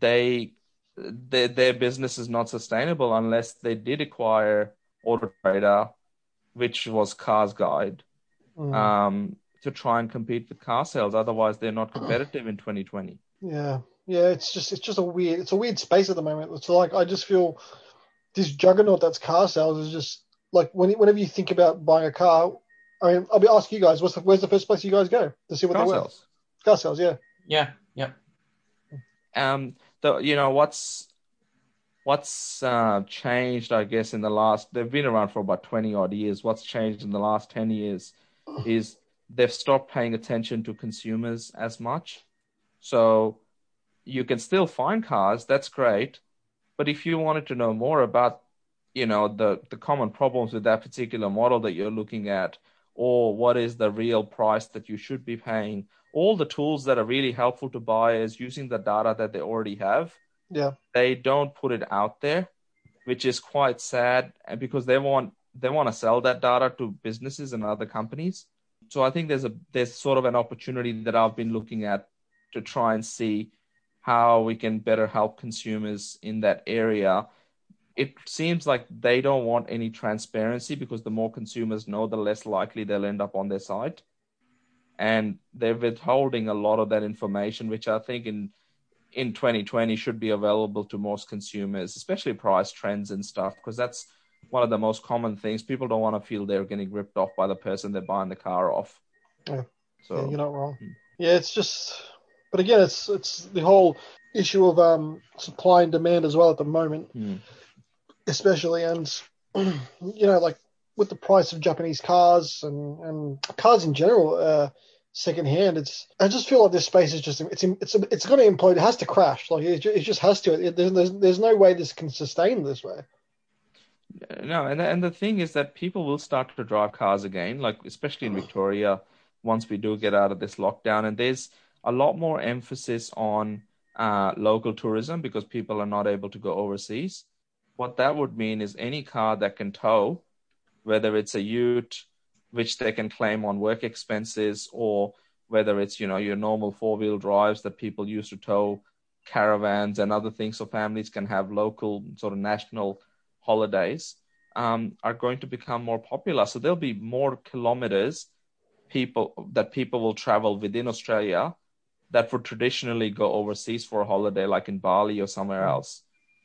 they 0.00 0.52
their, 0.96 1.48
their 1.48 1.72
business 1.72 2.18
is 2.18 2.28
not 2.28 2.48
sustainable 2.48 3.16
unless 3.16 3.54
they 3.54 3.74
did 3.74 4.00
acquire 4.00 4.74
Auto 5.04 5.32
Trader, 5.42 5.90
which 6.54 6.86
was 6.86 7.14
Cars 7.14 7.52
Guide, 7.52 8.02
mm. 8.56 8.74
um, 8.74 9.36
to 9.62 9.70
try 9.70 10.00
and 10.00 10.10
compete 10.10 10.48
with 10.48 10.60
car 10.60 10.84
sales. 10.84 11.14
Otherwise, 11.14 11.58
they're 11.58 11.72
not 11.72 11.92
competitive 11.92 12.46
in 12.46 12.56
2020. 12.56 13.18
Yeah, 13.40 13.78
yeah, 14.06 14.28
it's 14.28 14.52
just 14.52 14.72
it's 14.72 14.80
just 14.80 14.98
a 14.98 15.02
weird 15.02 15.40
it's 15.40 15.52
a 15.52 15.56
weird 15.56 15.78
space 15.78 16.10
at 16.10 16.16
the 16.16 16.22
moment. 16.22 16.52
It's 16.54 16.68
like 16.68 16.94
I 16.94 17.04
just 17.04 17.26
feel 17.26 17.60
this 18.34 18.50
juggernaut 18.50 19.00
that's 19.00 19.18
car 19.18 19.48
sales 19.48 19.86
is 19.86 19.92
just 19.92 20.24
like 20.52 20.70
when 20.72 20.90
whenever 20.92 21.18
you 21.18 21.26
think 21.26 21.50
about 21.50 21.84
buying 21.84 22.06
a 22.06 22.12
car. 22.12 22.52
I 23.00 23.12
mean, 23.12 23.26
I'll 23.32 23.38
be 23.38 23.46
asking 23.48 23.78
you 23.78 23.84
guys, 23.84 24.02
what's 24.02 24.16
the, 24.16 24.20
where's 24.22 24.40
the 24.40 24.48
first 24.48 24.66
place 24.66 24.82
you 24.82 24.90
guys 24.90 25.08
go 25.08 25.32
to 25.48 25.56
see 25.56 25.66
what 25.66 25.76
car 25.76 25.86
they're 25.86 26.00
worth? 26.00 26.26
Car 26.64 26.76
sales, 26.76 26.98
yeah. 26.98 27.16
Yeah, 27.46 27.70
yeah. 27.94 28.10
Um, 29.36 29.76
the 30.00 30.18
you 30.18 30.34
know 30.34 30.50
what's 30.50 31.08
what's 32.08 32.62
uh, 32.62 33.02
changed, 33.06 33.70
I 33.70 33.84
guess, 33.84 34.14
in 34.14 34.22
the 34.22 34.30
last, 34.30 34.72
they've 34.72 34.90
been 34.90 35.04
around 35.04 35.28
for 35.28 35.40
about 35.40 35.62
20 35.62 35.94
odd 35.94 36.14
years. 36.14 36.42
What's 36.42 36.62
changed 36.62 37.02
in 37.02 37.10
the 37.10 37.18
last 37.18 37.50
10 37.50 37.68
years 37.68 38.14
is 38.64 38.96
they've 39.28 39.52
stopped 39.52 39.92
paying 39.92 40.14
attention 40.14 40.62
to 40.62 40.72
consumers 40.72 41.52
as 41.54 41.78
much. 41.78 42.24
So 42.80 43.40
you 44.06 44.24
can 44.24 44.38
still 44.38 44.66
find 44.66 45.04
cars, 45.04 45.44
that's 45.44 45.68
great. 45.68 46.20
But 46.78 46.88
if 46.88 47.04
you 47.04 47.18
wanted 47.18 47.46
to 47.48 47.54
know 47.54 47.74
more 47.74 48.00
about, 48.00 48.40
you 48.94 49.06
know, 49.06 49.28
the, 49.28 49.60
the 49.70 49.76
common 49.76 50.10
problems 50.10 50.52
with 50.52 50.64
that 50.64 50.82
particular 50.82 51.30
model 51.30 51.60
that 51.60 51.72
you're 51.72 51.90
looking 51.90 52.28
at, 52.28 52.58
or 52.94 53.36
what 53.36 53.56
is 53.56 53.76
the 53.76 53.90
real 53.90 54.24
price 54.24 54.66
that 54.66 54.88
you 54.88 54.96
should 54.96 55.24
be 55.24 55.36
paying, 55.36 55.86
all 56.12 56.36
the 56.36 56.44
tools 56.46 56.84
that 56.84 56.98
are 56.98 57.04
really 57.04 57.32
helpful 57.32 57.70
to 57.70 57.80
buyers 57.80 58.40
using 58.40 58.68
the 58.68 58.78
data 58.78 59.14
that 59.18 59.32
they 59.32 59.40
already 59.40 59.76
have– 59.76 60.14
yeah. 60.50 60.72
They 60.94 61.14
don't 61.14 61.54
put 61.54 61.72
it 61.72 61.90
out 61.92 62.20
there, 62.20 62.48
which 63.04 63.24
is 63.24 63.40
quite 63.40 63.80
sad 63.80 64.32
eh, 64.46 64.54
because 64.54 64.86
they 64.86 64.98
want 64.98 65.32
they 65.54 65.68
want 65.68 65.88
to 65.88 65.92
sell 65.92 66.20
that 66.22 66.40
data 66.40 66.72
to 66.78 66.92
businesses 67.02 67.52
and 67.52 67.64
other 67.64 67.86
companies. 67.86 68.46
So 68.88 69.02
I 69.02 69.10
think 69.10 69.28
there's 69.28 69.44
a 69.44 69.52
there's 69.72 69.94
sort 69.94 70.18
of 70.18 70.24
an 70.24 70.36
opportunity 70.36 70.92
that 71.04 71.16
I've 71.16 71.36
been 71.36 71.52
looking 71.52 71.84
at 71.84 72.08
to 72.54 72.60
try 72.60 72.94
and 72.94 73.04
see 73.04 73.50
how 74.00 74.40
we 74.40 74.56
can 74.56 74.78
better 74.78 75.06
help 75.06 75.38
consumers 75.38 76.18
in 76.22 76.40
that 76.40 76.62
area. 76.66 77.26
It 77.98 78.14
seems 78.26 78.64
like 78.64 78.86
they 78.88 79.20
don't 79.20 79.44
want 79.44 79.66
any 79.68 79.90
transparency 79.90 80.76
because 80.76 81.02
the 81.02 81.10
more 81.10 81.32
consumers 81.32 81.88
know, 81.88 82.06
the 82.06 82.16
less 82.16 82.46
likely 82.46 82.84
they'll 82.84 83.04
end 83.04 83.20
up 83.20 83.34
on 83.34 83.48
their 83.48 83.58
site. 83.58 84.02
And 85.00 85.38
they're 85.52 85.74
withholding 85.74 86.48
a 86.48 86.54
lot 86.54 86.78
of 86.78 86.88
that 86.90 87.02
information, 87.02 87.68
which 87.68 87.88
I 87.88 87.98
think 87.98 88.26
in 88.26 88.50
in 89.12 89.32
2020 89.32 89.96
should 89.96 90.20
be 90.20 90.30
available 90.30 90.84
to 90.84 90.98
most 90.98 91.28
consumers, 91.28 91.96
especially 91.96 92.34
price 92.34 92.70
trends 92.70 93.10
and 93.10 93.24
stuff, 93.24 93.54
because 93.56 93.76
that's 93.76 94.06
one 94.50 94.62
of 94.62 94.70
the 94.70 94.78
most 94.78 95.02
common 95.02 95.36
things. 95.36 95.62
People 95.62 95.88
don't 95.88 96.00
want 96.00 96.20
to 96.20 96.26
feel 96.26 96.46
they're 96.46 96.64
getting 96.64 96.92
ripped 96.92 97.16
off 97.16 97.30
by 97.36 97.46
the 97.46 97.56
person 97.56 97.92
they're 97.92 98.02
buying 98.02 98.28
the 98.28 98.36
car 98.36 98.72
off. 98.72 99.00
Yeah. 99.46 99.62
So 100.06 100.16
yeah, 100.16 100.28
you're 100.28 100.38
not 100.38 100.54
wrong. 100.54 100.76
Hmm. 100.78 100.88
Yeah, 101.18 101.34
it's 101.34 101.52
just, 101.52 101.94
but 102.52 102.60
again, 102.60 102.80
it's 102.80 103.08
it's 103.08 103.46
the 103.46 103.60
whole 103.60 103.96
issue 104.34 104.66
of 104.66 104.78
um, 104.78 105.20
supply 105.36 105.82
and 105.82 105.92
demand 105.92 106.24
as 106.24 106.36
well 106.36 106.50
at 106.50 106.58
the 106.58 106.64
moment, 106.64 107.14
mm. 107.16 107.38
Especially 108.28 108.84
and 108.84 109.20
you 109.54 110.26
know 110.26 110.38
like 110.38 110.58
with 110.96 111.08
the 111.08 111.16
price 111.16 111.52
of 111.52 111.60
Japanese 111.60 112.00
cars 112.00 112.60
and 112.62 113.00
and 113.00 113.42
cars 113.56 113.84
in 113.84 113.94
general. 113.94 114.34
Uh, 114.34 114.70
secondhand. 115.18 115.76
It's 115.76 116.06
I 116.20 116.28
just 116.28 116.48
feel 116.48 116.62
like 116.62 116.72
this 116.72 116.86
space 116.86 117.12
is 117.12 117.20
just 117.20 117.40
it's 117.40 117.64
it's 117.64 117.94
it's 117.94 118.26
going 118.26 118.40
to 118.40 118.56
implode. 118.56 118.76
It 118.76 118.80
has 118.80 118.96
to 118.96 119.06
crash. 119.06 119.50
Like 119.50 119.64
it, 119.64 119.84
it 119.84 120.00
just 120.00 120.20
has 120.20 120.40
to. 120.42 120.52
It, 120.54 120.76
there's, 120.76 121.12
there's 121.12 121.38
no 121.38 121.56
way 121.56 121.74
this 121.74 121.92
can 121.92 122.10
sustain 122.10 122.62
this 122.62 122.84
way. 122.84 123.00
No, 124.42 124.66
and 124.66 124.80
and 124.80 125.02
the 125.02 125.10
thing 125.10 125.40
is 125.40 125.52
that 125.52 125.74
people 125.74 126.04
will 126.06 126.18
start 126.18 126.54
to 126.56 126.64
drive 126.64 126.92
cars 126.92 127.24
again, 127.24 127.60
like 127.60 127.78
especially 127.84 128.28
in 128.28 128.34
Victoria, 128.34 129.00
once 129.42 129.68
we 129.68 129.76
do 129.76 129.96
get 129.96 130.14
out 130.14 130.32
of 130.32 130.40
this 130.40 130.54
lockdown, 130.56 131.04
and 131.04 131.16
there's 131.16 131.50
a 131.84 131.92
lot 131.92 132.16
more 132.16 132.40
emphasis 132.40 133.10
on 133.16 133.62
uh, 133.96 134.32
local 134.36 134.72
tourism 134.72 135.20
because 135.20 135.44
people 135.44 135.80
are 135.80 135.86
not 135.86 136.06
able 136.06 136.30
to 136.30 136.38
go 136.38 136.54
overseas. 136.54 137.24
What 137.78 137.98
that 137.98 138.16
would 138.16 138.36
mean 138.36 138.60
is 138.60 138.74
any 138.76 139.04
car 139.04 139.36
that 139.36 139.54
can 139.54 139.70
tow, 139.70 140.24
whether 140.82 141.16
it's 141.16 141.36
a 141.36 141.40
Ute, 141.40 142.02
which 142.50 142.76
they 142.78 142.90
can 142.90 143.08
claim 143.08 143.44
on 143.44 143.60
work 143.60 143.84
expenses 143.84 144.68
or 144.72 145.14
whether 145.46 145.78
it's 145.80 146.00
you 146.00 146.08
know 146.08 146.16
your 146.16 146.34
normal 146.34 146.72
four 146.72 146.96
wheel 146.96 147.18
drives 147.18 147.62
that 147.62 147.78
people 147.78 148.08
use 148.08 148.30
to 148.30 148.36
tow 148.36 148.82
caravans 149.26 150.00
and 150.00 150.12
other 150.12 150.32
things 150.32 150.56
so 150.56 150.66
families 150.66 151.08
can 151.08 151.24
have 151.26 151.52
local 151.52 152.02
sort 152.16 152.32
of 152.32 152.38
national 152.40 153.00
holidays 153.38 154.16
um, 154.56 154.96
are 155.04 155.14
going 155.14 155.38
to 155.38 155.46
become 155.46 155.84
more 155.84 156.00
popular 156.00 156.46
so 156.46 156.58
there'll 156.58 156.76
be 156.90 156.94
more 156.94 157.36
kilometers 157.36 158.26
people 158.88 159.50
that 159.52 159.70
people 159.70 160.00
will 160.00 160.14
travel 160.14 160.58
within 160.58 160.88
australia 160.88 161.54
that 162.10 162.32
would 162.32 162.44
traditionally 162.44 163.10
go 163.10 163.32
overseas 163.34 163.84
for 163.84 164.00
a 164.00 164.06
holiday 164.06 164.46
like 164.46 164.68
in 164.68 164.78
bali 164.78 165.20
or 165.20 165.28
somewhere 165.28 165.62
mm. 165.62 165.68
else 165.68 166.02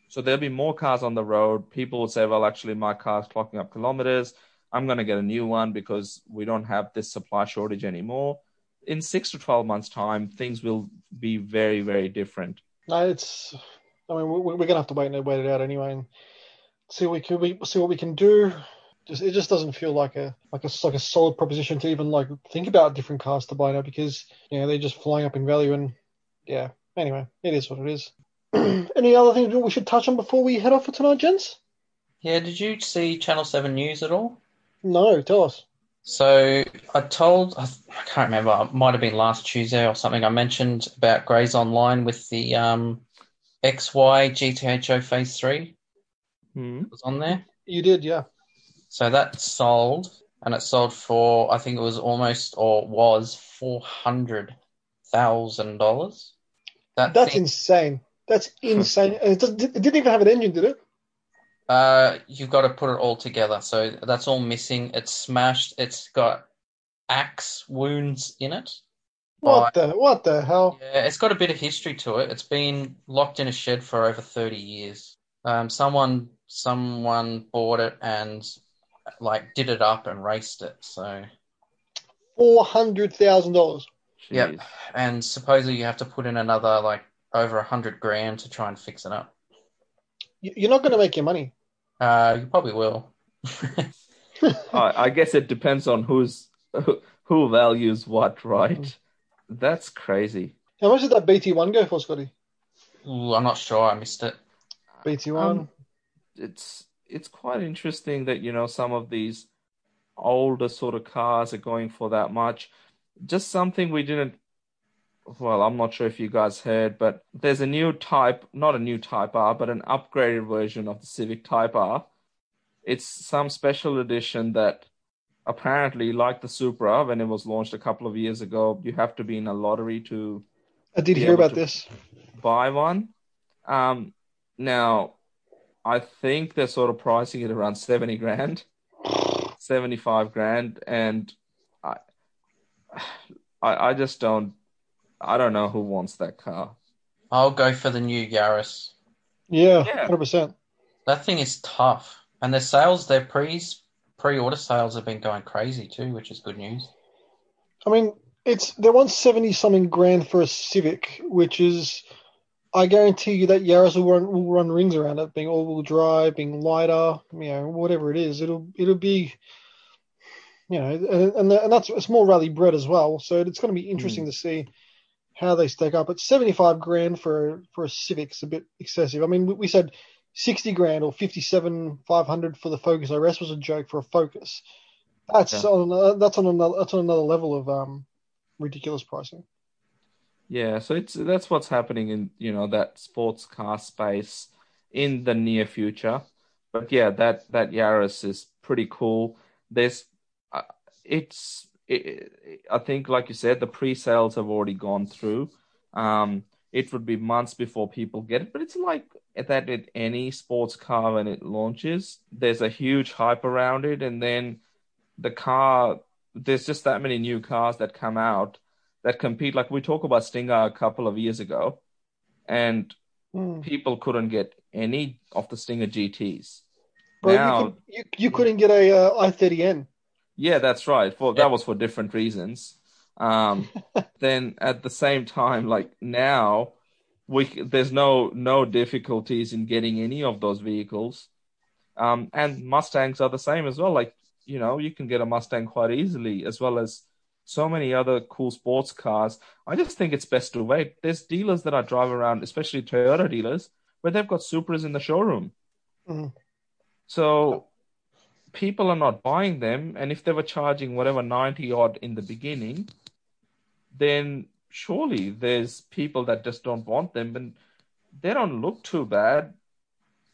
so 0.07 0.21
there'll 0.21 0.39
be 0.39 0.49
more 0.49 0.73
cars 0.73 1.03
on 1.03 1.13
the 1.13 1.23
road 1.23 1.69
people 1.69 1.99
will 1.99 2.07
say 2.07 2.25
well 2.25 2.45
actually 2.45 2.73
my 2.73 2.93
car's 2.93 3.27
clocking 3.27 3.59
up 3.59 3.71
kilometers 3.71 4.33
I'm 4.73 4.87
going 4.87 4.97
to 4.97 5.03
get 5.03 5.19
a 5.19 5.23
new 5.23 5.45
one 5.45 5.71
because 5.71 6.21
we 6.27 6.45
don't 6.45 6.63
have 6.63 6.91
this 6.93 7.11
supply 7.11 7.45
shortage 7.45 7.85
anymore. 7.85 8.39
In 8.87 9.01
six 9.01 9.31
to 9.31 9.39
12 9.39 9.65
months' 9.65 9.87
time, 9.87 10.27
things 10.27 10.63
will 10.63 10.89
be 11.17 11.37
very, 11.37 11.81
very 11.81 12.09
different. 12.09 12.59
No, 12.89 13.07
it's, 13.07 13.53
I 14.09 14.15
mean, 14.15 14.27
we're, 14.27 14.57
going 14.57 14.69
to 14.69 14.75
have 14.75 14.87
to 14.87 14.95
wait 14.95 15.13
and 15.13 15.25
wait 15.25 15.45
it 15.45 15.49
out 15.49 15.61
anyway 15.61 15.93
and 15.93 16.05
see 16.89 17.05
what 17.05 17.13
we 17.13 17.53
can, 17.53 17.65
see 17.65 17.79
what 17.79 17.87
we 17.87 17.95
can 17.95 18.15
do. 18.15 18.51
Just, 19.07 19.21
it 19.21 19.31
just 19.31 19.49
doesn't 19.49 19.73
feel 19.73 19.93
like 19.93 20.15
a 20.15 20.33
like 20.53 20.63
a 20.63 20.69
like 20.81 20.93
a 20.93 20.99
solid 20.99 21.37
proposition 21.37 21.77
to 21.79 21.89
even 21.89 22.09
like 22.09 22.29
think 22.53 22.67
about 22.67 22.93
different 22.93 23.21
cars 23.21 23.45
to 23.47 23.55
buy 23.55 23.73
now 23.73 23.81
because 23.81 24.25
you 24.49 24.57
know 24.57 24.65
they're 24.65 24.77
just 24.77 25.01
flying 25.01 25.25
up 25.25 25.35
in 25.35 25.45
value 25.45 25.73
and 25.73 25.93
yeah. 26.45 26.69
Anyway, 26.95 27.27
it 27.43 27.53
is 27.53 27.69
what 27.69 27.79
it 27.79 27.89
is. 27.89 28.13
Any 28.95 29.15
other 29.15 29.33
things 29.33 29.53
we 29.53 29.71
should 29.71 29.87
touch 29.87 30.07
on 30.07 30.15
before 30.15 30.43
we 30.43 30.59
head 30.59 30.73
off 30.73 30.85
for 30.85 30.91
tonight, 30.91 31.17
gents? 31.17 31.57
Yeah, 32.21 32.39
did 32.39 32.59
you 32.59 32.79
see 32.79 33.17
Channel 33.17 33.45
Seven 33.45 33.73
News 33.73 34.03
at 34.03 34.11
all? 34.11 34.39
No, 34.83 35.21
tell 35.21 35.43
us. 35.43 35.65
So 36.03 36.63
I 36.93 37.01
told, 37.01 37.55
I 37.57 37.67
can't 38.05 38.27
remember, 38.27 38.55
it 38.61 38.73
might 38.73 38.93
have 38.93 39.01
been 39.01 39.15
last 39.15 39.47
Tuesday 39.47 39.87
or 39.87 39.95
something. 39.95 40.23
I 40.23 40.29
mentioned 40.29 40.87
about 40.97 41.25
Grays 41.25 41.55
Online 41.55 42.03
with 42.03 42.29
the 42.29 42.55
um, 42.55 43.01
XY 43.63 44.31
GTHO 44.31 45.01
Phase 45.01 45.39
3 45.39 45.75
mm. 46.55 46.91
was 46.91 47.01
on 47.03 47.19
there. 47.19 47.45
You 47.65 47.81
did, 47.81 48.03
yeah. 48.03 48.23
So 48.89 49.09
that 49.09 49.39
sold, 49.39 50.11
and 50.43 50.53
it 50.53 50.61
sold 50.61 50.93
for, 50.93 51.53
I 51.53 51.57
think 51.57 51.77
it 51.77 51.81
was 51.81 51.97
almost, 51.97 52.55
or 52.57 52.85
was, 52.85 53.37
$400,000. 53.61 56.29
That 56.97 57.13
That's 57.13 57.31
thing, 57.31 57.41
insane. 57.41 58.01
That's 58.27 58.51
insane. 58.61 59.17
it, 59.21 59.43
it 59.43 59.57
didn't 59.57 59.95
even 59.95 60.11
have 60.11 60.21
an 60.21 60.27
engine, 60.27 60.51
did 60.51 60.63
it? 60.63 60.81
Uh, 61.67 62.17
you've 62.27 62.49
got 62.49 62.61
to 62.61 62.69
put 62.69 62.89
it 62.89 62.99
all 62.99 63.15
together. 63.15 63.61
So 63.61 63.91
that's 64.05 64.27
all 64.27 64.39
missing. 64.39 64.91
It's 64.93 65.13
smashed. 65.13 65.73
It's 65.77 66.09
got 66.09 66.45
axe 67.09 67.65
wounds 67.67 68.35
in 68.39 68.53
it. 68.53 68.69
What 69.39 69.73
the 69.73 69.89
what 69.89 70.23
the 70.23 70.41
hell? 70.41 70.79
Yeah, 70.81 71.05
it's 71.05 71.17
got 71.17 71.33
a 71.33 71.35
bit 71.35 71.51
of 71.51 71.57
history 71.57 71.95
to 71.95 72.17
it. 72.19 72.31
It's 72.31 72.43
been 72.43 72.95
locked 73.07 73.41
in 73.41 73.47
a 73.47 73.51
shed 73.51 73.83
for 73.83 74.05
over 74.05 74.21
thirty 74.21 74.55
years. 74.55 75.17
Um, 75.43 75.69
someone 75.69 76.29
someone 76.47 77.45
bought 77.51 77.81
it 77.81 77.97
and 78.01 78.45
like 79.19 79.53
did 79.53 79.69
it 79.69 79.81
up 79.81 80.07
and 80.07 80.23
raced 80.23 80.61
it. 80.61 80.77
So 80.79 81.23
four 82.37 82.63
hundred 82.63 83.13
thousand 83.13 83.53
dollars. 83.53 83.85
Yep, 84.29 84.59
and 84.95 85.23
supposedly 85.23 85.75
you 85.75 85.83
have 85.83 85.97
to 85.97 86.05
put 86.05 86.25
in 86.25 86.37
another 86.37 86.79
like 86.79 87.03
over 87.33 87.57
a 87.57 87.63
hundred 87.63 87.99
grand 87.99 88.39
to 88.39 88.49
try 88.49 88.67
and 88.67 88.77
fix 88.77 89.05
it 89.05 89.11
up. 89.11 89.35
You're 90.41 90.69
not 90.69 90.81
going 90.81 90.91
to 90.91 90.97
make 90.97 91.15
your 91.15 91.25
money. 91.25 91.53
Uh, 91.99 92.37
you 92.41 92.47
probably 92.47 92.73
will. 92.73 93.13
I 94.73 95.09
guess 95.09 95.33
it 95.33 95.47
depends 95.47 95.87
on 95.87 96.03
who's 96.03 96.49
who 97.23 97.49
values 97.49 98.05
what, 98.07 98.43
right? 98.43 98.81
Mm. 98.81 98.95
That's 99.49 99.89
crazy. 99.89 100.55
How 100.81 100.89
much 100.89 101.01
did 101.01 101.11
that 101.11 101.25
BT 101.25 101.53
one 101.53 101.71
go 101.71 101.85
for, 101.85 101.99
Scotty? 101.99 102.29
Ooh, 103.07 103.33
I'm 103.33 103.43
not 103.43 103.57
sure. 103.57 103.89
I 103.89 103.93
missed 103.93 104.23
it. 104.23 104.35
BT 105.05 105.31
one. 105.31 105.59
Um, 105.59 105.69
it's 106.35 106.85
it's 107.07 107.27
quite 107.27 107.61
interesting 107.61 108.25
that 108.25 108.41
you 108.41 108.51
know 108.51 108.67
some 108.67 108.91
of 108.91 109.09
these 109.09 109.47
older 110.17 110.67
sort 110.67 110.95
of 110.95 111.03
cars 111.03 111.53
are 111.53 111.57
going 111.57 111.89
for 111.89 112.09
that 112.09 112.33
much. 112.33 112.69
Just 113.25 113.49
something 113.49 113.91
we 113.91 114.03
didn't 114.03 114.35
well, 115.25 115.61
I'm 115.61 115.77
not 115.77 115.93
sure 115.93 116.07
if 116.07 116.19
you 116.19 116.29
guys 116.29 116.59
heard, 116.59 116.97
but 116.97 117.23
there's 117.33 117.61
a 117.61 117.67
new 117.67 117.93
type, 117.93 118.45
not 118.53 118.75
a 118.75 118.79
new 118.79 118.97
Type 118.97 119.35
R, 119.35 119.55
but 119.55 119.69
an 119.69 119.81
upgraded 119.87 120.47
version 120.47 120.87
of 120.87 120.99
the 120.99 121.07
Civic 121.07 121.43
Type 121.43 121.75
R. 121.75 122.05
It's 122.83 123.05
some 123.05 123.49
special 123.49 123.99
edition 123.99 124.53
that 124.53 124.85
apparently, 125.45 126.11
like 126.11 126.41
the 126.41 126.47
Supra 126.47 127.05
when 127.05 127.21
it 127.21 127.27
was 127.27 127.45
launched 127.45 127.73
a 127.73 127.79
couple 127.79 128.07
of 128.07 128.17
years 128.17 128.41
ago, 128.41 128.81
you 128.83 128.93
have 128.93 129.15
to 129.15 129.23
be 129.23 129.37
in 129.37 129.47
a 129.47 129.53
lottery 129.53 130.01
to 130.01 130.43
I 130.95 131.01
did 131.01 131.17
hear 131.17 131.33
about 131.33 131.55
this. 131.55 131.87
buy 132.41 132.69
one. 132.69 133.09
Um, 133.65 134.13
now, 134.57 135.15
I 135.85 135.99
think 135.99 136.53
they're 136.53 136.67
sort 136.67 136.89
of 136.89 136.97
pricing 136.97 137.41
it 137.41 137.51
around 137.51 137.75
70 137.75 138.17
grand, 138.17 138.63
75 139.57 140.31
grand. 140.31 140.79
And 140.85 141.33
I, 141.83 141.97
I, 143.61 143.89
I 143.89 143.93
just 143.93 144.19
don't, 144.19 144.53
I 145.23 145.37
don't 145.37 145.53
know 145.53 145.69
who 145.69 145.81
wants 145.81 146.17
that 146.17 146.37
car. 146.37 146.75
I'll 147.31 147.51
go 147.51 147.73
for 147.73 147.89
the 147.89 148.01
new 148.01 148.27
Yaris. 148.27 148.91
Yeah, 149.49 149.83
Yeah. 149.85 150.03
hundred 150.03 150.17
percent. 150.17 150.55
That 151.07 151.25
thing 151.25 151.39
is 151.39 151.59
tough, 151.61 152.23
and 152.41 152.53
their 152.53 152.61
sales, 152.61 153.07
their 153.07 153.25
pre 153.25 153.61
pre-order 154.17 154.55
sales 154.55 154.95
have 154.95 155.05
been 155.05 155.19
going 155.19 155.41
crazy 155.41 155.87
too, 155.87 156.13
which 156.13 156.31
is 156.31 156.39
good 156.39 156.57
news. 156.57 156.87
I 157.85 157.89
mean, 157.89 158.13
it's 158.45 158.73
they 158.75 158.89
want 158.89 159.11
seventy 159.11 159.51
something 159.51 159.89
grand 159.89 160.29
for 160.29 160.41
a 160.41 160.47
Civic, 160.47 161.21
which 161.23 161.59
is, 161.59 162.03
I 162.73 162.85
guarantee 162.85 163.33
you 163.33 163.47
that 163.47 163.63
Yaris 163.63 163.95
will 163.95 164.11
run 164.11 164.31
will 164.31 164.51
run 164.51 164.71
rings 164.71 164.95
around 164.95 165.19
it, 165.19 165.33
being 165.33 165.47
all-wheel 165.47 165.81
drive, 165.81 166.35
being 166.35 166.61
lighter, 166.61 167.19
you 167.33 167.49
know, 167.49 167.67
whatever 167.67 168.11
it 168.11 168.17
is. 168.17 168.41
It'll 168.41 168.67
it'll 168.75 168.95
be, 168.95 169.33
you 170.69 170.79
know, 170.79 170.91
and 170.91 171.33
and, 171.33 171.51
and 171.51 171.71
that's 171.71 171.89
it's 171.89 172.09
more 172.09 172.27
rally 172.27 172.49
bred 172.49 172.75
as 172.75 172.87
well. 172.87 173.19
So 173.19 173.41
it's 173.41 173.59
going 173.59 173.75
to 173.75 173.81
be 173.81 173.89
interesting 173.89 174.23
hmm. 174.23 174.29
to 174.29 174.35
see 174.37 174.67
how 175.35 175.55
they 175.55 175.67
stack 175.67 175.93
up. 175.93 176.07
But 176.07 176.19
seventy-five 176.19 176.79
grand 176.79 177.19
for 177.19 177.63
for 177.73 177.85
a 177.85 177.89
Civic 177.89 178.31
is 178.31 178.43
a 178.43 178.47
bit 178.47 178.65
excessive. 178.79 179.23
I 179.23 179.27
mean, 179.27 179.45
we, 179.47 179.53
we 179.53 179.67
said. 179.67 179.91
60 180.35 180.71
grand 180.71 181.03
or 181.03 181.13
57 181.13 181.99
500 182.07 182.57
for 182.57 182.69
the 182.69 182.77
Focus 182.79 183.11
RS 183.11 183.39
was 183.39 183.51
a 183.51 183.55
joke 183.55 183.87
for 183.87 183.99
a 183.99 184.03
Focus. 184.03 184.63
That's 185.31 185.53
Yeah. 185.53 185.61
on 185.63 186.19
that's 186.19 186.37
on 186.39 186.47
another 186.47 186.79
that's 186.79 186.93
on 186.93 187.01
another 187.01 187.21
level 187.21 187.55
of 187.55 187.69
um 187.69 188.05
ridiculous 188.59 189.03
pricing. 189.03 189.43
Yeah, 190.47 190.79
so 190.79 190.95
it's 190.95 191.13
that's 191.13 191.49
what's 191.49 191.69
happening 191.69 192.09
in 192.09 192.29
you 192.37 192.51
know 192.51 192.67
that 192.67 192.99
sports 192.99 193.45
car 193.45 193.79
space 193.79 194.49
in 194.91 195.23
the 195.23 195.33
near 195.33 195.65
future. 195.65 196.21
But 196.71 196.91
yeah, 196.91 197.09
that 197.11 197.49
that 197.51 197.71
Yaris 197.71 198.23
is 198.25 198.47
pretty 198.61 198.87
cool. 198.89 199.37
There's, 199.71 200.05
uh, 200.51 200.61
it's 201.03 201.67
it, 201.87 202.63
I 202.71 202.79
think 202.79 203.09
like 203.09 203.29
you 203.29 203.35
said, 203.35 203.59
the 203.59 203.67
pre-sales 203.67 204.35
have 204.35 204.47
already 204.49 204.73
gone 204.73 205.05
through. 205.05 205.49
Um, 205.93 206.43
it 206.71 206.91
would 206.91 207.05
be 207.05 207.17
months 207.17 207.53
before 207.53 207.87
people 207.89 208.21
get 208.21 208.41
it, 208.41 208.53
but 208.53 208.61
it's 208.61 208.75
like 208.75 209.05
that 209.35 209.67
with 209.67 209.87
any 209.93 210.31
sports 210.31 210.75
car 210.75 211.13
when 211.13 211.27
it 211.27 211.43
launches. 211.43 212.19
There's 212.31 212.61
a 212.61 212.69
huge 212.69 213.11
hype 213.13 213.45
around 213.45 213.85
it, 213.85 214.01
and 214.01 214.21
then 214.21 214.59
the 215.17 215.31
car 215.31 215.99
there's 216.35 216.65
just 216.65 216.83
that 216.85 217.01
many 217.01 217.19
new 217.19 217.39
cars 217.39 217.77
that 217.77 217.93
come 217.93 218.17
out 218.17 218.57
that 219.03 219.19
compete. 219.19 219.55
Like 219.55 219.69
we 219.69 219.81
talked 219.81 220.05
about 220.05 220.25
Stinger 220.25 220.63
a 220.65 220.71
couple 220.71 221.07
of 221.07 221.17
years 221.17 221.39
ago, 221.39 221.79
and 222.47 222.93
Hmm. 223.33 223.61
people 223.61 223.97
couldn't 223.97 224.29
get 224.29 224.53
any 224.73 225.19
of 225.31 225.49
the 225.49 225.57
Stinger 225.57 225.87
GTs. 225.87 226.61
Bro, 227.21 227.35
now, 227.35 227.47
you, 227.47 227.53
could, 227.53 227.73
you, 227.87 228.03
you 228.17 228.31
couldn't 228.31 228.57
get 228.57 228.71
a 228.71 228.91
uh, 228.91 229.11
i30N. 229.31 229.87
Yeah, 230.35 230.59
that's 230.59 230.87
right. 230.87 231.13
For 231.17 231.33
Yeah. 231.35 231.43
that 231.43 231.51
was 231.51 231.63
for 231.63 231.75
different 231.75 232.13
reasons. 232.13 232.77
Um, 233.17 233.71
then 234.19 234.55
at 234.59 234.83
the 234.83 234.89
same 234.89 235.25
time, 235.25 235.67
like 235.67 235.91
now, 236.01 236.73
we 237.27 237.45
there's 237.63 237.91
no 237.91 238.29
no 238.29 238.65
difficulties 238.65 239.53
in 239.53 239.65
getting 239.65 239.99
any 240.01 240.23
of 240.23 240.39
those 240.41 240.59
vehicles. 240.59 241.29
Um, 241.97 242.29
and 242.33 242.65
Mustangs 242.65 243.21
are 243.21 243.29
the 243.29 243.39
same 243.39 243.67
as 243.67 243.79
well. 243.79 243.91
Like 243.93 244.15
you 244.45 244.59
know, 244.59 244.77
you 244.79 244.91
can 244.91 245.07
get 245.07 245.21
a 245.21 245.25
Mustang 245.25 245.67
quite 245.67 245.91
easily, 245.91 246.45
as 246.45 246.59
well 246.61 246.79
as 246.79 247.03
so 247.45 247.69
many 247.69 247.93
other 247.93 248.21
cool 248.21 248.51
sports 248.51 248.91
cars. 248.93 249.39
I 249.67 249.75
just 249.75 249.97
think 249.97 250.13
it's 250.13 250.25
best 250.25 250.53
to 250.53 250.63
wait. 250.63 250.95
There's 251.03 251.23
dealers 251.23 251.63
that 251.63 251.73
I 251.73 251.81
drive 251.81 252.11
around, 252.11 252.43
especially 252.43 252.83
Toyota 252.83 253.29
dealers, 253.29 253.69
where 254.01 254.11
they've 254.11 254.27
got 254.27 254.41
Supras 254.41 254.85
in 254.85 254.93
the 254.93 254.99
showroom. 254.99 255.53
Mhm. 256.05 256.33
So 257.07 257.67
people 258.53 258.89
are 258.89 258.95
not 258.95 259.23
buying 259.23 259.59
them, 259.59 259.95
and 259.97 260.11
if 260.11 260.23
they 260.23 260.31
were 260.31 260.43
charging 260.43 260.95
whatever 260.95 261.21
90 261.21 261.71
odd 261.71 261.97
in 262.01 262.15
the 262.15 262.21
beginning, 262.21 262.89
then 263.97 264.47
surely 264.69 265.29
there's 265.29 265.81
people 265.81 266.25
that 266.25 266.43
just 266.43 266.63
don't 266.63 266.85
want 266.85 267.13
them, 267.13 267.35
and 267.35 267.53
they 268.21 268.33
don't 268.33 268.61
look 268.61 268.83
too 268.83 269.05
bad. 269.05 269.53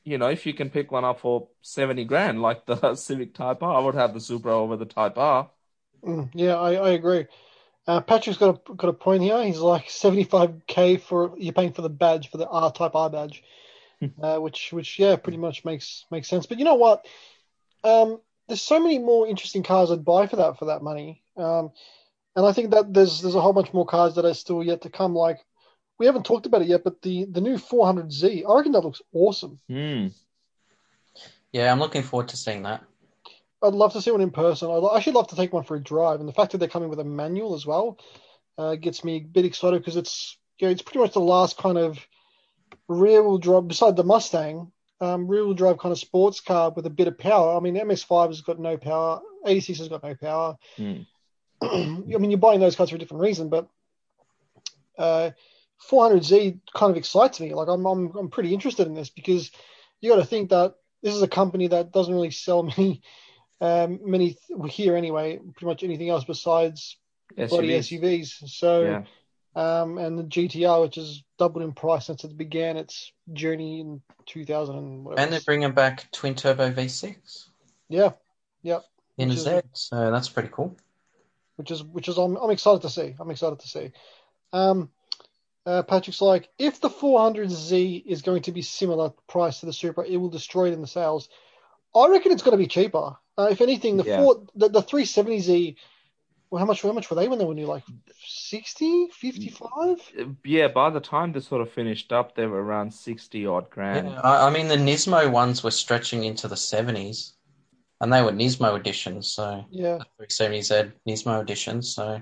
You 0.04 0.18
know, 0.18 0.28
if 0.30 0.46
you 0.46 0.54
can 0.54 0.70
pick 0.70 0.92
one 0.92 1.06
up 1.06 1.20
for 1.22 1.50
70 1.62 2.06
grand, 2.06 2.42
like 2.42 2.66
the 2.66 2.96
Civic 2.98 3.34
Type 3.34 3.64
R, 3.64 3.76
I 3.76 3.80
would 3.80 3.96
have 3.96 4.14
the 4.14 4.22
Supra 4.22 4.56
over 4.58 4.78
the 4.78 4.86
Type 4.86 5.18
R. 5.18 5.50
Mm, 6.04 6.30
yeah, 6.34 6.56
I, 6.56 6.74
I 6.74 6.90
agree. 6.92 7.28
Uh, 7.88 8.02
Patrick's 8.02 8.38
got 8.38 8.70
a 8.70 8.74
got 8.76 8.90
a 8.90 8.94
point 8.94 9.24
here. 9.24 9.44
He's 9.44 9.60
like 9.60 9.90
75k 9.90 10.98
for 10.98 11.34
you're 11.38 11.54
paying 11.54 11.74
for 11.74 11.82
the 11.82 11.90
badge 11.90 12.30
for 12.30 12.38
the 12.38 12.48
R 12.48 12.72
Type 12.72 12.96
R 12.96 13.10
badge, 13.10 13.44
uh, 14.22 14.38
which 14.38 14.72
which 14.72 15.00
yeah, 15.00 15.16
pretty 15.16 15.38
much 15.38 15.66
makes 15.66 16.06
makes 16.12 16.28
sense. 16.28 16.46
But 16.46 16.60
you 16.60 16.66
know 16.66 16.76
what? 16.76 17.08
Um, 17.84 18.20
there's 18.48 18.62
so 18.62 18.80
many 18.80 19.00
more 19.00 19.28
interesting 19.28 19.64
cars 19.64 19.92
I'd 19.92 20.06
buy 20.06 20.28
for 20.28 20.38
that 20.38 20.58
for 20.58 20.66
that 20.66 20.82
money. 20.82 21.24
Um, 21.38 21.72
and 22.36 22.46
I 22.46 22.52
think 22.52 22.72
that 22.72 22.94
there's 22.94 23.22
there's 23.22 23.36
a 23.36 23.42
whole 23.42 23.54
bunch 23.54 23.74
more 23.74 23.86
cars 23.86 24.16
that 24.16 24.26
are 24.26 24.34
still 24.34 24.64
yet 24.64 24.82
to 24.82 24.90
come. 24.90 25.16
Like 25.16 25.40
we 25.98 26.06
haven't 26.06 26.26
talked 26.26 26.46
about 26.46 26.62
it 26.62 26.68
yet, 26.68 26.84
but 26.84 27.02
the 27.02 27.26
the 27.26 27.42
new 27.42 27.58
400Z, 27.58 28.44
I 28.48 28.56
reckon 28.56 28.72
that 28.74 28.84
looks 28.84 29.02
awesome. 29.14 29.60
Hmm. 29.70 30.08
Yeah, 31.52 31.72
I'm 31.72 31.80
looking 31.80 32.04
forward 32.04 32.30
to 32.30 32.38
seeing 32.38 32.64
that. 32.64 32.84
I'd 33.62 33.74
love 33.74 33.94
to 33.94 34.02
see 34.02 34.12
one 34.12 34.22
in 34.22 34.32
person. 34.32 34.70
I'd 34.70 34.96
actually 34.96 35.14
love 35.14 35.28
to 35.30 35.36
take 35.36 35.52
one 35.52 35.64
for 35.64 35.76
a 35.76 35.84
drive, 35.84 36.20
and 36.20 36.30
the 36.30 36.34
fact 36.34 36.52
that 36.52 36.60
they're 36.60 36.70
coming 36.70 36.90
with 36.90 37.00
a 37.00 37.04
manual 37.04 37.56
as 37.56 37.66
well 37.66 38.00
uh, 38.58 38.76
gets 38.76 39.04
me 39.04 39.18
a 39.18 39.20
bit 39.20 39.46
excited 39.46 39.82
because 39.82 39.98
it's 39.98 40.38
you 40.60 40.68
know, 40.68 40.72
it's 40.72 40.82
pretty 40.82 41.00
much 41.00 41.14
the 41.14 41.20
last 41.20 41.58
kind 41.58 41.78
of 41.78 42.00
rear 42.88 43.22
wheel 43.24 43.38
drive 43.38 43.68
beside 43.68 43.96
the 43.96 44.04
Mustang, 44.04 44.72
um, 45.02 45.28
rear 45.28 45.46
wheel 45.46 45.54
drive 45.54 45.78
kind 45.78 45.92
of 45.92 46.00
sports 46.00 46.42
car 46.42 46.72
with 46.72 46.86
a 46.86 46.90
bit 46.90 47.08
of 47.08 47.18
power. 47.18 47.56
I 47.56 47.60
mean, 47.60 47.76
MX5 47.76 48.28
has 48.28 48.42
got 48.42 48.60
no 48.60 48.78
power, 48.78 49.22
86 49.46 49.80
has 49.80 49.88
got 49.88 50.04
no 50.04 50.16
power. 50.16 50.58
Hmm. 50.76 51.02
I 51.62 51.96
mean, 52.18 52.32
you're 52.32 52.40
buying 52.40 52.60
those 52.60 52.76
cars 52.76 52.90
for 52.90 52.96
a 52.96 53.00
different 53.00 53.24
reason, 53.24 53.50
but 53.50 53.68
uh, 54.98 55.32
400Z 55.90 56.60
kind 56.74 56.92
of 56.92 56.98
excites 56.98 57.40
me. 57.40 57.54
Like 57.54 57.68
I'm, 57.68 57.86
I'm, 57.86 58.16
I'm 58.16 58.30
pretty 58.30 58.54
interested 58.54 58.88
in 58.88 58.94
this 58.94 59.10
because 59.10 59.52
you 60.02 60.10
got 60.10 60.18
to 60.18 60.26
think 60.26 60.50
that 60.50 60.76
this 61.02 61.16
is 61.16 61.22
a 61.22 61.28
company 61.28 61.68
that 61.68 61.92
doesn't 61.92 62.14
really 62.14 62.32
sell 62.32 62.64
many, 62.78 63.02
um, 63.62 64.00
many 64.04 64.38
here 64.70 64.96
anyway, 64.96 65.38
pretty 65.38 65.66
much 65.66 65.84
anything 65.84 66.10
else 66.10 66.24
besides 66.26 66.98
bloody 67.36 67.70
SUVs. 67.70 68.02
SUVs. 68.02 68.50
So, 68.50 68.84
Yeah. 68.84 69.04
Um, 69.60 69.98
and 69.98 70.18
the 70.18 70.24
GTR, 70.24 70.82
which 70.82 70.96
has 70.96 71.22
doubled 71.38 71.64
in 71.64 71.74
price 71.74 72.06
since 72.06 72.24
it 72.24 72.38
began 72.38 72.78
its 72.78 73.12
journey 73.34 73.82
in 73.82 74.02
2000 74.26 74.78
and 74.78 75.04
whatever. 75.04 75.22
And 75.22 75.34
they're 75.34 75.42
bringing 75.42 75.74
back 75.74 76.10
twin 76.12 76.36
turbo 76.36 76.72
V6 76.72 77.48
yeah, 77.90 78.12
yeah, 78.62 78.80
in 79.18 79.30
a 79.30 79.34
Which 79.34 79.40
is- 79.40 79.64
so 79.74 80.12
that's 80.12 80.30
pretty 80.30 80.50
cool. 80.52 80.78
which 81.58 81.72
is 81.72 81.84
which 81.84 82.08
is 82.08 82.18
I'm, 82.18 82.38
I'm 82.38 82.52
excited 82.52 82.84
to 82.84 82.90
see. 82.90 83.16
I'm 83.20 83.32
excited 83.32 83.60
to 83.60 83.68
see. 83.68 83.92
Um, 84.54 84.90
uh, 85.66 85.84
Patrick's 85.84 86.22
like, 86.22 86.48
if 86.58 86.80
the 86.80 86.90
400Z 86.90 88.06
is 88.06 88.22
going 88.22 88.44
to 88.44 88.52
be 88.54 88.62
similar 88.62 89.12
price 89.28 89.60
to 89.60 89.66
the 89.66 89.74
Supra, 89.74 90.06
it 90.08 90.16
will 90.18 90.30
destroy 90.30 90.68
it 90.70 90.74
in 90.74 90.82
the 90.82 90.88
sales. 90.88 91.28
I 91.94 92.08
reckon 92.08 92.32
it's 92.32 92.44
going 92.44 92.58
to 92.58 92.64
be 92.64 92.68
cheaper. 92.68 93.18
Uh, 93.38 93.50
if 93.52 93.60
anything, 93.60 93.98
the 93.98 94.06
Yeah. 94.06 94.18
four 94.24 94.46
the, 94.56 94.70
the 94.70 94.82
370Z. 94.82 95.76
Well, 96.52 96.60
how 96.60 96.66
much? 96.66 96.82
How 96.82 96.92
much 96.92 97.10
were 97.10 97.16
they 97.16 97.28
when 97.28 97.38
they 97.38 97.46
were 97.46 97.54
new? 97.54 97.68
Like 97.68 97.84
60, 98.26 99.10
55? 99.12 100.38
Yeah, 100.44 100.68
by 100.68 100.90
the 100.90 101.00
time 101.00 101.32
they 101.32 101.42
sort 101.42 101.62
of 101.62 101.72
finished 101.72 102.12
up, 102.12 102.34
they 102.34 102.48
were 102.48 102.64
around 102.64 102.92
60 102.92 103.46
odd 103.46 103.70
grand. 103.70 104.08
Yeah, 104.10 104.22
I, 104.22 104.48
I 104.48 104.50
mean, 104.50 104.68
the 104.68 104.76
Nismo 104.76 105.32
ones 105.32 105.64
were 105.64 105.70
stretching 105.70 106.24
into 106.24 106.48
the 106.48 106.56
70s, 106.56 107.34
and 108.02 108.12
they 108.12 108.24
were 108.24 108.32
Nismo 108.32 108.80
editions, 108.80 109.32
so 109.32 109.64
Yeah, 109.70 110.00
370Z 110.20 110.94
Nismo 111.08 111.40
editions, 111.40 111.94
so 111.94 112.20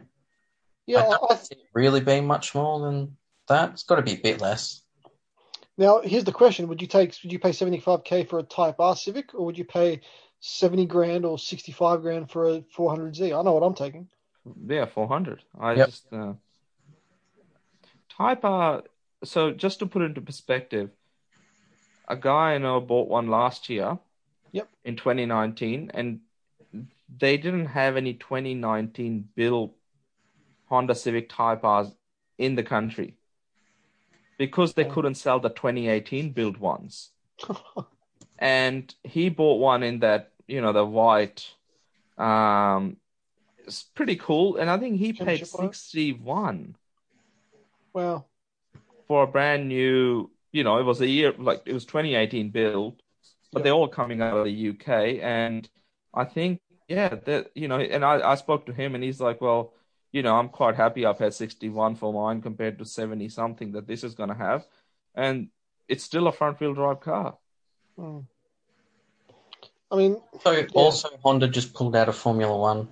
yeah. 0.88 1.00
I 1.00 1.06
I, 1.06 1.10
don't 1.10 1.32
I, 1.32 1.36
see 1.36 1.56
it 1.56 1.68
really 1.74 2.02
being 2.02 2.28
much 2.28 2.54
more 2.54 2.82
than 2.82 3.16
that. 3.48 3.72
It's 3.72 3.84
got 3.84 3.96
to 3.96 4.02
be 4.02 4.16
a 4.16 4.22
bit 4.22 4.42
less. 4.42 4.84
now, 5.78 6.02
here's 6.02 6.26
the 6.26 6.34
question: 6.34 6.68
Would 6.68 6.82
you 6.82 6.88
take? 6.90 7.16
Would 7.24 7.32
you 7.32 7.40
pay 7.40 7.52
75k 7.52 8.28
for 8.28 8.40
a 8.40 8.44
Type 8.44 8.76
R 8.80 8.98
Civic, 8.98 9.34
or 9.34 9.46
would 9.46 9.58
you 9.58 9.64
pay 9.64 10.02
70 10.42 10.86
grand 10.86 11.26
or 11.26 11.40
65 11.40 12.02
grand 12.02 12.30
for 12.30 12.50
a 12.50 12.62
400Z? 12.78 13.22
I 13.28 13.42
know 13.42 13.54
what 13.54 13.64
I'm 13.64 13.74
taking. 13.74 14.10
Yeah, 14.68 14.86
400. 14.86 15.44
I 15.60 15.76
Yep. 15.76 15.88
just 15.88 16.14
uh, 16.14 16.34
Type 18.10 18.44
R. 18.46 18.84
So 19.24 19.52
just 19.52 19.80
to 19.80 19.86
put 19.86 20.02
it 20.02 20.06
into 20.06 20.22
perspective, 20.22 20.92
a 22.08 22.16
guy 22.16 22.54
I 22.54 22.58
know 22.58 22.80
bought 22.82 23.10
one 23.10 23.28
last 23.28 23.70
year. 23.70 24.00
Yep. 24.54 24.70
In 24.86 24.96
2019, 24.96 25.92
and 25.94 26.22
they 27.20 27.38
didn't 27.38 27.68
have 27.68 27.98
any 27.98 28.14
2019 28.14 29.30
built 29.36 29.76
Honda 30.66 30.96
Civic 30.96 31.30
Type 31.30 31.64
R's 31.64 31.94
in 32.38 32.56
the 32.56 32.64
country 32.64 33.16
because 34.38 34.74
they 34.74 34.86
Oh. 34.86 34.92
couldn't 34.94 35.16
sell 35.16 35.40
the 35.40 35.50
2018 35.50 36.32
built 36.32 36.58
ones. 36.60 37.12
and 38.40 38.94
he 39.04 39.30
bought 39.30 39.60
one 39.60 39.84
in 39.84 40.00
that 40.00 40.32
you 40.48 40.62
know 40.62 40.74
the 40.74 40.86
white 40.86 41.54
Um, 42.18 42.98
it's 43.68 43.84
pretty 43.84 44.16
cool, 44.16 44.58
and 44.58 44.70
I 44.70 44.78
think 44.78 44.98
he 44.98 45.14
paid 45.14 45.40
Championship 45.40 45.48
sixty-one 45.48 46.76
Wow. 47.94 48.26
for 49.08 49.24
a 49.24 49.28
brand 49.28 49.68
new. 49.68 50.32
You 50.52 50.64
know, 50.64 50.78
it 50.80 50.84
was 50.84 51.02
a 51.02 51.08
year 51.08 51.34
like 51.38 51.64
it 51.66 51.74
was 51.74 51.86
2018 51.86 52.50
build, 52.50 53.02
but 53.52 53.60
Yep. 53.60 53.64
they're 53.64 53.74
all 53.74 53.88
coming 53.88 54.22
out 54.22 54.38
of 54.38 54.46
the 54.46 54.70
UK, 54.70 55.20
and 55.22 55.70
I 56.14 56.24
think 56.26 56.62
yeah, 56.88 57.16
that 57.26 57.52
you 57.54 57.68
know, 57.68 57.80
and 57.80 58.04
I 58.06 58.32
I 58.32 58.36
spoke 58.36 58.66
to 58.68 58.74
him, 58.74 58.96
and 58.96 59.04
he's 59.04 59.20
like, 59.20 59.42
well, 59.42 59.74
you 60.14 60.24
know, 60.24 60.36
I'm 60.36 60.50
quite 60.50 60.76
happy 60.76 61.06
I've 61.06 61.20
had 61.20 61.34
61 61.34 61.96
for 61.96 62.14
mine 62.14 62.42
compared 62.42 62.80
to 62.80 62.86
70 62.86 63.28
something 63.30 63.74
that 63.74 63.88
this 63.88 64.04
is 64.04 64.16
going 64.16 64.30
to 64.30 64.36
have, 64.36 64.66
and 65.14 65.50
it's 65.90 66.04
still 66.04 66.28
a 66.28 66.32
front-wheel 66.32 66.74
drive 66.74 67.02
car. 67.02 67.38
Hmm. 67.98 68.20
I 69.92 69.96
mean, 69.96 70.22
So 70.42 70.66
also 70.74 71.10
Honda 71.24 71.48
just 71.48 71.74
pulled 71.74 71.96
out 71.96 72.10
of 72.10 72.16
Formula 72.16 72.56
One. 72.58 72.90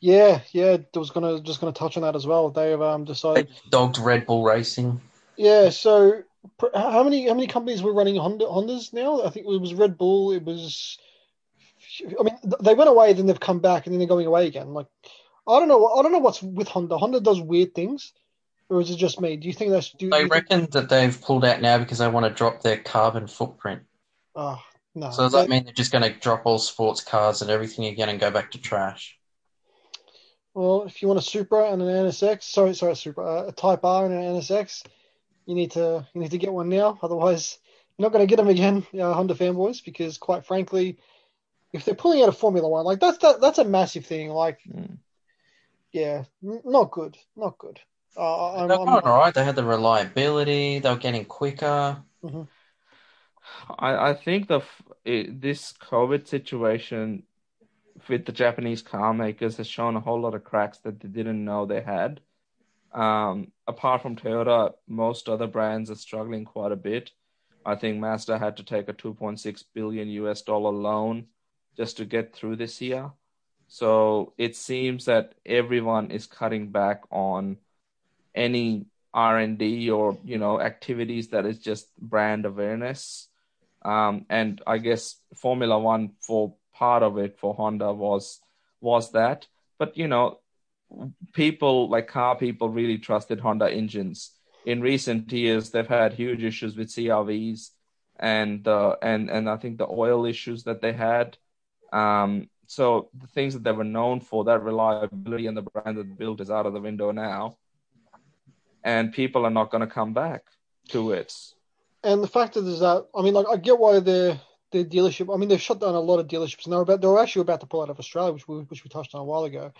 Yeah, 0.00 0.40
yeah. 0.52 0.76
I 0.94 0.98
was 0.98 1.10
gonna 1.10 1.40
just 1.40 1.60
gonna 1.60 1.72
touch 1.72 1.96
on 1.96 2.02
that 2.02 2.16
as 2.16 2.26
well. 2.26 2.50
They've 2.50 2.80
um 2.80 3.04
They 3.04 3.12
decided. 3.12 3.48
dogged 3.70 3.98
Red 3.98 4.26
Bull 4.26 4.44
Racing. 4.44 5.00
Yeah. 5.36 5.70
So 5.70 6.22
pr- 6.58 6.66
how 6.74 7.02
many 7.04 7.26
how 7.28 7.34
many 7.34 7.46
companies 7.46 7.82
were 7.82 7.92
running 7.92 8.16
Honda 8.16 8.46
Hondas 8.46 8.92
now? 8.92 9.22
I 9.22 9.30
think 9.30 9.46
it 9.46 9.60
was 9.60 9.74
Red 9.74 9.98
Bull. 9.98 10.32
It 10.32 10.44
was. 10.44 10.98
I 12.18 12.22
mean, 12.22 12.38
th- 12.42 12.54
they 12.62 12.74
went 12.74 12.90
away, 12.90 13.12
then 13.12 13.26
they've 13.26 13.40
come 13.40 13.58
back, 13.60 13.86
and 13.86 13.92
then 13.92 13.98
they're 13.98 14.08
going 14.08 14.26
away 14.26 14.46
again. 14.46 14.72
Like, 14.72 14.86
I 15.48 15.58
don't 15.58 15.68
know. 15.68 15.86
I 15.94 16.02
don't 16.02 16.12
know 16.12 16.18
what's 16.18 16.42
with 16.42 16.68
Honda. 16.68 16.96
Honda 16.98 17.20
does 17.20 17.40
weird 17.40 17.74
things, 17.74 18.12
or 18.68 18.80
is 18.80 18.90
it 18.90 18.96
just 18.96 19.20
me? 19.20 19.36
Do 19.36 19.48
you 19.48 19.54
think 19.54 19.72
that's? 19.72 19.90
Do, 19.90 20.08
They 20.10 20.16
you 20.18 20.22
think- 20.28 20.32
reckon 20.32 20.66
that 20.72 20.88
they've 20.88 21.20
pulled 21.20 21.44
out 21.44 21.60
now 21.60 21.78
because 21.78 21.98
they 21.98 22.08
want 22.08 22.26
to 22.26 22.30
drop 22.30 22.62
their 22.62 22.76
carbon 22.78 23.26
footprint. 23.26 23.82
Oh, 24.36 24.62
no. 24.94 25.10
So 25.10 25.22
does 25.24 25.32
that 25.32 25.48
mean 25.48 25.64
they're 25.64 25.72
just 25.72 25.90
going 25.90 26.04
to 26.04 26.10
drop 26.20 26.42
all 26.44 26.58
sports 26.58 27.02
cars 27.02 27.42
and 27.42 27.50
everything 27.50 27.86
again 27.86 28.08
and 28.08 28.20
go 28.20 28.30
back 28.30 28.52
to 28.52 28.58
trash? 28.58 29.17
Well, 30.58 30.82
if 30.82 31.00
you 31.00 31.06
want 31.06 31.20
a 31.20 31.22
Supra 31.22 31.70
and 31.70 31.80
an 31.80 31.86
NSX, 31.86 32.42
sorry, 32.42 32.74
sorry, 32.74 32.90
a 32.90 32.96
Supra, 32.96 33.24
uh, 33.24 33.44
a 33.46 33.52
Type 33.52 33.84
R 33.84 34.06
and 34.06 34.12
an 34.14 34.34
NSX, 34.34 34.84
you 35.46 35.54
need 35.54 35.70
to 35.72 36.04
you 36.12 36.20
need 36.20 36.32
to 36.32 36.38
get 36.38 36.52
one 36.52 36.68
now. 36.68 36.98
Otherwise, 37.00 37.58
you're 37.96 38.06
not 38.06 38.12
going 38.12 38.26
to 38.26 38.28
get 38.28 38.38
them 38.38 38.48
again, 38.48 38.84
uh, 39.00 39.12
Honda 39.14 39.34
fanboys. 39.34 39.84
Because 39.84 40.18
quite 40.18 40.44
frankly, 40.44 40.98
if 41.72 41.84
they're 41.84 41.94
pulling 41.94 42.22
out 42.22 42.28
a 42.28 42.32
Formula 42.32 42.68
One, 42.68 42.84
like 42.84 42.98
that's 42.98 43.18
that, 43.18 43.40
that's 43.40 43.58
a 43.58 43.64
massive 43.64 44.04
thing. 44.04 44.30
Like, 44.30 44.58
Mm. 44.68 44.98
yeah, 45.92 46.24
n- 46.42 46.62
not 46.64 46.90
good, 46.90 47.16
not 47.36 47.56
good. 47.58 47.78
Uh, 48.16 48.56
I'm, 48.56 48.66
They're 48.66 48.78
going 48.78 48.88
all 48.88 49.00
right. 49.20 49.32
They 49.32 49.44
had 49.44 49.54
the 49.54 49.62
reliability. 49.62 50.80
They 50.80 50.90
were 50.90 50.96
getting 50.96 51.24
quicker. 51.24 52.02
I, 53.78 54.10
I 54.10 54.14
think 54.14 54.48
the 54.48 54.62
it, 55.04 55.40
this 55.40 55.72
COVID 55.72 56.26
situation 56.26 57.22
with 58.08 58.26
the 58.26 58.32
Japanese 58.32 58.82
car 58.82 59.14
makers 59.14 59.56
has 59.56 59.66
shown 59.66 59.96
a 59.96 60.00
whole 60.00 60.20
lot 60.20 60.34
of 60.34 60.44
cracks 60.44 60.78
that 60.78 61.00
they 61.00 61.08
didn't 61.08 61.44
know 61.44 61.66
they 61.66 61.80
had. 61.80 62.20
Um, 62.92 63.52
apart 63.66 64.02
from 64.02 64.16
Toyota, 64.16 64.72
most 64.86 65.28
other 65.28 65.46
brands 65.46 65.90
are 65.90 65.96
struggling 65.96 66.44
quite 66.44 66.72
a 66.72 66.76
bit. 66.76 67.10
I 67.64 67.74
think 67.74 67.98
Mazda 67.98 68.38
had 68.38 68.56
to 68.58 68.64
take 68.64 68.88
a 68.88 68.94
2.6 68.94 69.64
billion 69.74 70.08
US 70.08 70.42
dollar 70.42 70.70
loan 70.70 71.26
just 71.76 71.98
to 71.98 72.04
get 72.04 72.34
through 72.34 72.56
this 72.56 72.80
year. 72.80 73.12
So 73.66 74.32
it 74.38 74.56
seems 74.56 75.04
that 75.04 75.34
everyone 75.44 76.10
is 76.10 76.26
cutting 76.26 76.70
back 76.70 77.02
on 77.10 77.58
any 78.34 78.86
R&D 79.12 79.90
or 79.90 80.18
you 80.24 80.38
know 80.38 80.60
activities 80.60 81.28
that 81.28 81.44
is 81.44 81.58
just 81.58 81.94
brand 81.98 82.46
awareness. 82.46 83.28
Um, 83.82 84.26
and 84.28 84.60
I 84.66 84.78
guess 84.78 85.16
Formula 85.36 85.78
One 85.78 86.12
for 86.20 86.54
part 86.78 87.02
of 87.02 87.18
it 87.18 87.38
for 87.38 87.54
Honda 87.54 87.92
was 87.92 88.40
was 88.80 89.12
that. 89.12 89.46
But 89.78 89.96
you 89.96 90.08
know, 90.08 90.38
people 91.32 91.88
like 91.88 92.08
car 92.08 92.36
people 92.36 92.68
really 92.68 92.98
trusted 92.98 93.40
Honda 93.40 93.68
engines. 93.70 94.32
In 94.64 94.80
recent 94.80 95.32
years, 95.32 95.70
they've 95.70 95.86
had 95.86 96.12
huge 96.12 96.42
issues 96.42 96.76
with 96.76 96.88
CRVs 96.88 97.70
and 98.18 98.66
uh, 98.66 98.96
and 99.02 99.30
and 99.30 99.48
I 99.48 99.56
think 99.56 99.78
the 99.78 99.86
oil 99.88 100.24
issues 100.26 100.64
that 100.64 100.80
they 100.80 100.92
had. 100.92 101.36
Um, 101.92 102.48
so 102.66 103.08
the 103.18 103.26
things 103.26 103.54
that 103.54 103.64
they 103.64 103.72
were 103.72 103.84
known 103.84 104.20
for, 104.20 104.44
that 104.44 104.62
reliability 104.62 105.46
and 105.46 105.56
the 105.56 105.62
brand 105.62 105.96
that 105.96 106.18
built 106.18 106.40
is 106.40 106.50
out 106.50 106.66
of 106.66 106.74
the 106.74 106.80
window 106.80 107.12
now, 107.12 107.56
and 108.84 109.12
people 109.12 109.46
are 109.46 109.50
not 109.50 109.70
going 109.70 109.80
to 109.80 109.86
come 109.86 110.12
back 110.12 110.44
to 110.88 111.12
it. 111.12 111.32
and 112.04 112.22
the 112.22 112.28
fact 112.28 112.56
is 112.56 112.80
that 112.80 113.06
I 113.14 113.22
mean, 113.22 113.34
like, 113.34 113.46
I 113.50 113.56
get 113.56 113.78
why 113.78 114.00
their 114.00 114.40
their 114.70 114.84
dealership. 114.84 115.32
I 115.32 115.38
mean, 115.38 115.48
they've 115.48 115.60
shut 115.60 115.80
down 115.80 115.94
a 115.94 116.00
lot 116.00 116.18
of 116.18 116.28
dealerships, 116.28 116.64
and 116.64 116.72
they're 116.72 116.80
about 116.80 117.00
they 117.00 117.08
were 117.08 117.20
actually 117.20 117.42
about 117.42 117.60
to 117.60 117.66
pull 117.66 117.82
out 117.82 117.90
of 117.90 117.98
Australia, 117.98 118.32
which 118.32 118.48
we 118.48 118.58
which 118.60 118.84
we 118.84 118.90
touched 118.90 119.14
on 119.14 119.20
a 119.20 119.24
while 119.24 119.44
ago. 119.44 119.72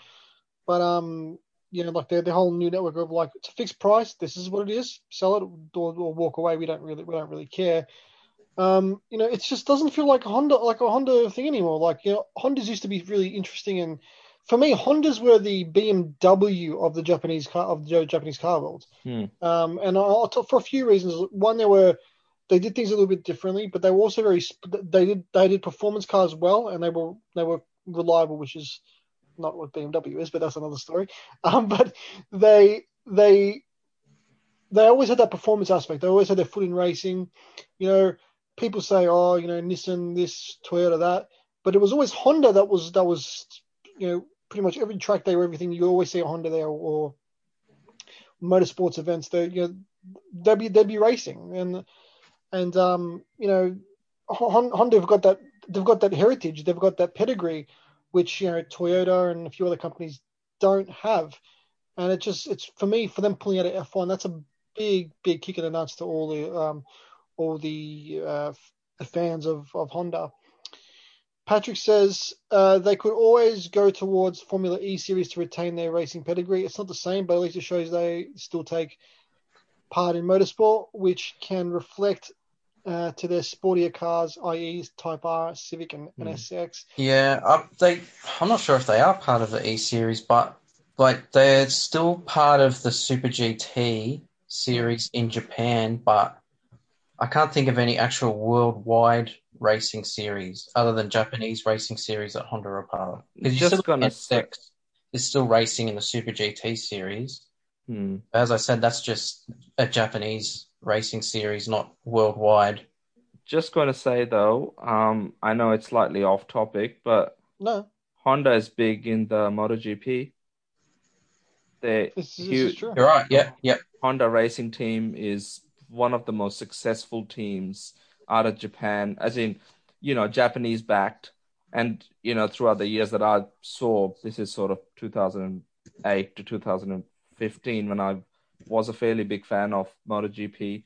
But 0.65 0.81
um, 0.81 1.39
you 1.71 1.83
know, 1.83 1.91
like 1.91 2.09
their 2.09 2.21
their 2.21 2.33
whole 2.33 2.51
new 2.51 2.69
network 2.69 2.95
of 2.97 3.11
like 3.11 3.31
it's 3.35 3.49
a 3.49 3.53
fixed 3.53 3.79
price. 3.79 4.13
This 4.15 4.37
is 4.37 4.49
what 4.49 4.69
it 4.69 4.73
is. 4.73 4.99
Sell 5.09 5.37
it 5.37 5.43
or, 5.75 5.93
or 5.93 6.13
walk 6.13 6.37
away. 6.37 6.57
We 6.57 6.65
don't 6.65 6.81
really 6.81 7.03
we 7.03 7.13
don't 7.13 7.29
really 7.29 7.45
care. 7.45 7.87
Um, 8.57 9.01
you 9.09 9.17
know, 9.17 9.25
it 9.25 9.41
just 9.41 9.65
doesn't 9.67 9.91
feel 9.91 10.07
like 10.07 10.25
a 10.25 10.29
Honda 10.29 10.55
like 10.55 10.81
a 10.81 10.89
Honda 10.89 11.29
thing 11.29 11.47
anymore. 11.47 11.79
Like 11.79 12.03
you 12.03 12.13
know, 12.13 12.25
Hondas 12.37 12.67
used 12.67 12.81
to 12.81 12.87
be 12.87 13.01
really 13.03 13.29
interesting, 13.29 13.79
and 13.79 13.99
for 14.45 14.57
me, 14.57 14.73
Hondas 14.73 15.21
were 15.21 15.39
the 15.39 15.63
BMW 15.63 16.83
of 16.83 16.95
the 16.95 17.03
Japanese 17.03 17.47
car 17.47 17.65
of 17.65 17.87
the 17.87 18.05
Japanese 18.05 18.37
car 18.37 18.59
world. 18.59 18.85
Hmm. 19.03 19.25
Um, 19.41 19.79
and 19.81 19.97
I'll 19.97 20.27
talk 20.27 20.49
for 20.49 20.57
a 20.57 20.61
few 20.61 20.89
reasons. 20.89 21.29
One, 21.31 21.57
they 21.57 21.65
were 21.65 21.97
they 22.49 22.59
did 22.59 22.75
things 22.75 22.89
a 22.89 22.93
little 22.93 23.07
bit 23.07 23.23
differently, 23.23 23.67
but 23.67 23.81
they 23.81 23.91
were 23.91 24.01
also 24.01 24.23
very 24.23 24.41
they 24.83 25.05
did 25.05 25.23
they 25.33 25.47
did 25.47 25.61
performance 25.61 26.05
cars 26.05 26.35
well, 26.35 26.69
and 26.69 26.83
they 26.83 26.89
were 26.89 27.13
they 27.35 27.43
were 27.43 27.61
reliable, 27.85 28.37
which 28.37 28.55
is 28.55 28.81
not 29.37 29.55
what 29.55 29.71
BMW 29.71 30.19
is, 30.19 30.31
but 30.31 30.41
that's 30.41 30.57
another 30.57 30.77
story. 30.77 31.07
Um, 31.43 31.67
but 31.67 31.95
they 32.31 32.83
they 33.05 33.63
they 34.71 34.87
always 34.87 35.09
had 35.09 35.19
that 35.19 35.31
performance 35.31 35.71
aspect. 35.71 36.01
They 36.01 36.07
always 36.07 36.27
had 36.27 36.37
their 36.37 36.45
foot 36.45 36.63
in 36.63 36.73
racing. 36.73 37.29
You 37.77 37.87
know, 37.87 38.13
people 38.57 38.81
say, 38.81 39.07
oh, 39.07 39.35
you 39.35 39.47
know, 39.47 39.61
Nissan 39.61 40.15
this, 40.15 40.57
Toyota 40.67 40.99
that, 40.99 41.27
but 41.63 41.75
it 41.75 41.79
was 41.79 41.93
always 41.93 42.11
Honda 42.11 42.53
that 42.53 42.67
was 42.67 42.91
that 42.93 43.03
was 43.03 43.45
you 43.97 44.07
know 44.07 44.25
pretty 44.49 44.63
much 44.63 44.77
every 44.77 44.97
track 44.97 45.23
day 45.23 45.35
or 45.35 45.43
everything. 45.43 45.71
You 45.71 45.85
always 45.85 46.11
see 46.11 46.19
a 46.19 46.25
Honda 46.25 46.49
there 46.49 46.67
or 46.67 47.13
motorsports 48.41 48.97
events. 48.97 49.29
They 49.29 49.47
you 49.47 49.61
know 49.61 49.75
they'd 50.33 50.59
be 50.59 50.67
they'd 50.67 50.87
be 50.87 50.97
racing 50.97 51.55
and 51.55 51.85
and 52.51 52.75
um 52.77 53.23
you 53.37 53.47
know 53.47 53.75
Honda 54.29 54.99
have 54.99 55.07
got 55.07 55.23
that 55.23 55.39
they've 55.67 55.83
got 55.83 56.01
that 56.01 56.13
heritage. 56.13 56.63
They've 56.63 56.75
got 56.75 56.97
that 56.97 57.15
pedigree, 57.15 57.67
which 58.11 58.41
you 58.41 58.51
know 58.51 58.63
Toyota 58.63 59.31
and 59.31 59.47
a 59.47 59.49
few 59.49 59.65
other 59.65 59.77
companies 59.77 60.19
don't 60.59 60.89
have. 60.89 61.37
And 61.97 62.11
it 62.11 62.21
just 62.21 62.47
it's 62.47 62.65
for 62.77 62.85
me 62.85 63.07
for 63.07 63.21
them 63.21 63.35
pulling 63.35 63.59
out 63.59 63.65
of 63.65 63.87
F1. 63.87 64.07
That's 64.07 64.25
a 64.25 64.41
big 64.75 65.11
big 65.23 65.41
kick 65.41 65.57
in 65.57 65.63
the 65.63 65.69
nuts 65.69 65.95
to 65.97 66.05
all 66.05 66.29
the 66.29 66.55
um 66.55 66.83
all 67.37 67.57
the 67.57 68.21
uh, 68.25 68.49
f- 68.99 69.09
fans 69.09 69.45
of 69.45 69.69
of 69.73 69.89
Honda. 69.89 70.31
Patrick 71.45 71.77
says 71.77 72.33
uh, 72.51 72.77
they 72.77 72.95
could 72.95 73.13
always 73.13 73.69
go 73.69 73.89
towards 73.89 74.39
Formula 74.39 74.77
E 74.79 74.97
series 74.97 75.29
to 75.29 75.39
retain 75.39 75.75
their 75.75 75.91
racing 75.91 76.23
pedigree. 76.23 76.63
It's 76.63 76.77
not 76.77 76.87
the 76.87 76.93
same, 76.93 77.25
but 77.25 77.33
at 77.33 77.39
least 77.39 77.55
it 77.55 77.61
shows 77.61 77.89
they 77.89 78.27
still 78.35 78.63
take 78.63 78.99
part 79.89 80.15
in 80.15 80.25
motorsport, 80.25 80.89
which 80.93 81.33
can 81.41 81.71
reflect 81.71 82.31
uh, 82.85 83.11
to 83.13 83.27
their 83.27 83.41
sportier 83.41 83.93
cars, 83.93 84.37
i.e., 84.43 84.85
Type 84.97 85.25
R, 85.25 85.55
Civic, 85.55 85.93
and, 85.93 86.09
and 86.19 86.29
Hmm. 86.29 86.33
SX. 86.33 86.85
Yeah, 86.97 87.39
uh, 87.43 87.63
they. 87.79 88.01
I'm 88.39 88.49
not 88.49 88.59
sure 88.59 88.75
if 88.75 88.85
they 88.85 88.99
are 88.99 89.13
part 89.13 89.41
of 89.41 89.51
the 89.51 89.67
E 89.67 89.77
series, 89.77 90.21
but 90.21 90.57
like 90.97 91.31
they're 91.31 91.69
still 91.69 92.17
part 92.17 92.61
of 92.61 92.81
the 92.81 92.91
Super 92.91 93.29
GT 93.29 94.21
series 94.47 95.09
in 95.13 95.29
Japan. 95.29 95.97
But 95.97 96.37
I 97.19 97.27
can't 97.27 97.53
think 97.53 97.67
of 97.67 97.77
any 97.77 97.97
actual 97.97 98.37
worldwide 98.37 99.31
racing 99.59 100.05
series 100.05 100.69
other 100.75 100.93
than 100.93 101.09
Japanese 101.09 101.65
racing 101.65 101.97
series 101.97 102.33
that 102.33 102.45
Honda 102.45 102.69
are 102.69 102.83
part 102.83 103.13
of. 103.15 103.23
Because 103.35 103.53
you 103.53 103.59
Just 103.59 103.73
still 103.75 103.83
gonna 103.83 104.07
SX 104.07 104.71
is 105.11 105.25
still 105.25 105.45
racing 105.47 105.89
in 105.89 105.95
the 105.95 106.01
Super 106.01 106.31
GT 106.31 106.75
series. 106.75 107.41
Hmm. 107.87 108.17
As 108.33 108.51
I 108.51 108.57
said, 108.57 108.81
that's 108.81 109.01
just 109.01 109.49
a 109.77 109.87
Japanese 109.87 110.67
racing 110.81 111.21
series, 111.21 111.67
not 111.67 111.93
worldwide. 112.05 112.85
Just 113.45 113.73
going 113.73 113.87
to 113.87 113.93
say 113.93 114.25
though, 114.25 114.73
um, 114.77 115.33
I 115.41 115.53
know 115.53 115.71
it's 115.71 115.87
slightly 115.87 116.23
off 116.23 116.47
topic, 116.47 117.01
but 117.03 117.37
No, 117.59 117.87
Honda 118.23 118.53
is 118.53 118.69
big 118.69 119.07
in 119.07 119.27
the 119.27 119.49
MotoGP. 119.49 120.31
They 121.81 122.11
this, 122.15 122.35
this 122.35 122.47
Huge. 122.47 122.81
You're 122.81 122.93
right. 122.93 123.25
Yeah, 123.29 123.51
yeah. 123.61 123.77
Honda 124.01 124.29
racing 124.29 124.71
team 124.71 125.15
is 125.15 125.61
one 125.87 126.13
of 126.13 126.25
the 126.25 126.31
most 126.33 126.57
successful 126.57 127.25
teams 127.25 127.93
out 128.29 128.45
of 128.45 128.57
Japan, 128.57 129.17
as 129.19 129.37
in, 129.37 129.59
you 129.99 130.15
know, 130.15 130.27
Japanese 130.27 130.81
backed. 130.81 131.31
And, 131.71 132.03
you 132.23 132.35
know, 132.35 132.47
throughout 132.47 132.79
the 132.79 132.87
years 132.87 133.11
that 133.11 133.21
I 133.21 133.43
saw, 133.61 134.13
this 134.23 134.39
is 134.39 134.51
sort 134.51 134.71
of 134.71 134.79
2008 134.97 136.35
to 136.35 136.43
2015 136.43 137.89
when 137.89 137.99
I 137.99 138.17
was 138.67 138.89
a 138.89 138.93
fairly 138.93 139.23
big 139.23 139.45
fan 139.45 139.73
of 139.73 139.87
MotoGP. 140.07 140.83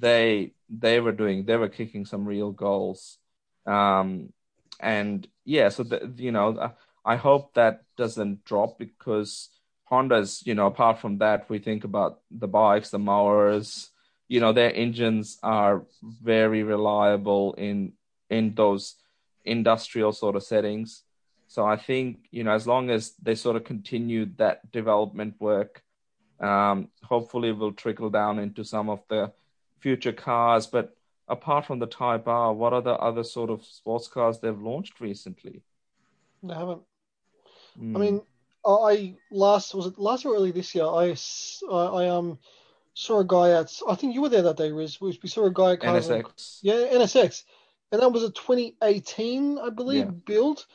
They 0.00 0.52
they 0.68 1.00
were 1.00 1.12
doing 1.12 1.44
they 1.44 1.56
were 1.56 1.68
kicking 1.68 2.04
some 2.04 2.24
real 2.26 2.50
goals, 2.50 3.18
um, 3.66 4.32
and 4.80 5.26
yeah. 5.44 5.68
So 5.68 5.82
the, 5.84 6.12
you 6.16 6.32
know, 6.32 6.72
I 7.04 7.16
hope 7.16 7.54
that 7.54 7.84
doesn't 7.96 8.44
drop 8.44 8.78
because 8.78 9.48
Honda's, 9.84 10.42
you 10.44 10.54
know, 10.54 10.66
apart 10.66 10.98
from 10.98 11.18
that, 11.18 11.48
we 11.48 11.60
think 11.60 11.84
about 11.84 12.20
the 12.30 12.48
bikes, 12.48 12.90
the 12.90 12.98
mowers, 12.98 13.90
you 14.28 14.40
know, 14.40 14.52
their 14.52 14.74
engines 14.74 15.38
are 15.42 15.86
very 16.02 16.62
reliable 16.62 17.54
in 17.54 17.92
in 18.28 18.54
those 18.54 18.96
industrial 19.44 20.12
sort 20.12 20.36
of 20.36 20.42
settings. 20.42 21.02
So 21.46 21.64
I 21.64 21.76
think, 21.76 22.26
you 22.32 22.42
know, 22.42 22.52
as 22.52 22.66
long 22.66 22.90
as 22.90 23.14
they 23.22 23.36
sort 23.36 23.56
of 23.56 23.64
continue 23.64 24.26
that 24.36 24.72
development 24.72 25.34
work, 25.38 25.82
um, 26.40 26.88
hopefully 27.02 27.52
will 27.52 27.72
trickle 27.72 28.10
down 28.10 28.38
into 28.38 28.64
some 28.64 28.88
of 28.88 29.02
the 29.08 29.32
future 29.80 30.12
cars. 30.12 30.66
But 30.66 30.96
apart 31.28 31.66
from 31.66 31.78
the 31.78 31.86
Type 31.86 32.26
R, 32.28 32.52
what 32.52 32.72
are 32.72 32.82
the 32.82 32.94
other 32.94 33.24
sort 33.24 33.50
of 33.50 33.64
sports 33.64 34.08
cars 34.08 34.38
they've 34.38 34.60
launched 34.60 35.00
recently? 35.00 35.62
They 36.42 36.54
haven't. 36.54 36.82
Mm. 37.80 37.96
I 37.96 37.98
mean, 37.98 38.22
I 38.66 39.14
last 39.30 39.74
was 39.74 39.86
it 39.86 39.98
last 39.98 40.26
or 40.26 40.34
early 40.34 40.50
this 40.50 40.74
year. 40.74 40.84
I, 40.84 41.16
I, 41.70 42.04
I 42.04 42.08
um 42.08 42.38
saw 42.94 43.20
a 43.20 43.24
guy 43.24 43.50
at 43.50 43.72
I 43.88 43.94
think 43.94 44.14
you 44.14 44.22
were 44.22 44.28
there 44.28 44.42
that 44.42 44.56
day, 44.56 44.72
Riz. 44.72 45.00
We, 45.00 45.12
saw 45.26 45.46
a 45.46 45.52
guy 45.52 45.72
at 45.72 45.80
NSX. 45.80 46.60
Yeah, 46.62 46.74
NSX, 46.74 47.44
and 47.92 48.00
that 48.00 48.08
was 48.08 48.22
a 48.22 48.30
2018, 48.30 49.58
I 49.58 49.70
believe, 49.70 50.06
Yeah. 50.06 50.10
build. 50.24 50.66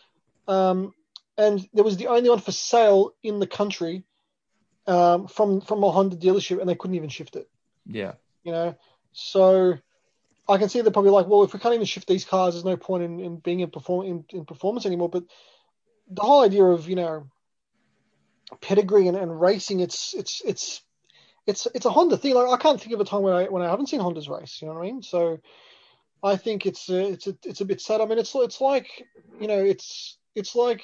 Um, 0.47 0.93
and 1.37 1.67
there 1.73 1.83
was 1.83 1.97
the 1.97 2.07
only 2.07 2.29
one 2.29 2.39
for 2.39 2.51
sale 2.51 3.13
in 3.23 3.39
the 3.39 3.47
country, 3.47 4.03
um, 4.87 5.27
from 5.27 5.61
from 5.61 5.83
a 5.83 5.91
Honda 5.91 6.15
dealership, 6.15 6.59
and 6.59 6.69
they 6.69 6.75
couldn't 6.75 6.95
even 6.95 7.09
shift 7.09 7.35
it. 7.35 7.49
Yeah. 7.85 8.13
You 8.43 8.51
know, 8.51 8.75
so 9.11 9.77
I 10.47 10.57
can 10.57 10.69
see 10.69 10.81
they're 10.81 10.91
probably 10.91 11.11
like, 11.11 11.27
well, 11.27 11.43
if 11.43 11.53
we 11.53 11.59
can't 11.59 11.75
even 11.75 11.85
shift 11.85 12.07
these 12.07 12.25
cars, 12.25 12.53
there's 12.53 12.65
no 12.65 12.77
point 12.77 13.03
in, 13.03 13.19
in 13.19 13.37
being 13.37 13.59
in 13.59 13.69
perform 13.69 14.05
in, 14.05 14.25
in 14.29 14.45
performance 14.45 14.85
anymore. 14.85 15.09
But 15.09 15.23
the 16.09 16.21
whole 16.21 16.43
idea 16.43 16.63
of 16.63 16.89
you 16.89 16.95
know 16.95 17.27
pedigree 18.59 19.07
and, 19.07 19.17
and 19.17 19.39
racing, 19.39 19.79
it's 19.79 20.13
it's 20.13 20.41
it's 20.45 20.81
it's 21.47 21.67
it's 21.73 21.85
a 21.85 21.91
Honda 21.91 22.17
thing. 22.17 22.35
Like 22.35 22.49
I 22.49 22.61
can't 22.61 22.81
think 22.81 22.93
of 22.93 23.01
a 23.01 23.05
time 23.05 23.21
when 23.21 23.33
I 23.33 23.45
when 23.45 23.63
I 23.63 23.69
haven't 23.69 23.87
seen 23.87 24.01
Hondas 24.01 24.29
race. 24.29 24.61
You 24.61 24.67
know 24.67 24.73
what 24.73 24.81
I 24.81 24.85
mean? 24.85 25.01
So 25.03 25.39
I 26.23 26.35
think 26.35 26.65
it's 26.65 26.89
a, 26.89 27.09
it's 27.09 27.27
a, 27.27 27.37
it's 27.43 27.61
a 27.61 27.65
bit 27.65 27.81
sad. 27.81 28.01
I 28.01 28.05
mean, 28.05 28.19
it's 28.19 28.33
it's 28.35 28.61
like 28.61 28.87
you 29.39 29.47
know, 29.47 29.59
it's 29.59 30.17
it's 30.35 30.55
like 30.55 30.83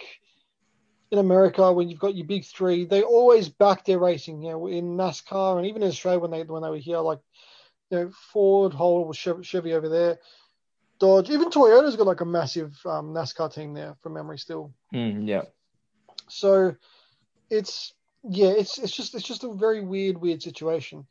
in 1.12 1.20
America 1.20 1.72
when 1.72 1.90
you've 1.90 2.00
got 2.00 2.16
your 2.16 2.28
big 2.28 2.46
three, 2.46 2.86
they 2.86 3.02
always 3.02 3.50
back 3.50 3.86
their 3.86 4.00
racing. 4.00 4.42
You 4.42 4.52
know, 4.52 4.68
in 4.68 4.98
NASCAR 4.98 5.58
and 5.58 5.68
even 5.68 5.84
in 5.84 5.90
Australia 5.90 6.20
when 6.20 6.32
they 6.32 6.44
when 6.44 6.64
they 6.64 6.70
were 6.70 6.78
here, 6.78 7.00
like 7.00 7.20
you 7.90 7.98
know, 7.98 8.12
Ford, 8.32 8.74
Holden, 8.74 9.14
Chevy, 9.14 9.44
Chevy 9.44 9.74
over 9.74 9.90
there, 9.90 10.20
Dodge, 11.00 11.30
even 11.30 11.50
Toyota's 11.50 11.96
got 11.96 12.08
like 12.08 12.22
a 12.22 12.26
massive 12.26 12.78
um, 12.86 13.14
NASCAR 13.14 13.54
team 13.54 13.74
there 13.74 13.96
from 14.02 14.14
memory 14.14 14.38
still. 14.38 14.74
Mm, 14.94 15.28
yeah. 15.28 15.44
So 16.28 16.76
it's 17.50 17.94
yeah, 18.24 18.50
it's 18.50 18.78
it's 18.78 18.96
just 18.96 19.16
it's 19.16 19.28
just 19.28 19.44
a 19.44 19.54
very 19.54 19.82
weird 19.82 20.18
weird 20.18 20.42
situation. 20.42 21.06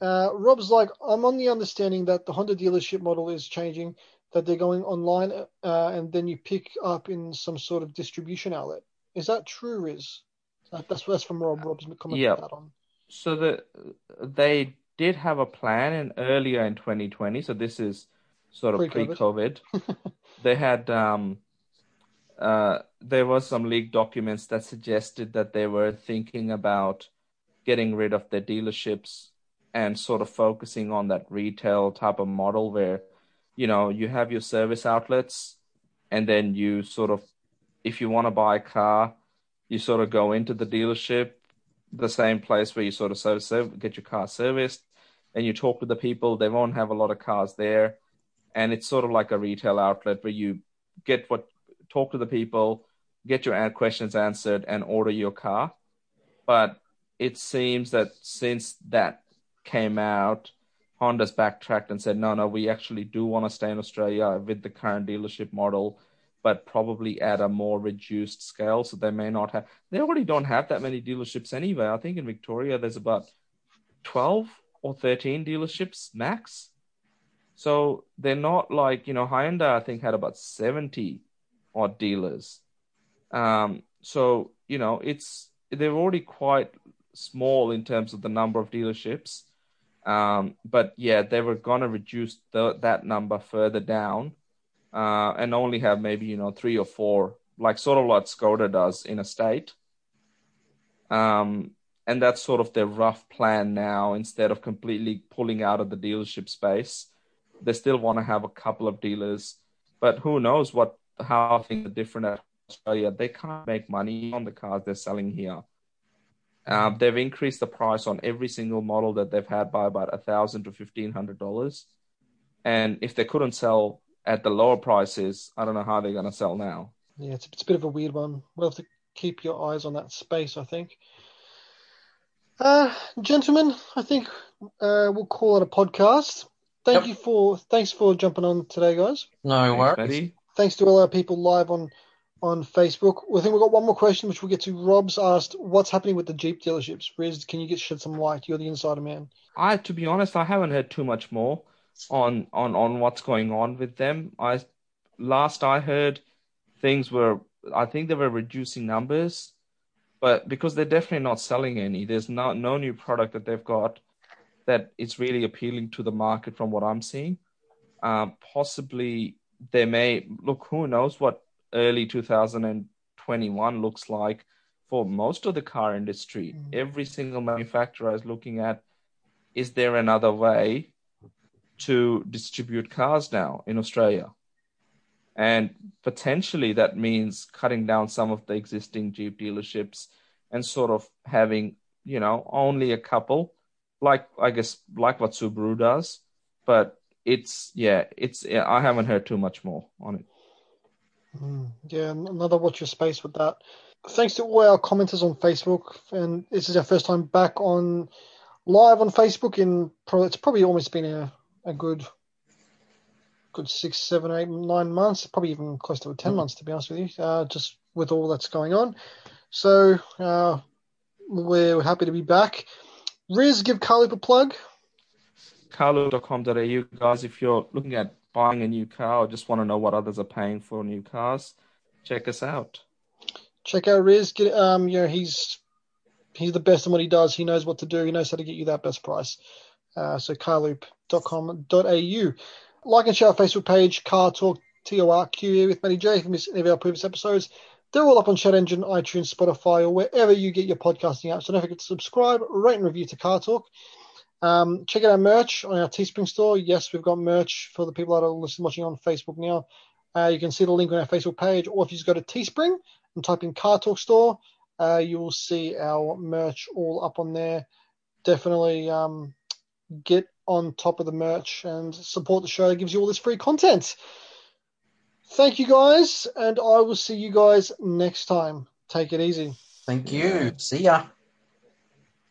Uh, 0.00 0.30
Rob's 0.34 0.68
like, 0.68 0.88
I'm 1.00 1.24
on 1.24 1.36
the 1.36 1.48
understanding 1.50 2.06
that 2.06 2.26
the 2.26 2.32
Honda 2.32 2.56
dealership 2.56 3.02
model 3.02 3.30
is 3.30 3.46
changing, 3.46 3.94
that 4.32 4.44
they're 4.44 4.56
going 4.56 4.82
online, 4.82 5.30
uh, 5.62 5.88
and 5.94 6.10
then 6.10 6.26
you 6.26 6.36
pick 6.36 6.72
up 6.82 7.08
in 7.08 7.32
some 7.32 7.56
sort 7.56 7.84
of 7.84 7.94
distribution 7.94 8.52
outlet. 8.52 8.82
Is 9.14 9.26
that 9.26 9.46
true, 9.46 9.80
Riz? 9.80 10.22
That, 10.70 10.88
that's 10.88 11.04
that's 11.04 11.22
from 11.22 11.42
Rob. 11.42 11.64
Rob's 11.64 11.86
comment 11.98 12.20
Yeah. 12.20 12.36
that 12.36 12.52
on. 12.52 12.72
So 13.08 13.36
the 13.36 13.64
they 14.20 14.76
did 14.96 15.16
have 15.16 15.38
a 15.38 15.46
plan 15.46 15.92
in 15.92 16.12
earlier 16.16 16.64
in 16.64 16.74
2020. 16.74 17.42
So 17.42 17.52
this 17.52 17.78
is 17.78 18.06
sort 18.50 18.74
of 18.74 18.90
Pre-COVID. 18.90 19.60
pre-COVID. 19.70 20.12
they 20.42 20.54
had 20.54 20.88
um, 20.90 21.38
uh, 22.38 22.78
there 23.00 23.26
was 23.26 23.46
some 23.46 23.64
leaked 23.64 23.92
documents 23.92 24.46
that 24.46 24.64
suggested 24.64 25.32
that 25.34 25.52
they 25.52 25.66
were 25.66 25.92
thinking 25.92 26.50
about 26.50 27.08
getting 27.64 27.94
rid 27.94 28.12
of 28.12 28.28
their 28.30 28.40
dealerships 28.40 29.28
and 29.74 29.98
sort 29.98 30.20
of 30.20 30.28
focusing 30.28 30.90
on 30.90 31.08
that 31.08 31.26
retail 31.30 31.92
type 31.92 32.18
of 32.18 32.28
model 32.28 32.72
where 32.72 33.02
you 33.56 33.66
know 33.66 33.88
you 33.88 34.08
have 34.08 34.32
your 34.32 34.40
service 34.40 34.84
outlets 34.84 35.56
and 36.10 36.28
then 36.28 36.54
you 36.54 36.82
sort 36.82 37.10
of 37.10 37.22
if 37.84 38.00
you 38.00 38.08
want 38.08 38.26
to 38.26 38.30
buy 38.30 38.56
a 38.56 38.60
car 38.60 39.14
you 39.68 39.78
sort 39.78 40.00
of 40.00 40.10
go 40.10 40.32
into 40.32 40.54
the 40.54 40.66
dealership 40.66 41.32
the 41.92 42.08
same 42.08 42.40
place 42.40 42.74
where 42.74 42.84
you 42.84 42.90
sort 42.90 43.10
of 43.10 43.18
service, 43.18 43.46
serv- 43.46 43.78
get 43.78 43.96
your 43.96 44.04
car 44.04 44.26
serviced 44.26 44.82
and 45.34 45.44
you 45.44 45.52
talk 45.52 45.80
to 45.80 45.86
the 45.86 45.96
people. 45.96 46.36
They 46.36 46.48
won't 46.48 46.74
have 46.74 46.90
a 46.90 46.94
lot 46.94 47.10
of 47.10 47.18
cars 47.18 47.54
there. 47.54 47.96
And 48.54 48.72
it's 48.72 48.86
sort 48.86 49.04
of 49.04 49.10
like 49.10 49.30
a 49.30 49.38
retail 49.38 49.78
outlet 49.78 50.24
where 50.24 50.32
you 50.32 50.60
get 51.04 51.28
what 51.28 51.48
talk 51.88 52.12
to 52.12 52.18
the 52.18 52.26
people 52.26 52.86
get 53.26 53.46
your 53.46 53.70
questions 53.70 54.16
answered 54.16 54.64
and 54.66 54.82
order 54.82 55.10
your 55.10 55.30
car. 55.30 55.72
But 56.46 56.80
it 57.18 57.38
seems 57.38 57.92
that 57.92 58.08
since 58.20 58.74
that 58.88 59.22
came 59.64 59.96
out 59.98 60.50
honda's 60.98 61.30
backtracked 61.30 61.90
and 61.90 62.02
said 62.02 62.16
no 62.16 62.34
no 62.34 62.48
we 62.48 62.68
actually 62.68 63.04
do 63.04 63.24
want 63.24 63.44
to 63.44 63.50
stay 63.50 63.70
in 63.70 63.78
australia 63.78 64.40
with 64.44 64.60
the 64.62 64.68
current 64.68 65.06
dealership 65.06 65.52
model 65.52 66.00
but 66.42 66.66
probably 66.66 67.20
at 67.20 67.40
a 67.40 67.48
more 67.48 67.78
reduced 67.78 68.42
scale 68.46 68.84
so 68.84 68.96
they 68.96 69.10
may 69.10 69.30
not 69.30 69.50
have 69.52 69.66
they 69.90 70.00
already 70.00 70.24
don't 70.24 70.44
have 70.44 70.68
that 70.68 70.82
many 70.82 71.00
dealerships 71.00 71.52
anyway 71.52 71.86
i 71.88 71.96
think 71.96 72.18
in 72.18 72.26
victoria 72.26 72.78
there's 72.78 72.96
about 72.96 73.24
12 74.04 74.48
or 74.82 74.94
13 74.94 75.44
dealerships 75.44 76.10
max 76.14 76.70
so 77.62 78.04
they're 78.18 78.34
not 78.34 78.72
like, 78.72 79.06
you 79.06 79.14
know, 79.14 79.26
Hyundai, 79.26 79.76
I 79.76 79.80
think, 79.80 80.02
had 80.02 80.14
about 80.14 80.36
70 80.36 81.20
odd 81.74 81.96
dealers. 81.98 82.60
Um, 83.30 83.84
so, 84.00 84.50
you 84.66 84.78
know, 84.78 85.00
it's, 85.02 85.48
they're 85.70 85.92
already 85.92 86.20
quite 86.20 86.72
small 87.14 87.70
in 87.70 87.84
terms 87.84 88.14
of 88.14 88.22
the 88.22 88.28
number 88.28 88.58
of 88.58 88.70
dealerships. 88.70 89.42
Um, 90.04 90.56
but 90.64 90.94
yeah, 90.96 91.22
they 91.22 91.40
were 91.40 91.54
going 91.54 91.82
to 91.82 91.88
reduce 91.88 92.38
the, 92.50 92.78
that 92.80 93.04
number 93.04 93.38
further 93.38 93.78
down 93.78 94.32
uh, 94.92 95.32
and 95.38 95.54
only 95.54 95.80
have 95.80 96.00
maybe, 96.00 96.26
you 96.26 96.36
know, 96.36 96.50
three 96.50 96.78
or 96.78 96.84
four, 96.84 97.36
like 97.58 97.78
sort 97.78 97.98
of 97.98 98.06
like 98.06 98.24
Skoda 98.24 98.70
does 98.70 99.04
in 99.04 99.18
a 99.18 99.24
state. 99.24 99.72
Um, 101.10 101.72
and 102.06 102.20
that's 102.20 102.42
sort 102.42 102.60
of 102.60 102.72
their 102.72 102.86
rough 102.86 103.28
plan 103.28 103.74
now 103.74 104.14
instead 104.14 104.50
of 104.50 104.62
completely 104.62 105.22
pulling 105.30 105.62
out 105.62 105.80
of 105.80 105.90
the 105.90 105.96
dealership 105.96 106.48
space 106.48 107.06
they 107.64 107.72
still 107.72 107.96
want 107.96 108.18
to 108.18 108.24
have 108.24 108.44
a 108.44 108.48
couple 108.48 108.88
of 108.88 109.00
dealers, 109.00 109.56
but 110.00 110.18
who 110.18 110.40
knows 110.40 110.74
what 110.74 110.96
how 111.20 111.64
things 111.66 111.86
are 111.86 111.90
different 111.90 112.26
at 112.26 112.40
Australia. 112.68 113.10
They 113.10 113.28
can't 113.28 113.66
make 113.66 113.88
money 113.88 114.32
on 114.32 114.44
the 114.44 114.50
cars 114.50 114.82
they're 114.84 114.94
selling 114.94 115.30
here. 115.30 115.62
Um, 116.66 116.96
they've 116.98 117.16
increased 117.16 117.60
the 117.60 117.66
price 117.66 118.06
on 118.06 118.20
every 118.22 118.48
single 118.48 118.82
model 118.82 119.14
that 119.14 119.30
they've 119.30 119.46
had 119.46 119.72
by 119.72 119.86
about 119.86 120.14
a 120.14 120.18
thousand 120.18 120.64
to 120.64 120.72
fifteen 120.72 121.12
hundred 121.12 121.38
dollars, 121.38 121.86
and 122.64 122.98
if 123.00 123.14
they 123.14 123.24
couldn't 123.24 123.52
sell 123.52 124.01
at 124.24 124.42
the 124.42 124.50
lower 124.50 124.76
prices, 124.76 125.52
I 125.56 125.64
don't 125.64 125.74
know 125.74 125.82
how 125.84 126.00
they're 126.00 126.12
going 126.12 126.24
to 126.24 126.32
sell 126.32 126.56
now. 126.56 126.92
Yeah, 127.18 127.34
it's, 127.34 127.48
it's 127.52 127.62
a 127.62 127.66
bit 127.66 127.76
of 127.76 127.84
a 127.84 127.88
weird 127.88 128.12
one. 128.12 128.42
We'll 128.56 128.70
have 128.70 128.76
to 128.76 128.86
keep 129.14 129.44
your 129.44 129.72
eyes 129.72 129.84
on 129.84 129.94
that 129.94 130.12
space, 130.12 130.56
I 130.56 130.64
think. 130.64 130.96
Uh, 132.58 132.94
gentlemen, 133.20 133.74
I 133.96 134.02
think 134.02 134.28
uh, 134.80 135.10
we'll 135.12 135.26
call 135.26 135.56
it 135.56 135.62
a 135.62 135.66
podcast. 135.66 136.46
Thank 136.84 137.00
Yep. 137.00 137.06
you 137.06 137.14
for 137.14 137.56
thanks 137.56 137.92
for 137.92 138.14
jumping 138.14 138.44
on 138.44 138.66
today, 138.66 138.96
guys. 138.96 139.26
No 139.44 139.64
Thanks, 139.66 139.78
worries. 139.78 139.96
Matty. 139.98 140.34
Thanks 140.56 140.76
to 140.76 140.84
all 140.86 141.00
our 141.00 141.08
people 141.08 141.40
live 141.40 141.70
on 141.70 141.90
on 142.42 142.64
Facebook. 142.64 143.22
I 143.36 143.40
think 143.40 143.52
we've 143.52 143.60
got 143.60 143.70
one 143.70 143.86
more 143.86 143.94
question, 143.94 144.28
which 144.28 144.42
we'll 144.42 144.48
get 144.50 144.62
to. 144.62 144.76
Rob's 144.76 145.16
asked, 145.16 145.54
"What's 145.58 145.90
happening 145.90 146.16
with 146.16 146.26
the 146.26 146.34
Jeep 146.34 146.60
dealerships?" 146.62 147.10
Riz, 147.16 147.44
can 147.44 147.60
you 147.60 147.68
get 147.68 147.78
shed 147.78 148.00
some 148.00 148.14
light? 148.14 148.48
You're 148.48 148.58
the 148.58 148.66
insider 148.66 149.00
man. 149.00 149.28
I, 149.56 149.76
to 149.76 149.92
be 149.92 150.06
honest, 150.06 150.34
I 150.36 150.44
haven't 150.44 150.70
heard 150.72 150.90
too 150.90 151.04
much 151.04 151.30
more 151.30 151.62
on 152.10 152.46
on 152.52 152.74
on 152.74 153.00
what's 153.00 153.22
going 153.22 153.52
on 153.52 153.76
with 153.76 153.96
them. 153.96 154.32
I 154.38 154.60
last 155.18 155.64
I 155.64 155.80
heard, 155.80 156.20
things 156.80 157.10
were 157.10 157.40
I 157.74 157.86
think 157.86 158.08
they 158.08 158.14
were 158.14 158.30
reducing 158.30 158.86
numbers, 158.86 159.52
but 160.20 160.48
because 160.48 160.74
they're 160.74 160.84
definitely 160.84 161.24
not 161.24 161.40
selling 161.40 161.78
any, 161.78 162.04
there's 162.04 162.28
no 162.28 162.52
no 162.52 162.76
new 162.76 162.94
product 162.94 163.32
that 163.34 163.44
they've 163.44 163.64
got 163.64 164.00
that 164.66 164.92
is 164.98 165.18
really 165.18 165.44
appealing 165.44 165.90
to 165.90 166.02
the 166.02 166.12
market 166.12 166.56
from 166.56 166.70
what 166.70 166.84
I'm 166.84 167.02
seeing. 167.02 167.38
Um, 168.02 168.34
possibly 168.52 169.36
they 169.70 169.84
may 169.84 170.26
look. 170.42 170.66
Who 170.70 170.86
knows 170.86 171.20
what 171.20 171.42
early 171.72 172.06
2021 172.06 173.82
looks 173.82 174.08
like 174.08 174.44
for 174.88 175.04
most 175.06 175.46
of 175.46 175.54
the 175.54 175.62
car 175.62 175.96
industry. 175.96 176.54
Mm. 176.56 176.74
Every 176.74 177.04
single 177.04 177.40
manufacturer 177.40 178.14
is 178.14 178.24
looking 178.24 178.60
at 178.60 178.82
is 179.54 179.72
there 179.72 179.96
another 179.96 180.32
way 180.32 180.91
to 181.78 182.24
distribute 182.28 182.90
cars 182.90 183.32
now 183.32 183.64
in 183.66 183.78
Australia? 183.78 184.30
And 185.34 185.74
potentially 186.02 186.74
that 186.74 186.96
means 186.96 187.46
cutting 187.52 187.86
down 187.86 188.08
some 188.08 188.30
of 188.30 188.44
the 188.46 188.54
existing 188.54 189.12
Jeep 189.12 189.38
dealerships 189.38 190.08
and 190.50 190.64
sort 190.64 190.90
of 190.90 191.08
having, 191.24 191.76
you 192.04 192.20
know, 192.20 192.46
only 192.50 192.92
a 192.92 192.98
couple, 192.98 193.54
like 194.00 194.28
I 194.38 194.50
guess 194.50 194.78
like 194.94 195.20
what 195.20 195.32
Subaru 195.32 195.78
does. 195.78 196.20
But 196.66 197.00
it's 197.24 197.72
yeah, 197.74 198.04
it's 198.16 198.44
yeah, 198.44 198.68
I 198.68 198.80
haven't 198.80 199.06
heard 199.06 199.26
too 199.26 199.38
much 199.38 199.64
more 199.64 199.86
on 200.00 200.16
it. 200.16 200.24
Mm, 201.40 201.70
yeah, 201.88 202.10
another 202.10 202.58
watch 202.58 202.80
your 202.80 202.88
space 202.88 203.22
with 203.22 203.34
that. 203.34 203.56
Thanks 204.10 204.34
to 204.34 204.42
all 204.42 204.60
our 204.60 204.78
commenters 204.78 205.22
on 205.22 205.34
Facebook, 205.36 205.96
and 206.10 206.44
this 206.50 206.68
is 206.68 206.76
our 206.76 206.84
first 206.84 207.06
time 207.06 207.22
back 207.22 207.60
on 207.60 208.08
live 208.66 209.00
on 209.00 209.10
Facebook 209.10 209.58
in 209.58 209.90
probably 210.06 210.26
it's 210.26 210.36
probably 210.36 210.64
almost 210.64 210.92
been 210.92 211.04
a, 211.04 211.32
a 211.64 211.72
good 211.72 212.06
good 213.52 213.68
six, 213.68 213.98
seven, 213.98 214.30
eight, 214.30 214.48
nine 214.48 214.90
months, 214.90 215.26
probably 215.26 215.50
even 215.50 215.76
close 215.78 216.00
to 216.00 216.14
10 216.14 216.32
mm. 216.32 216.36
months 216.36 216.54
to 216.56 216.64
be 216.64 216.72
honest 216.72 216.90
with 216.90 216.98
you, 217.00 217.24
uh, 217.24 217.44
just 217.44 217.76
with 217.94 218.10
all 218.10 218.28
that's 218.28 218.48
going 218.48 218.72
on. 218.72 218.96
So 219.50 219.98
uh, 220.18 220.58
we're 221.28 221.82
happy 221.82 222.06
to 222.06 222.12
be 222.12 222.22
back. 222.22 222.64
Riz, 223.28 223.62
give 223.62 223.78
Carloop 223.78 224.12
a 224.12 224.16
plug. 224.16 224.54
Carloop.com.au, 225.70 226.98
guys. 226.98 227.24
If 227.24 227.40
you're 227.42 227.66
looking 227.72 227.94
at 227.94 228.14
buying 228.32 228.62
a 228.62 228.68
new 228.68 228.86
car 228.86 229.18
or 229.18 229.26
just 229.26 229.48
want 229.48 229.60
to 229.60 229.64
know 229.64 229.78
what 229.78 229.94
others 229.94 230.18
are 230.18 230.24
paying 230.24 230.60
for 230.60 230.82
new 230.82 231.02
cars, 231.02 231.54
check 232.04 232.28
us 232.28 232.42
out. 232.42 232.80
Check 233.64 233.88
out 233.88 234.02
Riz. 234.04 234.32
Get, 234.32 234.52
um, 234.54 234.88
you 234.88 235.00
know, 235.00 235.06
he's 235.06 235.58
he's 236.34 236.52
the 236.52 236.60
best 236.60 236.86
in 236.86 236.92
what 236.92 237.00
he 237.00 237.08
does. 237.08 237.34
He 237.34 237.44
knows 237.44 237.64
what 237.64 237.78
to 237.78 237.86
do. 237.86 238.04
He 238.04 238.12
knows 238.12 238.30
how 238.30 238.36
to 238.36 238.44
get 238.44 238.54
you 238.54 238.66
that 238.66 238.82
best 238.82 239.02
price. 239.02 239.38
Uh, 239.96 240.18
so 240.18 240.34
carloop.com.au. 240.34 242.32
Like 242.84 243.06
and 243.06 243.16
share 243.16 243.28
our 243.28 243.34
Facebook 243.34 243.64
page, 243.64 244.02
Car 244.04 244.32
Torque 244.32 244.60
T 244.84 245.00
O 245.00 245.10
R 245.10 245.26
Q 245.26 245.54
E 245.54 245.66
with 245.66 245.82
Matty 245.82 245.96
J. 245.96 246.16
If 246.16 246.24
you 246.24 246.30
missed 246.30 246.48
any 246.50 246.60
of 246.60 246.66
our 246.66 246.76
previous 246.76 247.04
episodes, 247.04 247.48
they're 247.92 248.02
all 248.02 248.18
up 248.18 248.28
on 248.28 248.36
Chat 248.36 248.54
Engine, 248.54 248.82
iTunes, 248.82 249.32
Spotify, 249.32 249.82
or 249.82 249.90
wherever 249.90 250.32
you 250.32 250.50
get 250.50 250.66
your 250.66 250.76
podcasting 250.76 251.34
apps. 251.34 251.44
So 251.44 251.52
don't 251.52 251.62
forget 251.62 251.78
to 251.78 251.84
subscribe, 251.84 252.40
rate, 252.48 252.76
and 252.76 252.84
review 252.84 253.04
to 253.06 253.16
Car 253.16 253.38
Torque. 253.38 253.66
Um, 254.40 254.84
check 254.86 255.04
out 255.04 255.12
our 255.12 255.18
merch 255.18 255.64
on 255.64 255.78
our 255.78 255.88
Teespring 255.88 256.26
store. 256.26 256.58
Yes, 256.58 256.92
we've 256.92 257.02
got 257.02 257.18
merch 257.18 257.70
for 257.74 257.86
the 257.86 257.92
people 257.92 258.14
that 258.14 258.26
are 258.26 258.30
listening, 258.30 258.64
watching 258.64 258.84
on 258.84 258.96
Facebook 258.96 259.38
now. 259.38 259.66
Uh, 260.14 260.28
you 260.28 260.40
can 260.40 260.50
see 260.50 260.64
the 260.64 260.72
link 260.72 260.90
on 260.90 260.98
our 260.98 261.06
Facebook 261.06 261.36
page, 261.36 261.68
or 261.70 261.84
if 261.84 261.92
you 261.92 261.98
just 261.98 262.06
go 262.06 262.14
to 262.14 262.22
Teespring 262.22 262.76
and 263.14 263.24
type 263.24 263.44
in 263.44 263.54
Car 263.54 263.78
Torque 263.78 263.98
Store, 263.98 264.38
uh, 264.80 264.98
you 264.98 265.18
will 265.18 265.30
see 265.30 265.76
our 265.76 266.16
merch 266.16 266.68
all 266.74 267.04
up 267.04 267.18
on 267.18 267.32
there. 267.32 267.66
Definitely 268.24 268.90
um, 268.90 269.34
get 270.04 270.28
on 270.46 270.74
top 270.74 271.00
of 271.00 271.06
the 271.06 271.12
merch 271.12 271.64
and 271.64 271.94
support 271.94 272.42
the 272.42 272.48
show. 272.48 272.70
It 272.70 272.78
gives 272.78 272.92
you 272.92 273.00
all 273.00 273.06
this 273.06 273.18
free 273.18 273.36
content. 273.36 273.96
Thank 275.32 275.58
you 275.58 275.66
guys, 275.66 276.26
and 276.36 276.58
I 276.58 276.80
will 276.80 276.96
see 276.96 277.16
you 277.16 277.30
guys 277.30 277.72
next 277.80 278.26
time. 278.26 278.66
Take 278.88 279.12
it 279.12 279.20
easy. 279.20 279.54
Thank 279.86 280.12
you. 280.12 280.52
See 280.58 280.82
ya. 280.82 281.04